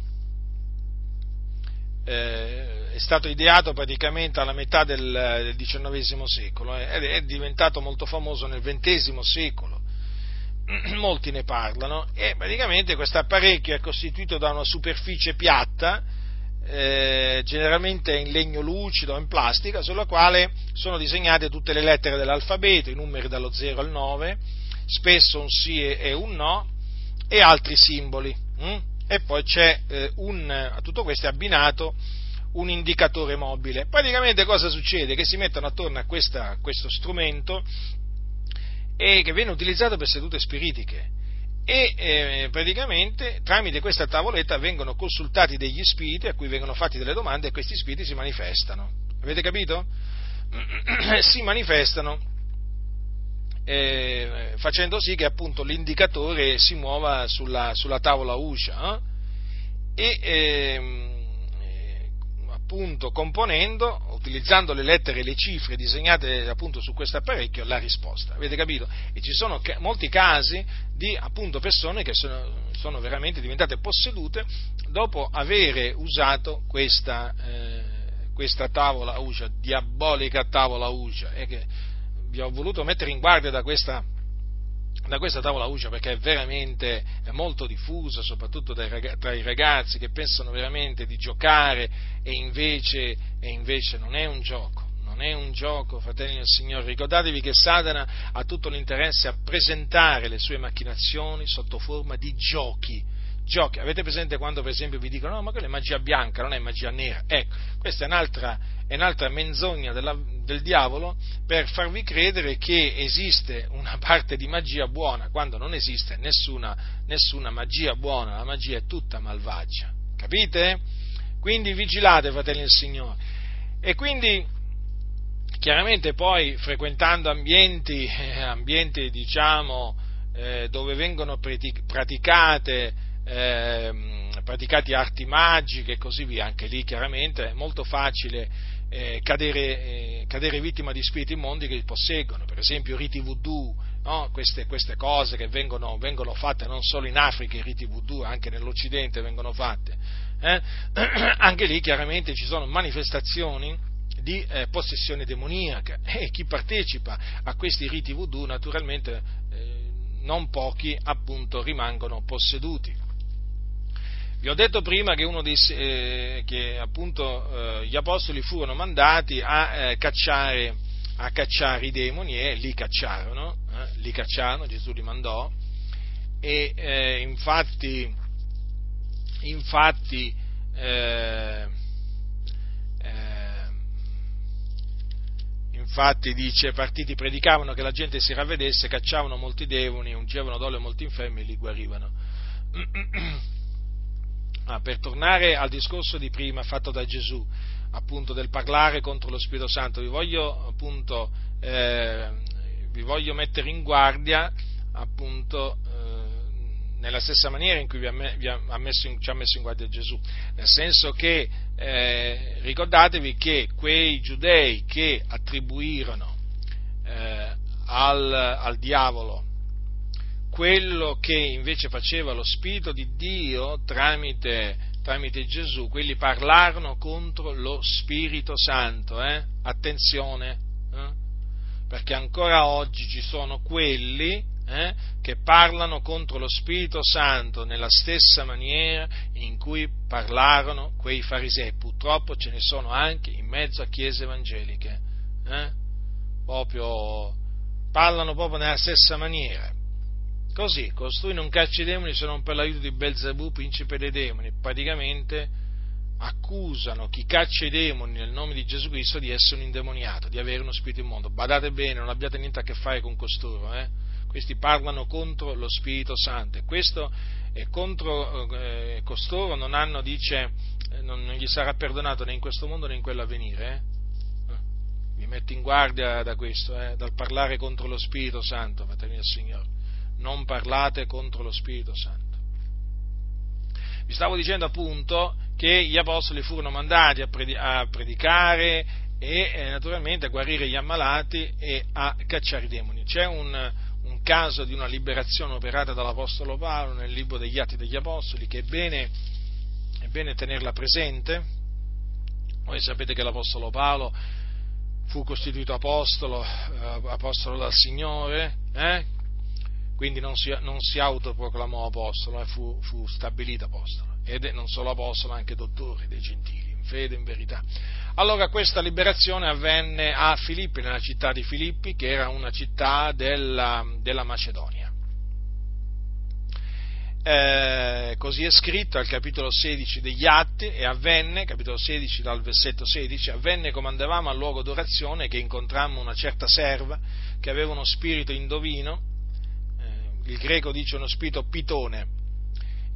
eh, 2.05 2.93
è 2.93 2.99
stato 2.99 3.27
ideato 3.27 3.73
praticamente 3.73 4.39
alla 4.39 4.53
metà 4.53 4.85
del, 4.85 5.01
del 5.01 5.55
XIX 5.57 6.23
secolo 6.23 6.77
ed 6.77 7.03
è 7.03 7.21
diventato 7.23 7.81
molto 7.81 8.05
famoso 8.05 8.47
nel 8.47 8.61
XX 8.61 9.19
secolo. 9.19 9.81
Molti 10.97 11.31
ne 11.31 11.43
parlano 11.43 12.07
e 12.13 12.35
praticamente 12.37 12.95
questo 12.95 13.17
apparecchio 13.17 13.75
è 13.75 13.79
costituito 13.79 14.37
da 14.37 14.51
una 14.51 14.63
superficie 14.63 15.35
piatta, 15.35 16.03
eh, 16.65 17.41
generalmente 17.45 18.15
in 18.17 18.31
legno 18.31 18.61
lucido 18.61 19.13
o 19.13 19.19
in 19.19 19.27
plastica, 19.27 19.81
sulla 19.81 20.05
quale 20.05 20.51
sono 20.73 20.97
disegnate 20.97 21.49
tutte 21.49 21.73
le 21.73 21.81
lettere 21.81 22.17
dell'alfabeto, 22.17 22.89
i 22.89 22.95
numeri 22.95 23.27
dallo 23.27 23.51
0 23.51 23.79
al 23.79 23.89
9, 23.89 24.37
spesso 24.85 25.39
un 25.39 25.49
sì 25.49 25.81
e 25.83 26.13
un 26.13 26.35
no, 26.35 26.67
e 27.27 27.41
altri 27.41 27.75
simboli. 27.75 28.35
Hm? 28.57 28.93
e 29.07 29.19
poi 29.21 29.43
c'è 29.43 29.81
eh, 29.87 30.11
un, 30.15 30.49
a 30.49 30.81
tutto 30.81 31.03
questo 31.03 31.27
è 31.27 31.29
abbinato 31.29 31.93
un 32.53 32.69
indicatore 32.69 33.35
mobile. 33.35 33.85
Praticamente 33.87 34.45
cosa 34.45 34.69
succede? 34.69 35.15
Che 35.15 35.25
si 35.25 35.37
mettono 35.37 35.67
attorno 35.67 35.99
a, 35.99 36.05
questa, 36.05 36.57
questo 36.61 36.89
strumento 36.89 37.63
e 38.97 39.21
che 39.23 39.33
viene 39.33 39.51
utilizzato 39.51 39.97
per 39.97 40.07
sedute 40.07 40.39
spiritiche 40.39 41.09
e 41.65 41.93
eh, 41.97 42.49
praticamente 42.51 43.41
tramite 43.43 43.79
questa 43.79 44.05
tavoletta 44.05 44.57
vengono 44.57 44.95
consultati 44.95 45.57
degli 45.57 45.81
spiriti 45.83 46.27
a 46.27 46.33
cui 46.33 46.47
vengono 46.47 46.75
fatte 46.75 46.99
delle 46.99 47.13
domande 47.13 47.47
e 47.47 47.51
questi 47.51 47.75
spiriti 47.75 48.05
si 48.05 48.13
manifestano. 48.13 48.89
Avete 49.21 49.41
capito? 49.41 49.85
si 51.21 51.41
manifestano 51.41 52.33
eh, 53.65 54.53
facendo 54.57 55.01
sì 55.01 55.15
che 55.15 55.25
appunto 55.25 55.63
l'indicatore 55.63 56.59
si 56.59 56.75
muova 56.75 57.27
sulla, 57.27 57.71
sulla 57.73 57.99
tavola 57.99 58.35
UCIA 58.35 59.01
eh? 59.95 60.03
e 60.03 60.19
ehm, 60.21 60.83
eh, 60.83 61.14
appunto 62.65 63.11
componendo, 63.11 64.07
utilizzando 64.09 64.73
le 64.73 64.81
lettere 64.81 65.19
e 65.19 65.23
le 65.23 65.35
cifre 65.35 65.75
disegnate 65.75 66.49
appunto 66.49 66.81
su 66.81 66.93
questo 66.93 67.17
apparecchio, 67.17 67.63
la 67.63 67.77
risposta. 67.77 68.33
Avete 68.33 68.55
capito? 68.55 68.87
E 69.13 69.21
ci 69.21 69.33
sono 69.33 69.61
molti 69.77 70.09
casi 70.09 70.65
di 70.95 71.15
appunto 71.15 71.59
persone 71.59 72.01
che 72.01 72.13
sono, 72.15 72.71
sono 72.75 72.99
veramente 72.99 73.39
diventate 73.39 73.77
possedute 73.77 74.43
dopo 74.89 75.29
avere 75.31 75.93
usato 75.95 76.63
questa, 76.67 77.33
eh, 77.39 77.83
questa 78.33 78.67
tavola 78.67 79.19
UCIA, 79.19 79.49
diabolica 79.61 80.45
tavola 80.45 80.87
UCIA, 80.87 81.33
e 81.33 81.45
che 81.45 81.65
vi 82.31 82.41
ho 82.41 82.49
voluto 82.49 82.83
mettere 82.83 83.11
in 83.11 83.19
guardia 83.19 83.51
da 83.51 83.61
questa, 83.61 84.03
da 85.07 85.17
questa 85.17 85.41
tavola 85.41 85.65
UCIA 85.65 85.89
perché 85.89 86.11
è 86.11 86.17
veramente 86.17 87.03
molto 87.31 87.67
diffusa, 87.67 88.21
soprattutto 88.21 88.73
tra 88.73 89.33
i 89.33 89.41
ragazzi 89.43 89.99
che 89.99 90.09
pensano 90.09 90.51
veramente 90.51 91.05
di 91.05 91.17
giocare 91.17 91.89
e 92.23 92.31
invece, 92.31 93.15
e 93.39 93.49
invece 93.49 93.97
non 93.97 94.15
è 94.15 94.25
un 94.25 94.41
gioco. 94.41 94.83
Non 95.03 95.21
è 95.21 95.33
un 95.33 95.53
gioco, 95.53 95.99
fratelli 95.99 96.35
del 96.35 96.43
Signore. 96.45 96.85
Ricordatevi 96.85 97.39
che 97.39 97.53
Satana 97.53 98.31
ha 98.33 98.43
tutto 98.43 98.67
l'interesse 98.67 99.29
a 99.29 99.35
presentare 99.45 100.27
le 100.27 100.39
sue 100.39 100.57
macchinazioni 100.57 101.47
sotto 101.47 101.79
forma 101.79 102.17
di 102.17 102.33
giochi 102.35 103.01
giochi. 103.45 103.79
Avete 103.79 104.01
presente 104.01 104.37
quando 104.37 104.61
per 104.61 104.71
esempio 104.71 104.99
vi 104.99 105.09
dicono 105.09 105.35
no, 105.35 105.41
ma 105.41 105.51
quella 105.51 105.67
è 105.67 105.69
magia 105.69 105.99
bianca, 105.99 106.41
non 106.41 106.53
è 106.53 106.59
magia 106.59 106.89
nera? 106.89 107.23
Ecco, 107.27 107.55
questa 107.77 108.03
è 108.03 108.07
un'altra, 108.07 108.59
è 108.87 108.95
un'altra 108.95 109.29
menzogna 109.29 109.93
della, 109.93 110.17
del 110.43 110.61
diavolo 110.61 111.15
per 111.45 111.67
farvi 111.69 112.03
credere 112.03 112.57
che 112.57 112.95
esiste 112.97 113.67
una 113.71 113.97
parte 113.99 114.35
di 114.35 114.47
magia 114.47 114.87
buona, 114.87 115.29
quando 115.29 115.57
non 115.57 115.73
esiste 115.73 116.17
nessuna, 116.17 116.75
nessuna 117.05 117.51
magia 117.51 117.95
buona, 117.95 118.35
la 118.35 118.43
magia 118.43 118.77
è 118.77 118.85
tutta 118.85 119.19
malvagia. 119.19 119.93
Capite? 120.17 120.79
Quindi 121.39 121.73
vigilate, 121.73 122.31
fratelli 122.31 122.61
del 122.61 122.69
Signore. 122.69 123.17
E 123.79 123.93
quindi, 123.93 124.43
chiaramente 125.59 126.13
poi, 126.13 126.57
frequentando 126.57 127.29
ambienti, 127.29 128.05
eh, 128.05 128.41
ambienti 128.41 129.11
diciamo, 129.11 129.95
eh, 130.33 130.67
dove 130.71 130.95
vengono 130.95 131.37
praticate 131.37 132.93
eh, 133.25 133.93
praticati 134.43 134.93
arti 134.93 135.25
magiche 135.25 135.93
e 135.93 135.97
così 135.97 136.23
via, 136.25 136.45
anche 136.45 136.67
lì 136.67 136.83
chiaramente 136.83 137.49
è 137.49 137.53
molto 137.53 137.83
facile 137.83 138.47
eh, 138.89 139.19
cadere, 139.23 139.59
eh, 139.59 140.25
cadere, 140.27 140.61
vittima 140.61 140.91
di 140.91 141.01
spiriti 141.01 141.33
immondi 141.33 141.67
che 141.67 141.75
li 141.75 141.83
posseggono, 141.83 142.45
per 142.45 142.59
esempio 142.59 142.95
riti 142.95 143.19
voodoo, 143.19 143.75
no? 144.03 144.29
queste, 144.31 144.67
queste, 144.67 144.95
cose 144.95 145.37
che 145.37 145.47
vengono, 145.47 145.97
vengono, 145.97 146.33
fatte 146.33 146.67
non 146.67 146.81
solo 146.83 147.07
in 147.07 147.17
Africa, 147.17 147.57
i 147.57 147.63
riti 147.63 147.85
voodoo, 147.85 148.23
anche 148.23 148.49
nell'Occidente 148.49 149.21
vengono 149.21 149.51
fatte, 149.51 149.97
eh? 150.39 150.61
anche 151.39 151.65
lì 151.65 151.79
chiaramente 151.81 152.33
ci 152.35 152.45
sono 152.45 152.65
manifestazioni 152.67 153.75
di 154.21 154.43
eh, 154.49 154.67
possessione 154.67 155.25
demoniaca 155.25 155.99
e 156.03 156.29
chi 156.29 156.45
partecipa 156.45 157.17
a 157.43 157.55
questi 157.55 157.87
riti 157.87 158.13
voodoo 158.13 158.45
naturalmente 158.45 159.21
eh, 159.51 159.85
non 160.21 160.49
pochi 160.49 160.97
appunto 161.03 161.61
rimangono 161.61 162.23
posseduti. 162.25 163.04
Vi 164.45 164.51
ho 164.51 164.53
detto 164.53 164.83
prima 164.83 165.15
che, 165.15 165.27
dei, 165.41 165.55
eh, 165.71 166.43
che 166.45 166.77
appunto 166.77 167.79
eh, 167.81 167.87
gli 167.87 167.95
apostoli 167.95 168.43
furono 168.43 168.75
mandati 168.75 169.41
a, 169.41 169.73
eh, 169.73 169.97
cacciare, 169.97 170.75
a, 171.15 171.31
cacciare, 171.31 171.87
i 171.87 171.89
demoni 171.89 172.37
e 172.37 172.53
li 172.53 172.71
cacciarono, 172.75 173.55
eh, 173.71 173.97
li 174.01 174.11
cacciarono, 174.11 174.67
Gesù 174.67 174.93
li 174.93 175.01
mandò 175.01 175.51
e 176.39 176.73
eh, 176.75 177.21
infatti, 177.21 178.07
infatti 179.41 180.31
eh, 180.75 181.67
infatti 185.71 186.35
dice 186.35 186.71
partiti 186.71 187.15
predicavano 187.15 187.73
che 187.73 187.81
la 187.81 187.89
gente 187.89 188.19
si 188.19 188.31
ravvedesse, 188.35 188.87
cacciavano 188.87 189.37
molti 189.37 189.65
demoni, 189.65 190.13
ungevano 190.13 190.59
d'olio 190.59 190.79
molti 190.79 191.03
infermi 191.03 191.41
e 191.41 191.45
li 191.45 191.57
guarivano. 191.57 192.11
Ah, 194.67 194.79
per 194.79 194.97
tornare 194.97 195.55
al 195.55 195.69
discorso 195.69 196.17
di 196.17 196.31
prima 196.31 196.63
fatto 196.63 196.89
da 196.89 197.05
Gesù, 197.05 197.45
appunto 197.91 198.33
del 198.33 198.49
parlare 198.49 198.99
contro 198.99 199.29
lo 199.29 199.37
Spirito 199.37 199.67
Santo, 199.67 200.01
vi 200.01 200.07
voglio 200.07 200.67
appunto, 200.67 201.29
eh, 201.59 202.31
vi 202.89 203.03
voglio 203.03 203.35
mettere 203.35 203.69
in 203.69 203.83
guardia 203.83 204.51
appunto 204.93 205.77
eh, 205.85 206.97
nella 206.97 207.19
stessa 207.19 207.51
maniera 207.51 207.79
in 207.79 207.87
cui 207.87 207.99
vi 207.99 208.07
ha, 208.07 208.11
vi 208.11 208.47
ha 208.47 208.77
messo 208.79 209.07
in, 209.07 209.21
ci 209.21 209.29
ha 209.29 209.35
messo 209.35 209.57
in 209.57 209.61
guardia 209.61 209.87
Gesù, 209.87 210.19
nel 210.55 210.67
senso 210.67 211.11
che 211.11 211.47
eh, 211.75 212.57
ricordatevi 212.61 213.35
che 213.35 213.69
quei 213.75 214.19
giudei 214.19 214.83
che 214.85 215.23
attribuirono 215.27 216.35
eh, 217.03 217.55
al, 217.85 218.33
al 218.33 218.77
diavolo 218.79 219.43
quello 220.55 221.17
che 221.19 221.35
invece 221.35 221.89
faceva 221.89 222.31
lo 222.31 222.41
Spirito 222.41 222.93
di 222.93 223.13
Dio 223.17 223.81
tramite, 223.83 224.77
tramite 225.03 225.45
Gesù, 225.45 225.89
quelli 225.89 226.15
parlarono 226.15 226.95
contro 226.95 227.51
lo 227.51 227.81
Spirito 227.81 228.53
Santo. 228.55 229.21
Eh? 229.21 229.43
Attenzione, 229.63 230.57
eh? 230.93 231.09
perché 231.89 232.13
ancora 232.13 232.67
oggi 232.67 233.05
ci 233.05 233.19
sono 233.19 233.59
quelli 233.59 234.41
eh, 234.65 234.95
che 235.21 235.35
parlano 235.43 235.99
contro 235.99 236.37
lo 236.37 236.47
Spirito 236.47 237.03
Santo 237.03 237.65
nella 237.65 237.89
stessa 237.89 238.45
maniera 238.45 239.05
in 239.33 239.57
cui 239.57 239.89
parlarono 240.07 240.93
quei 240.97 241.21
farisei. 241.21 241.73
Purtroppo 241.73 242.37
ce 242.37 242.51
ne 242.51 242.61
sono 242.61 242.91
anche 242.91 243.29
in 243.29 243.45
mezzo 243.45 243.81
a 243.81 243.87
chiese 243.87 244.23
evangeliche. 244.23 245.01
Eh? 245.49 245.69
Proprio, 246.45 247.35
parlano 247.91 248.33
proprio 248.33 248.59
nella 248.59 248.77
stessa 248.77 249.17
maniera. 249.17 249.83
Così, 250.55 250.89
costui 250.93 251.33
non 251.33 251.49
caccia 251.49 251.81
i 251.81 251.85
demoni 251.85 252.13
se 252.13 252.25
non 252.25 252.41
per 252.41 252.55
l'aiuto 252.55 252.79
di 252.79 252.91
Belzebù, 252.93 253.51
principe 253.51 253.97
dei 253.97 254.09
demoni. 254.09 254.53
Praticamente 254.61 255.49
accusano 256.17 257.09
chi 257.09 257.25
caccia 257.25 257.65
i 257.65 257.69
demoni 257.69 258.13
nel 258.13 258.31
nome 258.31 258.53
di 258.53 258.63
Gesù 258.63 258.89
Cristo 258.89 259.19
di 259.19 259.31
essere 259.31 259.57
un 259.59 259.65
indemoniato, 259.65 260.29
di 260.29 260.39
avere 260.39 260.61
uno 260.61 260.71
spirito 260.71 261.01
immondo. 261.01 261.29
Badate 261.29 261.71
bene, 261.71 261.99
non 261.99 262.07
abbiate 262.07 262.37
niente 262.37 262.59
a 262.59 262.63
che 262.63 262.73
fare 262.73 263.01
con 263.01 263.17
costoro, 263.17 263.73
eh? 263.73 263.89
Questi 264.27 264.55
parlano 264.55 265.07
contro 265.07 265.53
lo 265.55 265.67
Spirito 265.67 266.15
Santo 266.15 266.57
e 266.57 266.63
questo 266.63 267.11
e 267.51 267.67
contro 267.69 268.49
eh, 268.53 269.01
costoro 269.03 269.55
non 269.55 269.73
hanno, 269.73 270.01
dice, 270.01 270.51
eh, 270.89 271.01
non, 271.01 271.25
non, 271.25 271.35
gli 271.35 271.47
sarà 271.47 271.73
perdonato 271.73 272.23
né 272.23 272.31
in 272.31 272.39
questo 272.39 272.65
mondo 272.65 272.87
né 272.87 272.95
in 272.95 273.01
quello 273.01 273.21
a 273.21 273.25
venire. 273.25 273.83
Eh? 275.17 275.23
eh 275.23 275.27
metto 275.27 275.51
in 275.51 275.61
guardia 275.61 276.23
da 276.23 276.35
questo, 276.35 276.79
eh, 276.79 276.95
dal 276.95 277.13
parlare 277.13 277.57
contro 277.57 277.87
lo 277.87 277.97
Spirito 277.97 278.41
Santo, 278.41 278.85
fratelli 278.85 279.15
del 279.15 279.23
Signore 279.23 279.74
non 280.25 280.43
parlate 280.43 281.05
contro 281.05 281.43
lo 281.43 281.51
Spirito 281.51 281.95
Santo. 281.95 282.23
Vi 284.07 284.13
stavo 284.13 284.35
dicendo 284.35 284.65
appunto 284.65 285.35
che 285.55 285.85
gli 285.85 285.97
apostoli 285.97 286.41
furono 286.41 286.71
mandati 286.71 287.21
a, 287.21 287.87
predicare 287.87 288.85
e 289.19 289.51
eh, 289.53 289.69
naturalmente 289.69 290.25
a 290.25 290.29
guarire 290.29 290.67
gli 290.67 290.75
ammalati 290.75 291.53
e 291.59 291.85
a 291.93 292.15
cacciare 292.25 292.65
i 292.65 292.67
demoni. 292.67 293.03
C'è 293.03 293.25
un, 293.25 293.73
un, 294.03 294.21
caso 294.23 294.63
di 294.63 294.73
una 294.73 294.87
liberazione 294.87 295.53
operata 295.53 295.93
dall'Apostolo 295.93 296.57
Paolo 296.57 296.93
nel 296.93 297.11
libro 297.11 297.37
degli 297.37 297.59
Atti 297.59 297.77
degli 297.77 297.95
Apostoli 297.95 298.47
che 298.47 298.59
è 298.59 298.63
bene, 298.63 299.09
è 299.99 300.07
bene 300.07 300.33
tenerla 300.33 300.71
presente. 300.71 301.43
Voi 302.63 302.81
sapete 302.81 303.13
che 303.13 303.21
l'Apostolo 303.21 303.69
Paolo 303.69 304.11
fu 305.07 305.23
costituito 305.23 305.73
apostolo, 305.73 306.43
eh, 306.43 307.01
apostolo 307.09 307.57
dal 307.57 307.71
Signore, 307.71 308.55
eh? 308.73 309.05
Quindi 309.95 310.19
non 310.19 310.35
si, 310.35 310.53
non 310.61 310.79
si 310.79 310.99
autoproclamò 310.99 311.85
apostolo, 311.85 312.41
eh, 312.41 312.45
fu, 312.45 312.77
fu 312.81 313.07
stabilito 313.07 313.65
apostolo, 313.65 314.17
ed 314.25 314.45
è 314.45 314.51
non 314.51 314.67
solo 314.67 314.89
apostolo, 314.89 315.33
anche 315.33 315.55
dottore 315.55 316.07
dei 316.07 316.19
gentili, 316.19 316.71
in 316.71 316.83
fede 316.83 317.15
in 317.15 317.23
verità. 317.23 317.63
Allora 318.15 318.49
questa 318.49 318.81
liberazione 318.81 319.47
avvenne 319.47 320.13
a 320.13 320.35
Filippi, 320.35 320.81
nella 320.81 320.99
città 320.99 321.31
di 321.31 321.43
Filippi, 321.43 321.95
che 321.95 322.09
era 322.09 322.29
una 322.29 322.51
città 322.51 323.11
della, 323.13 323.85
della 324.01 324.23
Macedonia. 324.23 324.91
Eh, 327.27 328.15
così 328.19 328.43
è 328.43 328.51
scritto 328.51 328.99
al 328.99 329.07
capitolo 329.07 329.49
16 329.49 329.99
degli 329.99 330.27
Atti 330.27 330.67
e 330.67 330.85
avvenne, 330.85 331.45
capitolo 331.45 331.75
16 331.75 332.21
dal 332.21 332.41
versetto 332.41 332.85
16, 332.85 333.31
avvenne 333.31 333.71
come 333.71 333.87
andavamo 333.87 334.29
al 334.29 334.37
luogo 334.37 334.61
d'orazione 334.61 335.27
che 335.27 335.39
incontrammo 335.39 335.99
una 335.99 336.13
certa 336.13 336.47
serva 336.47 336.99
che 337.39 337.49
aveva 337.49 337.71
uno 337.71 337.83
spirito 337.83 338.31
indovino 338.31 339.13
il 340.25 340.37
greco 340.37 340.71
dice 340.71 340.95
uno 340.95 341.07
spirito 341.07 341.43
pitone, 341.43 342.15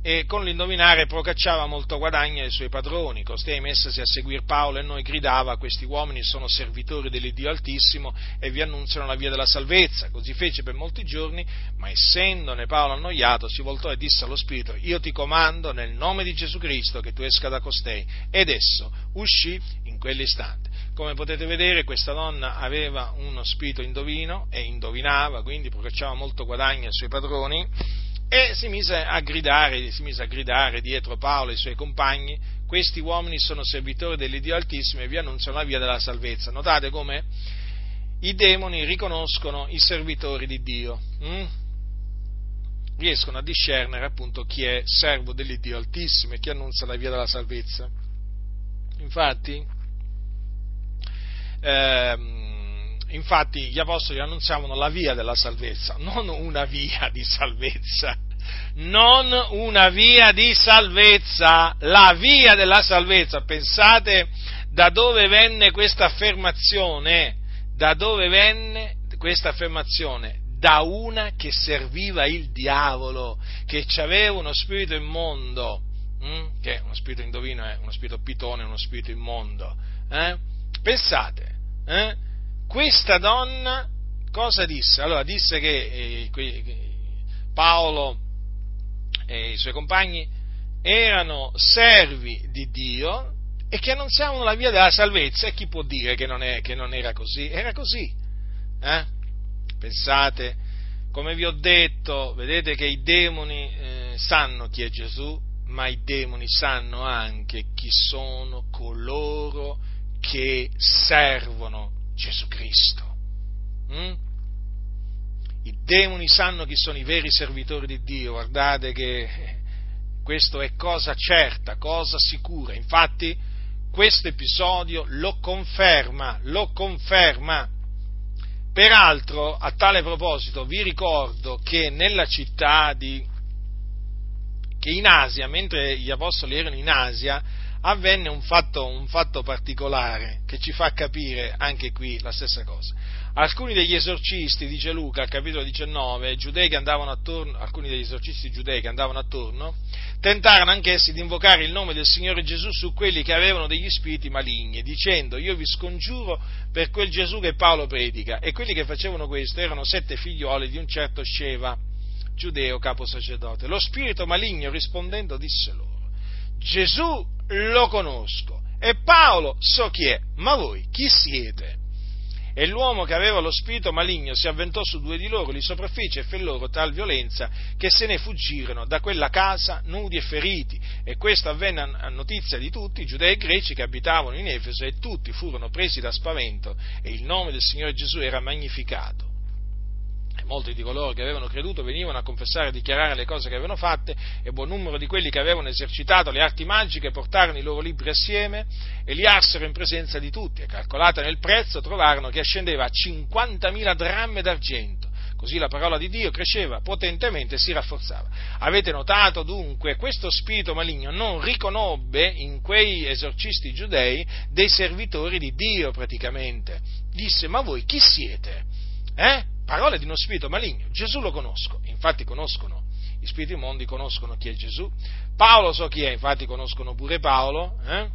e 0.02 0.24
con 0.26 0.46
l'indovinare 0.46 1.08
procacciava 1.08 1.66
molto 1.66 1.98
guadagno 1.98 2.42
ai 2.42 2.52
suoi 2.52 2.70
padroni. 2.70 3.24
Costei 3.24 3.60
messasi 3.60 4.00
a 4.00 4.06
seguire 4.06 4.44
Paolo 4.44 4.80
e 4.80 4.82
noi 4.82 5.02
gridava: 5.02 5.58
Questi 5.58 5.84
uomini 5.84 6.24
sono 6.24 6.48
servitori 6.48 7.10
dell'Iddio 7.10 7.50
Altissimo 7.50 8.16
e 8.40 8.50
vi 8.50 8.62
annunziano 8.62 9.06
la 9.06 9.16
via 9.16 9.30
della 9.30 9.46
salvezza. 9.46 10.10
Così 10.10 10.34
fece 10.34 10.64
per 10.64 10.74
molti 10.74 11.04
giorni, 11.04 11.46
ma 11.78 11.90
essendone 11.90 12.66
Paolo 12.66 12.94
annoiato, 12.94 13.50
si 13.50 13.62
voltò 13.62 13.92
e 13.92 13.98
disse 13.98 14.24
allo 14.24 14.38
Spirito: 14.38 14.74
Io 14.80 15.00
ti 15.02 15.12
comando 15.12 15.74
nel 15.74 15.92
nome 15.92 16.24
di 16.24 16.34
Gesù 16.34 16.60
Cristo 16.60 17.02
che 17.02 17.12
tu 17.12 17.24
esca 17.24 17.50
da 17.50 17.60
costei. 17.60 18.06
Ed 18.32 18.48
esso 18.48 18.92
uscì 19.16 19.60
in 19.84 20.00
quell'istante. 20.00 20.69
Come 21.00 21.14
potete 21.14 21.46
vedere, 21.46 21.86
questa 21.86 22.12
donna 22.12 22.58
aveva 22.58 23.14
uno 23.16 23.42
spirito 23.46 23.82
indovino 23.82 24.48
e 24.50 24.64
indovinava, 24.64 25.44
quindi 25.44 25.70
procacciava 25.70 26.14
molto 26.14 26.44
guadagno 26.44 26.88
ai 26.88 26.92
suoi 26.94 27.08
padroni 27.08 27.66
e 28.28 28.52
si 28.54 28.68
mise 28.68 28.98
a 29.06 29.18
gridare, 29.22 29.92
si 29.92 30.02
mise 30.04 30.24
a 30.24 30.26
gridare 30.26 30.82
dietro 30.82 31.16
Paolo 31.16 31.52
e 31.52 31.54
i 31.54 31.58
suoi 31.58 31.76
compagni, 31.76 32.38
questi 32.68 33.00
uomini 33.00 33.40
sono 33.40 33.64
servitori 33.64 34.18
dell'Iddio 34.18 34.56
Altissimo 34.56 35.02
e 35.02 35.08
vi 35.08 35.16
annunziano 35.16 35.60
la 35.60 35.64
via 35.64 35.80
della 35.80 36.00
salvezza. 36.00 36.52
Notate 36.52 36.90
come 36.90 37.24
i 38.20 38.36
demoni 38.36 38.84
riconoscono 38.84 39.68
i 39.70 39.80
servitori 39.80 40.48
di 40.48 40.62
Dio, 40.62 41.00
hm? 41.20 41.48
riescono 42.98 43.38
a 43.38 43.42
discernere 43.42 44.04
appunto 44.04 44.44
chi 44.44 44.66
è 44.66 44.82
servo 44.84 45.32
dell'Iddio 45.32 45.78
Altissimo 45.78 46.34
e 46.34 46.40
chi 46.40 46.50
annuncia 46.50 46.86
la 46.86 46.98
via 46.98 47.10
della 47.10 47.26
salvezza. 47.26 47.88
Infatti, 48.98 49.78
eh, 51.62 52.18
infatti 53.10 53.70
gli 53.70 53.80
apostoli 53.80 54.20
annunziavano 54.20 54.76
la 54.76 54.90
via 54.90 55.14
della 55.14 55.36
salvezza, 55.36 55.96
non 55.98 56.28
una 56.28 56.66
via 56.66 57.10
di 57.12 57.24
salvezza, 57.24 58.16
non 58.76 59.32
una 59.52 59.90
via 59.90 60.32
di 60.32 60.54
salvezza, 60.54 61.76
la 61.80 62.16
via 62.18 62.56
della 62.56 62.82
salvezza. 62.82 63.44
Pensate 63.44 64.30
da 64.72 64.90
dove 64.90 65.28
venne 65.28 65.72
questa 65.72 66.06
affermazione, 66.06 67.38
da 67.76 67.94
dove 67.94 68.28
venne 68.30 68.96
questa 69.18 69.50
affermazione? 69.50 70.40
Da 70.60 70.82
una 70.82 71.32
che 71.38 71.52
serviva 71.52 72.26
il 72.26 72.52
diavolo, 72.52 73.40
che 73.66 73.86
aveva 73.98 74.38
uno 74.38 74.54
spirito 74.54 74.94
immondo, 74.94 75.82
hm? 76.20 76.62
che 76.62 76.82
uno 76.84 76.94
spirito 76.94 77.22
indovino 77.22 77.64
è 77.64 77.78
uno 77.82 77.92
spirito 77.92 78.20
pitone, 78.22 78.64
uno 78.64 78.78
spirito 78.78 79.12
immondo. 79.12 79.76
Eh? 80.12 80.38
Pensate, 80.82 81.56
eh? 81.86 82.16
questa 82.68 83.18
donna 83.18 83.88
cosa 84.32 84.66
disse? 84.66 85.02
Allora 85.02 85.24
disse 85.24 85.60
che 85.60 86.30
eh, 86.32 87.10
Paolo 87.54 88.18
e 89.26 89.52
i 89.52 89.58
suoi 89.58 89.74
compagni 89.74 90.28
erano 90.82 91.52
servi 91.56 92.48
di 92.52 92.70
Dio 92.70 93.34
e 93.70 93.80
che 93.80 93.92
annunziavano 93.92 94.44
la 94.44 94.56
via 94.56 94.72
della 94.72 94.90
salvezza 94.90 95.48
e 95.48 95.54
chi 95.54 95.68
può 95.68 95.84
dire 95.84 96.16
che 96.16 96.26
non, 96.26 96.42
è, 96.42 96.62
che 96.62 96.74
non 96.76 96.94
era 96.94 97.14
così? 97.14 97.50
Era 97.50 97.74
così. 97.74 98.12
Eh? 98.82 99.06
Pensate, 99.78 100.56
come 101.12 101.36
vi 101.36 101.46
ho 101.46 101.52
detto, 101.52 102.34
vedete 102.34 102.76
che 102.76 102.86
i 102.86 103.02
demoni 103.02 103.70
eh, 103.76 104.14
sanno 104.18 104.68
chi 104.70 104.84
è 104.84 104.90
Gesù, 104.90 105.40
ma 105.66 105.88
i 105.88 106.02
demoni 106.04 106.48
sanno 106.48 107.02
anche 107.02 107.66
chi 107.76 107.90
sono 107.92 108.66
coloro 108.72 109.78
che 110.20 110.70
servono 110.78 111.92
Gesù 112.16 112.48
Cristo. 112.48 113.04
Mm? 113.92 114.14
I 115.64 115.78
demoni 115.84 116.28
sanno 116.28 116.66
chi 116.66 116.76
sono 116.76 116.98
i 116.98 117.04
veri 117.04 117.32
servitori 117.32 117.88
di 117.88 118.02
Dio, 118.04 118.34
guardate 118.34 118.92
che 118.92 119.58
questo 120.24 120.62
è 120.62 120.76
cosa 120.76 121.14
certa, 121.16 121.78
cosa 121.78 122.18
sicura. 122.18 122.74
Infatti 122.74 123.38
questo 123.92 124.28
episodio 124.28 125.04
lo 125.08 125.38
conferma, 125.40 126.40
lo 126.44 126.72
conferma. 126.72 127.68
Peraltro, 128.72 129.58
a 129.58 129.72
tale 129.72 130.04
proposito, 130.04 130.66
vi 130.66 130.84
ricordo 130.84 131.60
che 131.64 131.90
nella 131.90 132.26
città 132.26 132.94
di 132.94 133.26
che 134.80 134.92
in 134.92 135.06
Asia, 135.06 135.48
mentre 135.48 135.98
gli 135.98 136.10
apostoli 136.10 136.56
erano 136.56 136.76
in 136.76 136.90
Asia, 136.90 137.44
avvenne 137.82 138.30
un 138.30 138.42
fatto, 138.42 138.86
un 138.86 139.08
fatto, 139.08 139.42
particolare 139.42 140.42
che 140.46 140.60
ci 140.60 140.72
fa 140.72 140.92
capire 140.92 141.56
anche 141.58 141.92
qui 141.92 142.20
la 142.20 142.32
stessa 142.32 142.64
cosa. 142.64 142.94
Alcuni 143.36 143.74
degli 143.74 143.96
esorcisti, 143.96 144.68
dice 144.68 144.92
Luca 144.92 145.22
al 145.22 145.30
capitolo 145.30 145.64
19, 145.64 146.36
giudei 146.36 146.68
che 146.68 146.76
andavano 146.76 147.12
attorno, 147.12 147.58
alcuni 147.58 147.88
degli 147.88 148.02
esorcisti 148.02 148.52
giudei 148.52 148.82
che 148.82 148.90
andavano 148.90 149.20
attorno, 149.20 149.76
tentarono 150.20 150.72
anch'essi 150.72 151.14
di 151.14 151.22
invocare 151.22 151.64
il 151.64 151.72
nome 151.72 151.94
del 151.94 152.06
Signore 152.06 152.44
Gesù 152.44 152.70
su 152.72 152.94
quelli 152.94 153.24
che 153.24 153.34
avevano 153.34 153.68
degli 153.68 153.90
spiriti 153.90 154.30
maligni, 154.30 154.82
dicendo 154.82 155.38
io 155.38 155.56
vi 155.56 155.66
scongiuro 155.66 156.42
per 156.74 156.90
quel 156.90 157.10
Gesù 157.10 157.40
che 157.40 157.56
Paolo 157.56 157.88
predica. 157.88 158.40
E 158.40 158.52
quelli 158.52 158.74
che 158.74 158.84
facevano 158.84 159.28
questo 159.28 159.62
erano 159.62 159.86
sette 159.86 160.18
figlioli 160.18 160.70
di 160.70 160.78
un 160.78 160.88
certo 160.88 161.24
Sceva, 161.24 161.78
giudeo 162.36 162.78
capo 162.80 163.06
sacerdote. 163.06 163.68
Lo 163.68 163.80
spirito 163.80 164.26
maligno 164.26 164.70
rispondendo 164.70 165.38
disse 165.38 165.72
loro, 165.72 165.99
Gesù 166.60 167.26
lo 167.48 167.88
conosco 167.88 168.62
e 168.80 168.96
Paolo 169.04 169.56
so 169.60 169.90
chi 169.90 170.06
è, 170.06 170.20
ma 170.36 170.56
voi 170.56 170.88
chi 170.92 171.10
siete? 171.10 171.78
E 172.54 172.68
l'uomo 172.68 173.06
che 173.06 173.14
aveva 173.14 173.40
lo 173.40 173.52
spirito 173.52 173.94
maligno 173.94 174.34
si 174.34 174.48
avventò 174.48 174.84
su 174.84 175.00
due 175.00 175.18
di 175.18 175.28
loro, 175.28 175.52
li 175.52 175.62
sopraffice 175.62 176.20
e 176.20 176.24
fe 176.24 176.40
loro 176.40 176.70
tal 176.70 176.92
violenza 176.92 177.50
che 177.78 177.90
se 177.90 178.06
ne 178.06 178.18
fuggirono 178.18 178.86
da 178.86 179.00
quella 179.00 179.30
casa 179.30 179.82
nudi 179.86 180.18
e 180.18 180.22
feriti. 180.22 180.78
E 181.06 181.16
questo 181.16 181.50
avvenne 181.50 181.82
a 181.82 182.10
notizia 182.10 182.58
di 182.58 182.70
tutti 182.70 183.02
i 183.02 183.06
giudei 183.06 183.34
e 183.34 183.38
greci 183.38 183.74
che 183.74 183.84
abitavano 183.84 184.38
in 184.38 184.48
Efeso 184.48 184.84
e 184.84 184.98
tutti 185.00 185.32
furono 185.32 185.70
presi 185.70 186.02
da 186.02 186.12
spavento 186.12 186.76
e 187.02 187.12
il 187.12 187.24
nome 187.24 187.52
del 187.52 187.62
Signore 187.62 187.94
Gesù 187.94 188.20
era 188.20 188.42
magnificato 188.42 189.29
molti 190.50 190.74
di 190.74 190.82
coloro 190.82 191.14
che 191.14 191.22
avevano 191.22 191.46
creduto 191.46 191.84
venivano 191.84 192.18
a 192.18 192.24
confessare 192.24 192.70
e 192.70 192.72
dichiarare 192.72 193.14
le 193.14 193.24
cose 193.24 193.50
che 193.50 193.54
avevano 193.54 193.76
fatte 193.76 194.16
e 194.44 194.52
buon 194.52 194.68
numero 194.68 194.98
di 194.98 195.06
quelli 195.06 195.30
che 195.30 195.40
avevano 195.40 195.70
esercitato 195.70 196.32
le 196.32 196.42
arti 196.42 196.66
magiche 196.66 197.12
portarono 197.12 197.60
i 197.60 197.62
loro 197.62 197.82
libri 197.82 198.10
assieme 198.10 198.66
e 199.06 199.14
li 199.14 199.28
arsero 199.28 199.66
in 199.66 199.72
presenza 199.74 200.18
di 200.18 200.32
tutti 200.32 200.64
e 200.64 200.66
calcolata 200.66 201.22
nel 201.22 201.38
prezzo 201.38 201.82
trovarono 201.82 202.30
che 202.30 202.40
ascendeva 202.40 202.86
a 202.86 202.90
50.000 202.90 203.96
dramme 203.96 204.42
d'argento. 204.42 205.08
Così 205.38 205.58
la 205.58 205.68
parola 205.68 205.98
di 205.98 206.10
Dio 206.10 206.32
cresceva 206.32 206.82
potentemente 206.82 207.56
e 207.56 207.60
si 207.60 207.72
rafforzava. 207.72 208.28
Avete 208.58 208.92
notato 208.92 209.44
dunque, 209.44 209.96
questo 209.96 210.30
spirito 210.30 210.74
maligno 210.74 211.12
non 211.12 211.40
riconobbe 211.40 212.28
in 212.28 212.60
quei 212.62 213.06
esorcisti 213.08 213.72
giudei 213.72 214.26
dei 214.50 214.68
servitori 214.68 215.38
di 215.38 215.54
Dio 215.54 215.92
praticamente. 215.92 216.82
Disse, 217.14 217.48
ma 217.48 217.62
voi 217.62 217.86
chi 217.86 218.00
siete? 218.00 218.66
Eh? 219.16 219.58
Parole 219.70 220.00
di 220.00 220.06
uno 220.06 220.18
spirito 220.18 220.50
maligno. 220.50 220.88
Gesù 220.90 221.20
lo 221.20 221.30
conosco, 221.32 221.80
infatti 221.84 222.24
conoscono, 222.24 222.86
gli 223.20 223.28
spiriti 223.28 223.54
immondi 223.54 223.86
conoscono 223.86 224.36
chi 224.36 224.50
è 224.50 224.54
Gesù. 224.54 224.92
Paolo 225.38 225.74
so 225.74 225.88
chi 225.88 226.02
è, 226.02 226.10
infatti 226.10 226.48
conoscono 226.48 226.96
pure 226.96 227.20
Paolo. 227.20 227.78
Eh? 227.86 228.10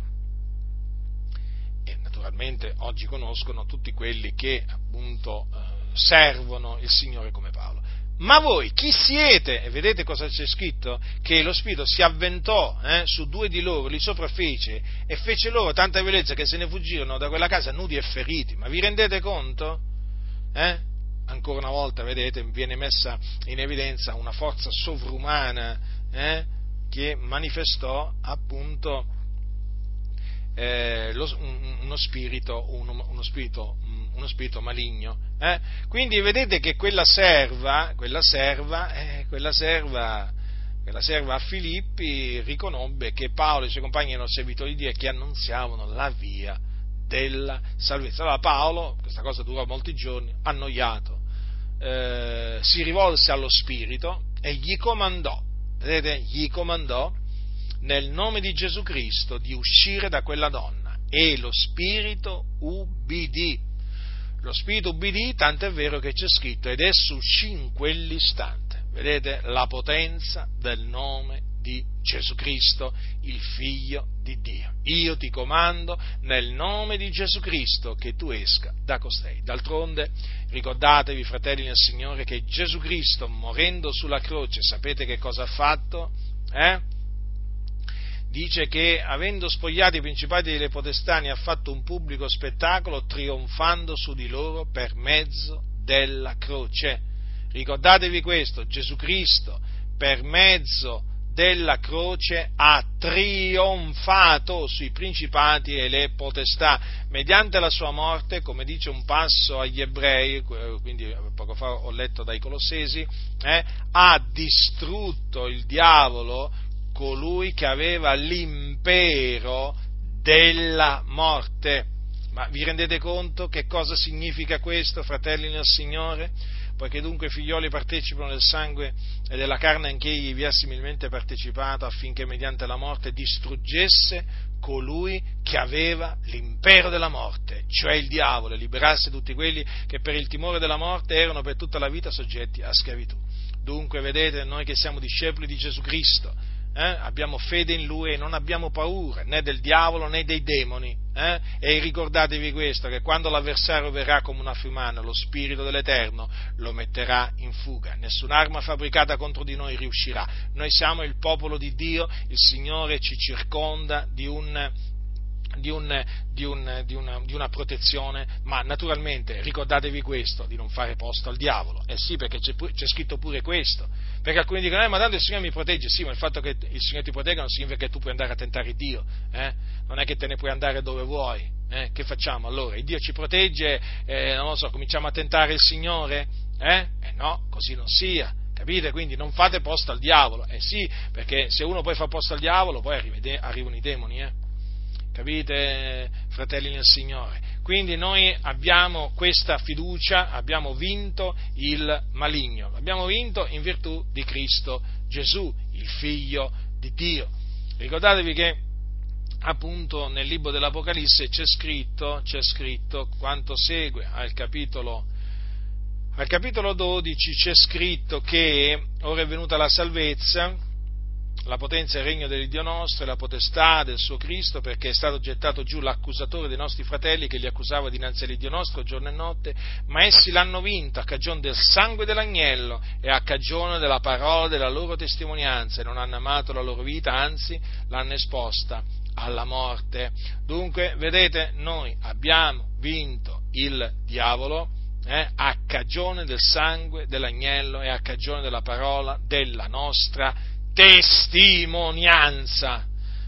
E 1.84 1.96
naturalmente 2.02 2.74
oggi 2.78 3.06
conoscono 3.06 3.66
tutti 3.66 3.92
quelli 3.92 4.34
che 4.34 4.64
appunto 4.66 5.46
eh, 5.54 5.96
servono 5.96 6.78
il 6.80 6.88
Signore 6.88 7.30
come 7.30 7.50
Paolo. 7.50 7.82
Ma 8.18 8.40
voi 8.40 8.72
chi 8.72 8.90
siete? 8.90 9.62
E 9.62 9.70
vedete 9.70 10.02
cosa 10.02 10.26
c'è 10.26 10.46
scritto? 10.46 11.00
Che 11.22 11.42
lo 11.44 11.52
Spirito 11.52 11.86
si 11.86 12.02
avventò 12.02 12.76
eh, 12.82 13.02
su 13.04 13.28
due 13.28 13.48
di 13.48 13.60
loro, 13.60 13.86
li 13.86 14.00
sopraffece 14.00 14.82
e 15.06 15.16
fece 15.16 15.50
loro 15.50 15.72
tanta 15.72 16.02
violenza 16.02 16.34
che 16.34 16.46
se 16.46 16.56
ne 16.56 16.66
fuggirono 16.66 17.16
da 17.16 17.28
quella 17.28 17.46
casa 17.46 17.70
nudi 17.70 17.94
e 17.94 18.02
feriti. 18.02 18.56
Ma 18.56 18.66
vi 18.66 18.80
rendete 18.80 19.20
conto? 19.20 19.78
Eh? 20.52 20.92
Ancora 21.26 21.58
una 21.58 21.70
volta, 21.70 22.02
vedete, 22.02 22.42
viene 22.44 22.76
messa 22.76 23.18
in 23.46 23.58
evidenza 23.60 24.14
una 24.14 24.32
forza 24.32 24.70
sovrumana 24.70 25.78
eh, 26.12 26.44
che 26.88 27.16
manifestò 27.16 28.12
appunto 28.20 29.06
eh, 30.54 31.12
lo, 31.12 31.28
uno, 31.80 31.96
spirito, 31.96 32.72
uno, 32.72 33.04
uno, 33.08 33.22
spirito, 33.22 33.76
uno, 34.14 34.26
spirito, 34.26 34.60
maligno. 34.60 35.18
Eh? 35.38 35.58
Quindi 35.88 36.20
vedete 36.20 36.60
che 36.60 36.76
quella 36.76 37.04
serva, 37.04 37.92
quella 37.96 38.22
serva, 38.22 38.92
eh, 38.94 39.26
quella 39.28 39.52
serva, 39.52 40.32
quella 40.82 41.00
serva 41.00 41.34
a 41.34 41.38
Filippi 41.40 42.40
riconobbe 42.42 43.12
che 43.12 43.32
Paolo 43.32 43.64
e 43.64 43.68
i 43.68 43.70
suoi 43.70 43.82
compagni 43.82 44.12
erano 44.12 44.28
servitori 44.28 44.70
di 44.70 44.82
Dio 44.82 44.90
e 44.90 44.94
che 44.94 45.08
annunziavano 45.08 45.86
la 45.86 46.10
via 46.10 46.58
della 47.06 47.60
salvezza. 47.76 48.22
Allora 48.22 48.38
Paolo, 48.38 48.96
questa 49.00 49.22
cosa 49.22 49.42
durò 49.42 49.64
molti 49.66 49.94
giorni, 49.94 50.32
annoiato, 50.42 51.13
eh, 51.84 52.58
si 52.62 52.82
rivolse 52.82 53.30
allo 53.30 53.50
Spirito 53.50 54.22
e 54.40 54.54
gli 54.54 54.76
comandò, 54.78 55.38
vedete, 55.80 56.22
gli 56.22 56.48
comandò 56.48 57.12
nel 57.80 58.08
nome 58.08 58.40
di 58.40 58.54
Gesù 58.54 58.82
Cristo 58.82 59.36
di 59.36 59.52
uscire 59.52 60.08
da 60.08 60.22
quella 60.22 60.48
donna 60.48 60.96
e 61.10 61.36
lo 61.36 61.50
Spirito 61.52 62.44
ubbidì. 62.60 63.60
Lo 64.40 64.52
Spirito 64.54 64.90
ubbidì, 64.90 65.34
tanto 65.34 65.66
è 65.66 65.72
vero 65.72 65.98
che 65.98 66.12
c'è 66.12 66.26
scritto, 66.26 66.70
ed 66.70 66.80
esso 66.80 67.16
uscì 67.16 67.50
in 67.50 67.72
quell'istante. 67.72 68.84
Vedete 68.92 69.40
la 69.44 69.66
potenza 69.66 70.48
del 70.58 70.80
nome 70.80 71.53
di 71.64 71.82
Gesù 72.02 72.34
Cristo, 72.34 72.94
il 73.22 73.40
Figlio 73.40 74.08
di 74.22 74.38
Dio. 74.42 74.74
Io 74.82 75.16
ti 75.16 75.30
comando 75.30 75.98
nel 76.20 76.50
nome 76.50 76.98
di 76.98 77.10
Gesù 77.10 77.40
Cristo 77.40 77.94
che 77.94 78.14
tu 78.14 78.30
esca 78.30 78.70
da 78.84 78.98
costei. 78.98 79.42
D'altronde 79.42 80.10
ricordatevi, 80.50 81.24
fratelli 81.24 81.64
nel 81.64 81.74
Signore, 81.74 82.24
che 82.24 82.44
Gesù 82.44 82.78
Cristo, 82.78 83.28
morendo 83.28 83.90
sulla 83.92 84.20
croce, 84.20 84.60
sapete 84.60 85.06
che 85.06 85.16
cosa 85.16 85.44
ha 85.44 85.46
fatto? 85.46 86.10
Eh? 86.52 86.78
Dice 88.30 88.66
che 88.66 89.00
avendo 89.00 89.48
spogliato 89.48 89.96
i 89.96 90.02
principati 90.02 90.50
delle 90.50 90.68
potestà 90.68 91.16
ha 91.16 91.36
fatto 91.36 91.72
un 91.72 91.82
pubblico 91.82 92.28
spettacolo 92.28 93.06
trionfando 93.06 93.96
su 93.96 94.12
di 94.12 94.28
loro 94.28 94.68
per 94.70 94.94
mezzo 94.96 95.62
della 95.82 96.36
croce. 96.36 97.00
Ricordatevi 97.52 98.20
questo, 98.20 98.66
Gesù 98.66 98.96
Cristo 98.96 99.58
per 99.96 100.22
mezzo 100.22 101.13
della 101.34 101.78
croce 101.80 102.52
ha 102.56 102.82
trionfato 102.98 104.66
sui 104.68 104.90
principati 104.92 105.76
e 105.76 105.88
le 105.88 106.12
potestà. 106.16 106.80
Mediante 107.10 107.58
la 107.58 107.70
sua 107.70 107.90
morte, 107.90 108.40
come 108.40 108.64
dice 108.64 108.88
un 108.88 109.04
passo 109.04 109.58
agli 109.58 109.80
ebrei, 109.80 110.42
quindi 110.80 111.12
poco 111.34 111.54
fa 111.54 111.72
ho 111.72 111.90
letto 111.90 112.22
dai 112.22 112.38
Colossesi, 112.38 113.06
eh, 113.42 113.64
ha 113.90 114.24
distrutto 114.32 115.46
il 115.46 115.66
diavolo 115.66 116.52
colui 116.92 117.52
che 117.52 117.66
aveva 117.66 118.14
l'impero 118.14 119.76
della 120.22 121.02
morte. 121.06 121.86
Ma 122.30 122.46
vi 122.48 122.64
rendete 122.64 122.98
conto 122.98 123.48
che 123.48 123.66
cosa 123.66 123.94
significa 123.94 124.58
questo, 124.60 125.02
fratelli 125.02 125.50
nel 125.50 125.64
Signore? 125.64 126.30
Poiché 126.76 127.00
dunque 127.00 127.26
i 127.26 127.30
figlioli 127.30 127.68
partecipano 127.68 128.30
del 128.30 128.40
sangue 128.40 128.92
e 129.28 129.36
della 129.36 129.56
carne 129.56 129.88
anche 129.88 130.08
egli 130.08 130.34
vi 130.34 130.44
ha 130.44 130.50
similmente 130.50 131.08
partecipato 131.08 131.84
affinché 131.84 132.26
mediante 132.26 132.66
la 132.66 132.76
morte 132.76 133.12
distruggesse 133.12 134.52
colui 134.60 135.22
che 135.42 135.58
aveva 135.58 136.16
l'impero 136.24 136.88
della 136.88 137.08
morte, 137.08 137.64
cioè 137.68 137.94
il 137.94 138.08
diavolo, 138.08 138.54
e 138.54 138.56
liberasse 138.56 139.10
tutti 139.10 139.34
quelli 139.34 139.64
che 139.86 140.00
per 140.00 140.14
il 140.14 140.26
timore 140.26 140.58
della 140.58 140.78
morte 140.78 141.14
erano 141.16 141.42
per 141.42 141.56
tutta 141.56 141.78
la 141.78 141.90
vita 141.90 142.10
soggetti 142.10 142.62
a 142.62 142.72
schiavitù. 142.72 143.16
Dunque, 143.62 144.00
vedete, 144.00 144.44
noi 144.44 144.64
che 144.64 144.74
siamo 144.74 144.98
discepoli 145.00 145.46
di 145.46 145.56
Gesù 145.56 145.80
Cristo, 145.82 146.34
eh, 146.74 146.82
abbiamo 146.82 147.38
fede 147.38 147.72
in 147.72 147.86
Lui 147.86 148.12
e 148.12 148.16
non 148.16 148.34
abbiamo 148.34 148.70
paura 148.70 149.22
né 149.22 149.42
del 149.42 149.60
diavolo 149.60 150.08
né 150.08 150.24
dei 150.24 150.42
demoni. 150.42 151.02
Eh? 151.16 151.40
E 151.60 151.78
ricordatevi 151.78 152.50
questo, 152.50 152.88
che 152.88 153.00
quando 153.00 153.30
l'avversario 153.30 153.92
verrà 153.92 154.20
come 154.20 154.40
una 154.40 154.54
fiumana, 154.54 155.00
lo 155.00 155.14
Spirito 155.14 155.62
dell'Eterno 155.62 156.28
lo 156.56 156.72
metterà 156.72 157.30
in 157.36 157.52
fuga. 157.52 157.94
Nessun'arma 157.94 158.60
fabbricata 158.60 159.16
contro 159.16 159.44
di 159.44 159.54
noi 159.54 159.76
riuscirà. 159.76 160.26
Noi 160.54 160.70
siamo 160.70 161.04
il 161.04 161.16
popolo 161.18 161.56
di 161.56 161.74
Dio, 161.74 162.08
il 162.28 162.36
Signore 162.36 162.98
ci 162.98 163.16
circonda 163.16 164.06
di 164.12 164.26
un 164.26 164.72
di, 165.56 165.70
un, 165.70 166.04
di, 166.32 166.44
un, 166.44 166.82
di, 166.86 166.94
una, 166.94 167.20
di, 167.24 167.34
una, 167.34 167.48
protezione, 167.48 168.26
ma 168.44 168.62
naturalmente 168.62 169.40
ricordatevi 169.42 170.00
questo, 170.02 170.46
di 170.46 170.56
non 170.56 170.68
fare 170.68 170.96
posto 170.96 171.28
al 171.28 171.36
diavolo. 171.36 171.82
Eh 171.86 171.96
sì, 171.96 172.16
perché 172.16 172.38
c'è, 172.38 172.54
c'è 172.54 172.86
scritto 172.86 173.18
pure 173.18 173.42
questo. 173.42 173.88
Perché 174.22 174.38
alcuni 174.38 174.60
dicono, 174.60 174.82
eh, 174.82 174.88
ma 174.88 174.98
tanto 174.98 175.16
il 175.16 175.22
Signore 175.22 175.44
mi 175.44 175.50
protegge, 175.50 175.88
sì, 175.88 176.04
ma 176.04 176.10
il 176.10 176.16
fatto 176.16 176.40
che 176.40 176.56
il 176.70 176.80
Signore 176.80 177.04
ti 177.04 177.10
protegga 177.10 177.40
non 177.40 177.48
significa 177.48 177.78
che 177.78 177.90
tu 177.90 177.98
puoi 177.98 178.12
andare 178.12 178.32
a 178.32 178.36
tentare 178.36 178.74
Dio, 178.74 179.04
eh? 179.32 179.52
non 179.86 179.98
è 179.98 180.04
che 180.04 180.16
te 180.16 180.26
ne 180.26 180.36
puoi 180.36 180.50
andare 180.50 180.82
dove 180.82 181.02
vuoi. 181.02 181.52
Eh? 181.70 181.90
Che 181.92 182.04
facciamo 182.04 182.48
allora? 182.48 182.76
Il 182.76 182.84
Dio 182.84 182.98
ci 182.98 183.12
protegge, 183.12 183.80
eh, 184.04 184.34
non 184.34 184.48
lo 184.48 184.56
so, 184.56 184.70
cominciamo 184.70 185.06
a 185.06 185.10
tentare 185.10 185.52
il 185.54 185.60
Signore? 185.60 186.28
Eh? 186.58 186.86
eh 187.00 187.12
no, 187.12 187.46
così 187.50 187.74
non 187.74 187.86
sia. 187.86 188.32
Capite? 188.54 188.92
Quindi 188.92 189.16
non 189.16 189.32
fate 189.32 189.60
posto 189.60 189.90
al 189.90 189.98
diavolo. 189.98 190.46
Eh 190.46 190.60
sì, 190.60 190.88
perché 191.12 191.50
se 191.50 191.64
uno 191.64 191.82
poi 191.82 191.94
fa 191.94 192.06
posto 192.06 192.34
al 192.34 192.38
diavolo, 192.38 192.80
poi 192.80 192.96
arrivano 193.40 193.76
i 193.76 193.80
demoni, 193.80 194.22
eh? 194.22 194.32
Capite, 195.14 196.10
fratelli 196.30 196.70
nel 196.70 196.82
Signore? 196.82 197.40
Quindi 197.62 197.94
noi 197.94 198.36
abbiamo 198.42 199.12
questa 199.14 199.58
fiducia, 199.58 200.32
abbiamo 200.32 200.74
vinto 200.74 201.36
il 201.54 202.02
maligno, 202.14 202.70
l'abbiamo 202.70 203.06
vinto 203.06 203.46
in 203.46 203.62
virtù 203.62 204.04
di 204.12 204.24
Cristo 204.24 204.82
Gesù, 205.08 205.54
il 205.70 205.86
Figlio 205.86 206.50
di 206.80 206.92
Dio. 206.94 207.30
Ricordatevi 207.78 208.34
che 208.34 208.56
appunto 209.42 210.08
nel 210.08 210.26
libro 210.26 210.50
dell'Apocalisse 210.50 211.28
c'è 211.28 211.46
scritto, 211.46 212.20
c'è 212.24 212.42
scritto 212.42 213.08
quanto 213.16 213.54
segue 213.56 214.04
al 214.12 214.32
capitolo, 214.32 215.04
al 216.16 216.26
capitolo 216.26 216.72
12 216.72 217.32
c'è 217.34 217.54
scritto 217.54 218.20
che 218.20 218.82
ora 219.02 219.22
è 219.22 219.26
venuta 219.28 219.56
la 219.56 219.68
salvezza, 219.68 220.72
la 221.44 221.56
potenza 221.56 221.98
e 221.98 222.00
il 222.00 222.06
regno 222.06 222.26
dell'Iddio 222.26 222.62
nostro 222.62 223.04
e 223.04 223.06
la 223.06 223.16
potestà 223.16 223.82
del 223.84 223.98
suo 223.98 224.16
Cristo, 224.16 224.60
perché 224.60 224.90
è 224.90 224.94
stato 224.94 225.18
gettato 225.18 225.62
giù 225.62 225.80
l'accusatore 225.80 226.48
dei 226.48 226.56
nostri 226.56 226.84
fratelli 226.84 227.26
che 227.26 227.38
li 227.38 227.46
accusava 227.46 227.90
dinanzi 227.90 228.24
all'Iddio 228.24 228.50
nostro 228.50 228.82
giorno 228.82 229.08
e 229.08 229.12
notte, 229.12 229.54
ma 229.86 230.04
essi 230.04 230.30
l'hanno 230.30 230.60
vinto 230.60 231.00
a 231.00 231.04
cagione 231.04 231.40
del 231.40 231.56
sangue 231.56 232.06
dell'agnello 232.06 232.82
e 233.00 233.10
a 233.10 233.20
cagione 233.20 233.78
della 233.78 234.00
parola 234.00 234.48
della 234.48 234.70
loro 234.70 234.96
testimonianza 234.96 235.80
e 235.80 235.84
non 235.84 235.98
hanno 235.98 236.16
amato 236.16 236.52
la 236.52 236.62
loro 236.62 236.82
vita, 236.82 237.12
anzi 237.12 237.60
l'hanno 237.88 238.14
esposta 238.14 238.82
alla 239.14 239.44
morte. 239.44 240.12
Dunque, 240.46 240.94
vedete, 240.96 241.52
noi 241.56 241.96
abbiamo 242.02 242.68
vinto 242.80 243.42
il 243.52 243.92
diavolo 244.04 244.68
eh, 245.06 245.28
a 245.36 245.56
cagione 245.66 246.24
del 246.24 246.40
sangue 246.40 247.06
dell'agnello 247.06 247.82
e 247.82 247.88
a 247.88 248.00
cagione 248.00 248.40
della 248.40 248.62
parola 248.62 249.18
della 249.26 249.66
nostra 249.66 250.34
testimonianza. 250.74 252.86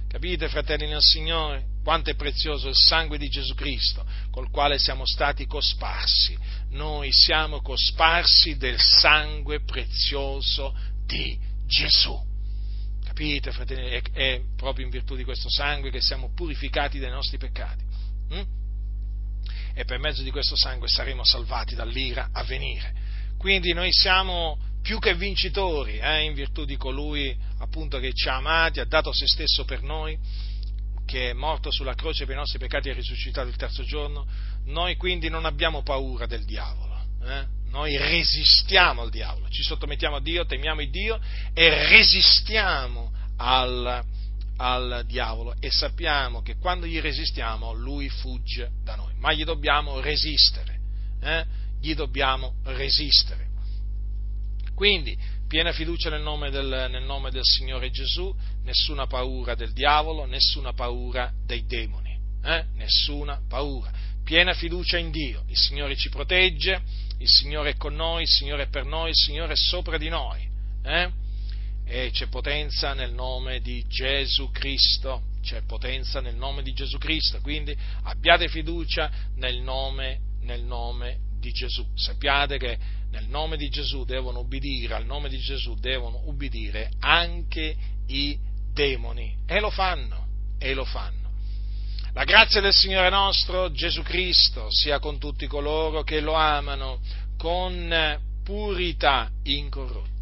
Capite, 0.08 0.48
fratelli 0.48 0.86
nel 0.86 1.00
Signore? 1.00 1.74
Quanto 1.82 2.10
è 2.10 2.14
prezioso 2.14 2.68
il 2.68 2.74
sangue 2.74 3.16
di 3.16 3.28
Gesù 3.28 3.54
Cristo, 3.54 4.04
col 4.30 4.50
quale 4.50 4.78
siamo 4.78 5.06
stati 5.06 5.46
cosparsi. 5.46 6.36
Noi 6.70 7.12
siamo 7.12 7.62
cosparsi 7.62 8.56
del 8.56 8.78
sangue 8.78 9.62
prezioso 9.62 10.76
di 11.06 11.38
Gesù. 11.64 12.20
Capite, 13.04 13.52
fratelli? 13.52 13.90
È, 13.90 14.02
è 14.12 14.42
proprio 14.56 14.84
in 14.84 14.90
virtù 14.90 15.14
di 15.14 15.24
questo 15.24 15.48
sangue 15.48 15.90
che 15.90 16.00
siamo 16.00 16.32
purificati 16.34 16.98
dai 16.98 17.10
nostri 17.10 17.38
peccati. 17.38 17.84
Hm? 18.30 18.42
E 19.74 19.84
per 19.84 20.00
mezzo 20.00 20.22
di 20.22 20.32
questo 20.32 20.56
sangue 20.56 20.88
saremo 20.88 21.24
salvati 21.24 21.76
dall'ira 21.76 22.30
a 22.32 22.42
venire. 22.42 23.04
Quindi 23.38 23.72
noi 23.72 23.92
siamo 23.92 24.58
più 24.86 25.00
che 25.00 25.16
vincitori, 25.16 25.98
eh, 25.98 26.22
in 26.22 26.32
virtù 26.32 26.64
di 26.64 26.76
colui 26.76 27.36
appunto 27.58 27.98
che 27.98 28.12
ci 28.12 28.28
ha 28.28 28.36
amati, 28.36 28.78
ha 28.78 28.84
dato 28.84 29.12
se 29.12 29.26
stesso 29.26 29.64
per 29.64 29.82
noi, 29.82 30.16
che 31.04 31.30
è 31.30 31.32
morto 31.32 31.72
sulla 31.72 31.94
croce 31.94 32.24
per 32.24 32.36
i 32.36 32.38
nostri 32.38 32.60
peccati 32.60 32.88
e 32.88 32.92
risuscitato 32.92 33.48
il 33.48 33.56
terzo 33.56 33.82
giorno, 33.82 34.24
noi 34.66 34.94
quindi 34.94 35.28
non 35.28 35.44
abbiamo 35.44 35.82
paura 35.82 36.26
del 36.26 36.44
diavolo, 36.44 37.02
eh? 37.24 37.46
noi 37.70 37.96
resistiamo 37.96 39.02
al 39.02 39.10
diavolo, 39.10 39.48
ci 39.48 39.64
sottomettiamo 39.64 40.14
a 40.14 40.20
Dio, 40.20 40.46
temiamo 40.46 40.80
il 40.80 40.90
Dio 40.90 41.20
e 41.52 41.88
resistiamo 41.88 43.10
al, 43.38 44.04
al 44.58 45.02
diavolo 45.04 45.56
e 45.58 45.68
sappiamo 45.68 46.42
che 46.42 46.58
quando 46.58 46.86
gli 46.86 47.00
resistiamo 47.00 47.72
lui 47.72 48.08
fugge 48.08 48.70
da 48.84 48.94
noi, 48.94 49.14
ma 49.16 49.32
gli 49.32 49.42
dobbiamo 49.42 49.98
resistere, 49.98 50.78
eh? 51.22 51.44
gli 51.80 51.92
dobbiamo 51.96 52.54
resistere. 52.66 53.46
Quindi, 54.76 55.16
piena 55.48 55.72
fiducia 55.72 56.10
nel 56.10 56.20
nome, 56.20 56.50
del, 56.50 56.88
nel 56.90 57.02
nome 57.02 57.30
del 57.30 57.44
Signore 57.44 57.88
Gesù, 57.88 58.30
nessuna 58.62 59.06
paura 59.06 59.54
del 59.54 59.72
diavolo, 59.72 60.26
nessuna 60.26 60.74
paura 60.74 61.32
dei 61.46 61.64
demoni, 61.64 62.14
eh? 62.44 62.62
nessuna 62.74 63.40
paura. 63.48 63.90
Piena 64.22 64.52
fiducia 64.52 64.98
in 64.98 65.10
Dio, 65.10 65.44
il 65.48 65.56
Signore 65.56 65.96
ci 65.96 66.10
protegge, 66.10 66.82
il 67.16 67.28
Signore 67.28 67.70
è 67.70 67.76
con 67.76 67.94
noi, 67.94 68.24
il 68.24 68.28
Signore 68.28 68.64
è 68.64 68.68
per 68.68 68.84
noi, 68.84 69.08
il 69.08 69.16
Signore 69.16 69.54
è 69.54 69.56
sopra 69.56 69.96
di 69.96 70.10
noi. 70.10 70.46
Eh? 70.84 71.10
E 71.86 72.10
c'è 72.12 72.26
potenza 72.26 72.92
nel 72.92 73.14
nome 73.14 73.60
di 73.60 73.82
Gesù 73.88 74.50
Cristo, 74.50 75.22
c'è 75.40 75.62
potenza 75.62 76.20
nel 76.20 76.36
nome 76.36 76.62
di 76.62 76.74
Gesù 76.74 76.98
Cristo, 76.98 77.40
quindi 77.40 77.74
abbiate 78.02 78.48
fiducia 78.48 79.10
nel 79.36 79.62
nome, 79.62 80.20
nel 80.42 80.64
nome 80.64 81.24
di 81.46 81.52
Gesù. 81.52 81.86
Sappiate 81.94 82.58
che 82.58 82.76
nel 83.10 83.28
nome 83.28 83.56
di 83.56 83.68
Gesù 83.68 84.04
devono 84.04 84.40
ubbidire, 84.40 84.94
al 84.94 85.06
nome 85.06 85.28
di 85.28 85.38
Gesù 85.38 85.74
devono 85.76 86.22
ubbidire 86.24 86.90
anche 87.00 87.76
i 88.08 88.36
demoni 88.72 89.36
e 89.46 89.60
lo 89.60 89.70
fanno, 89.70 90.26
e 90.58 90.74
lo 90.74 90.84
fanno. 90.84 91.30
La 92.12 92.24
grazia 92.24 92.60
del 92.60 92.72
Signore 92.72 93.10
nostro 93.10 93.70
Gesù 93.70 94.02
Cristo 94.02 94.70
sia 94.70 94.98
con 94.98 95.18
tutti 95.18 95.46
coloro 95.46 96.02
che 96.02 96.20
lo 96.20 96.32
amano 96.32 96.98
con 97.36 98.20
purità 98.42 99.30
incorrotta. 99.44 100.15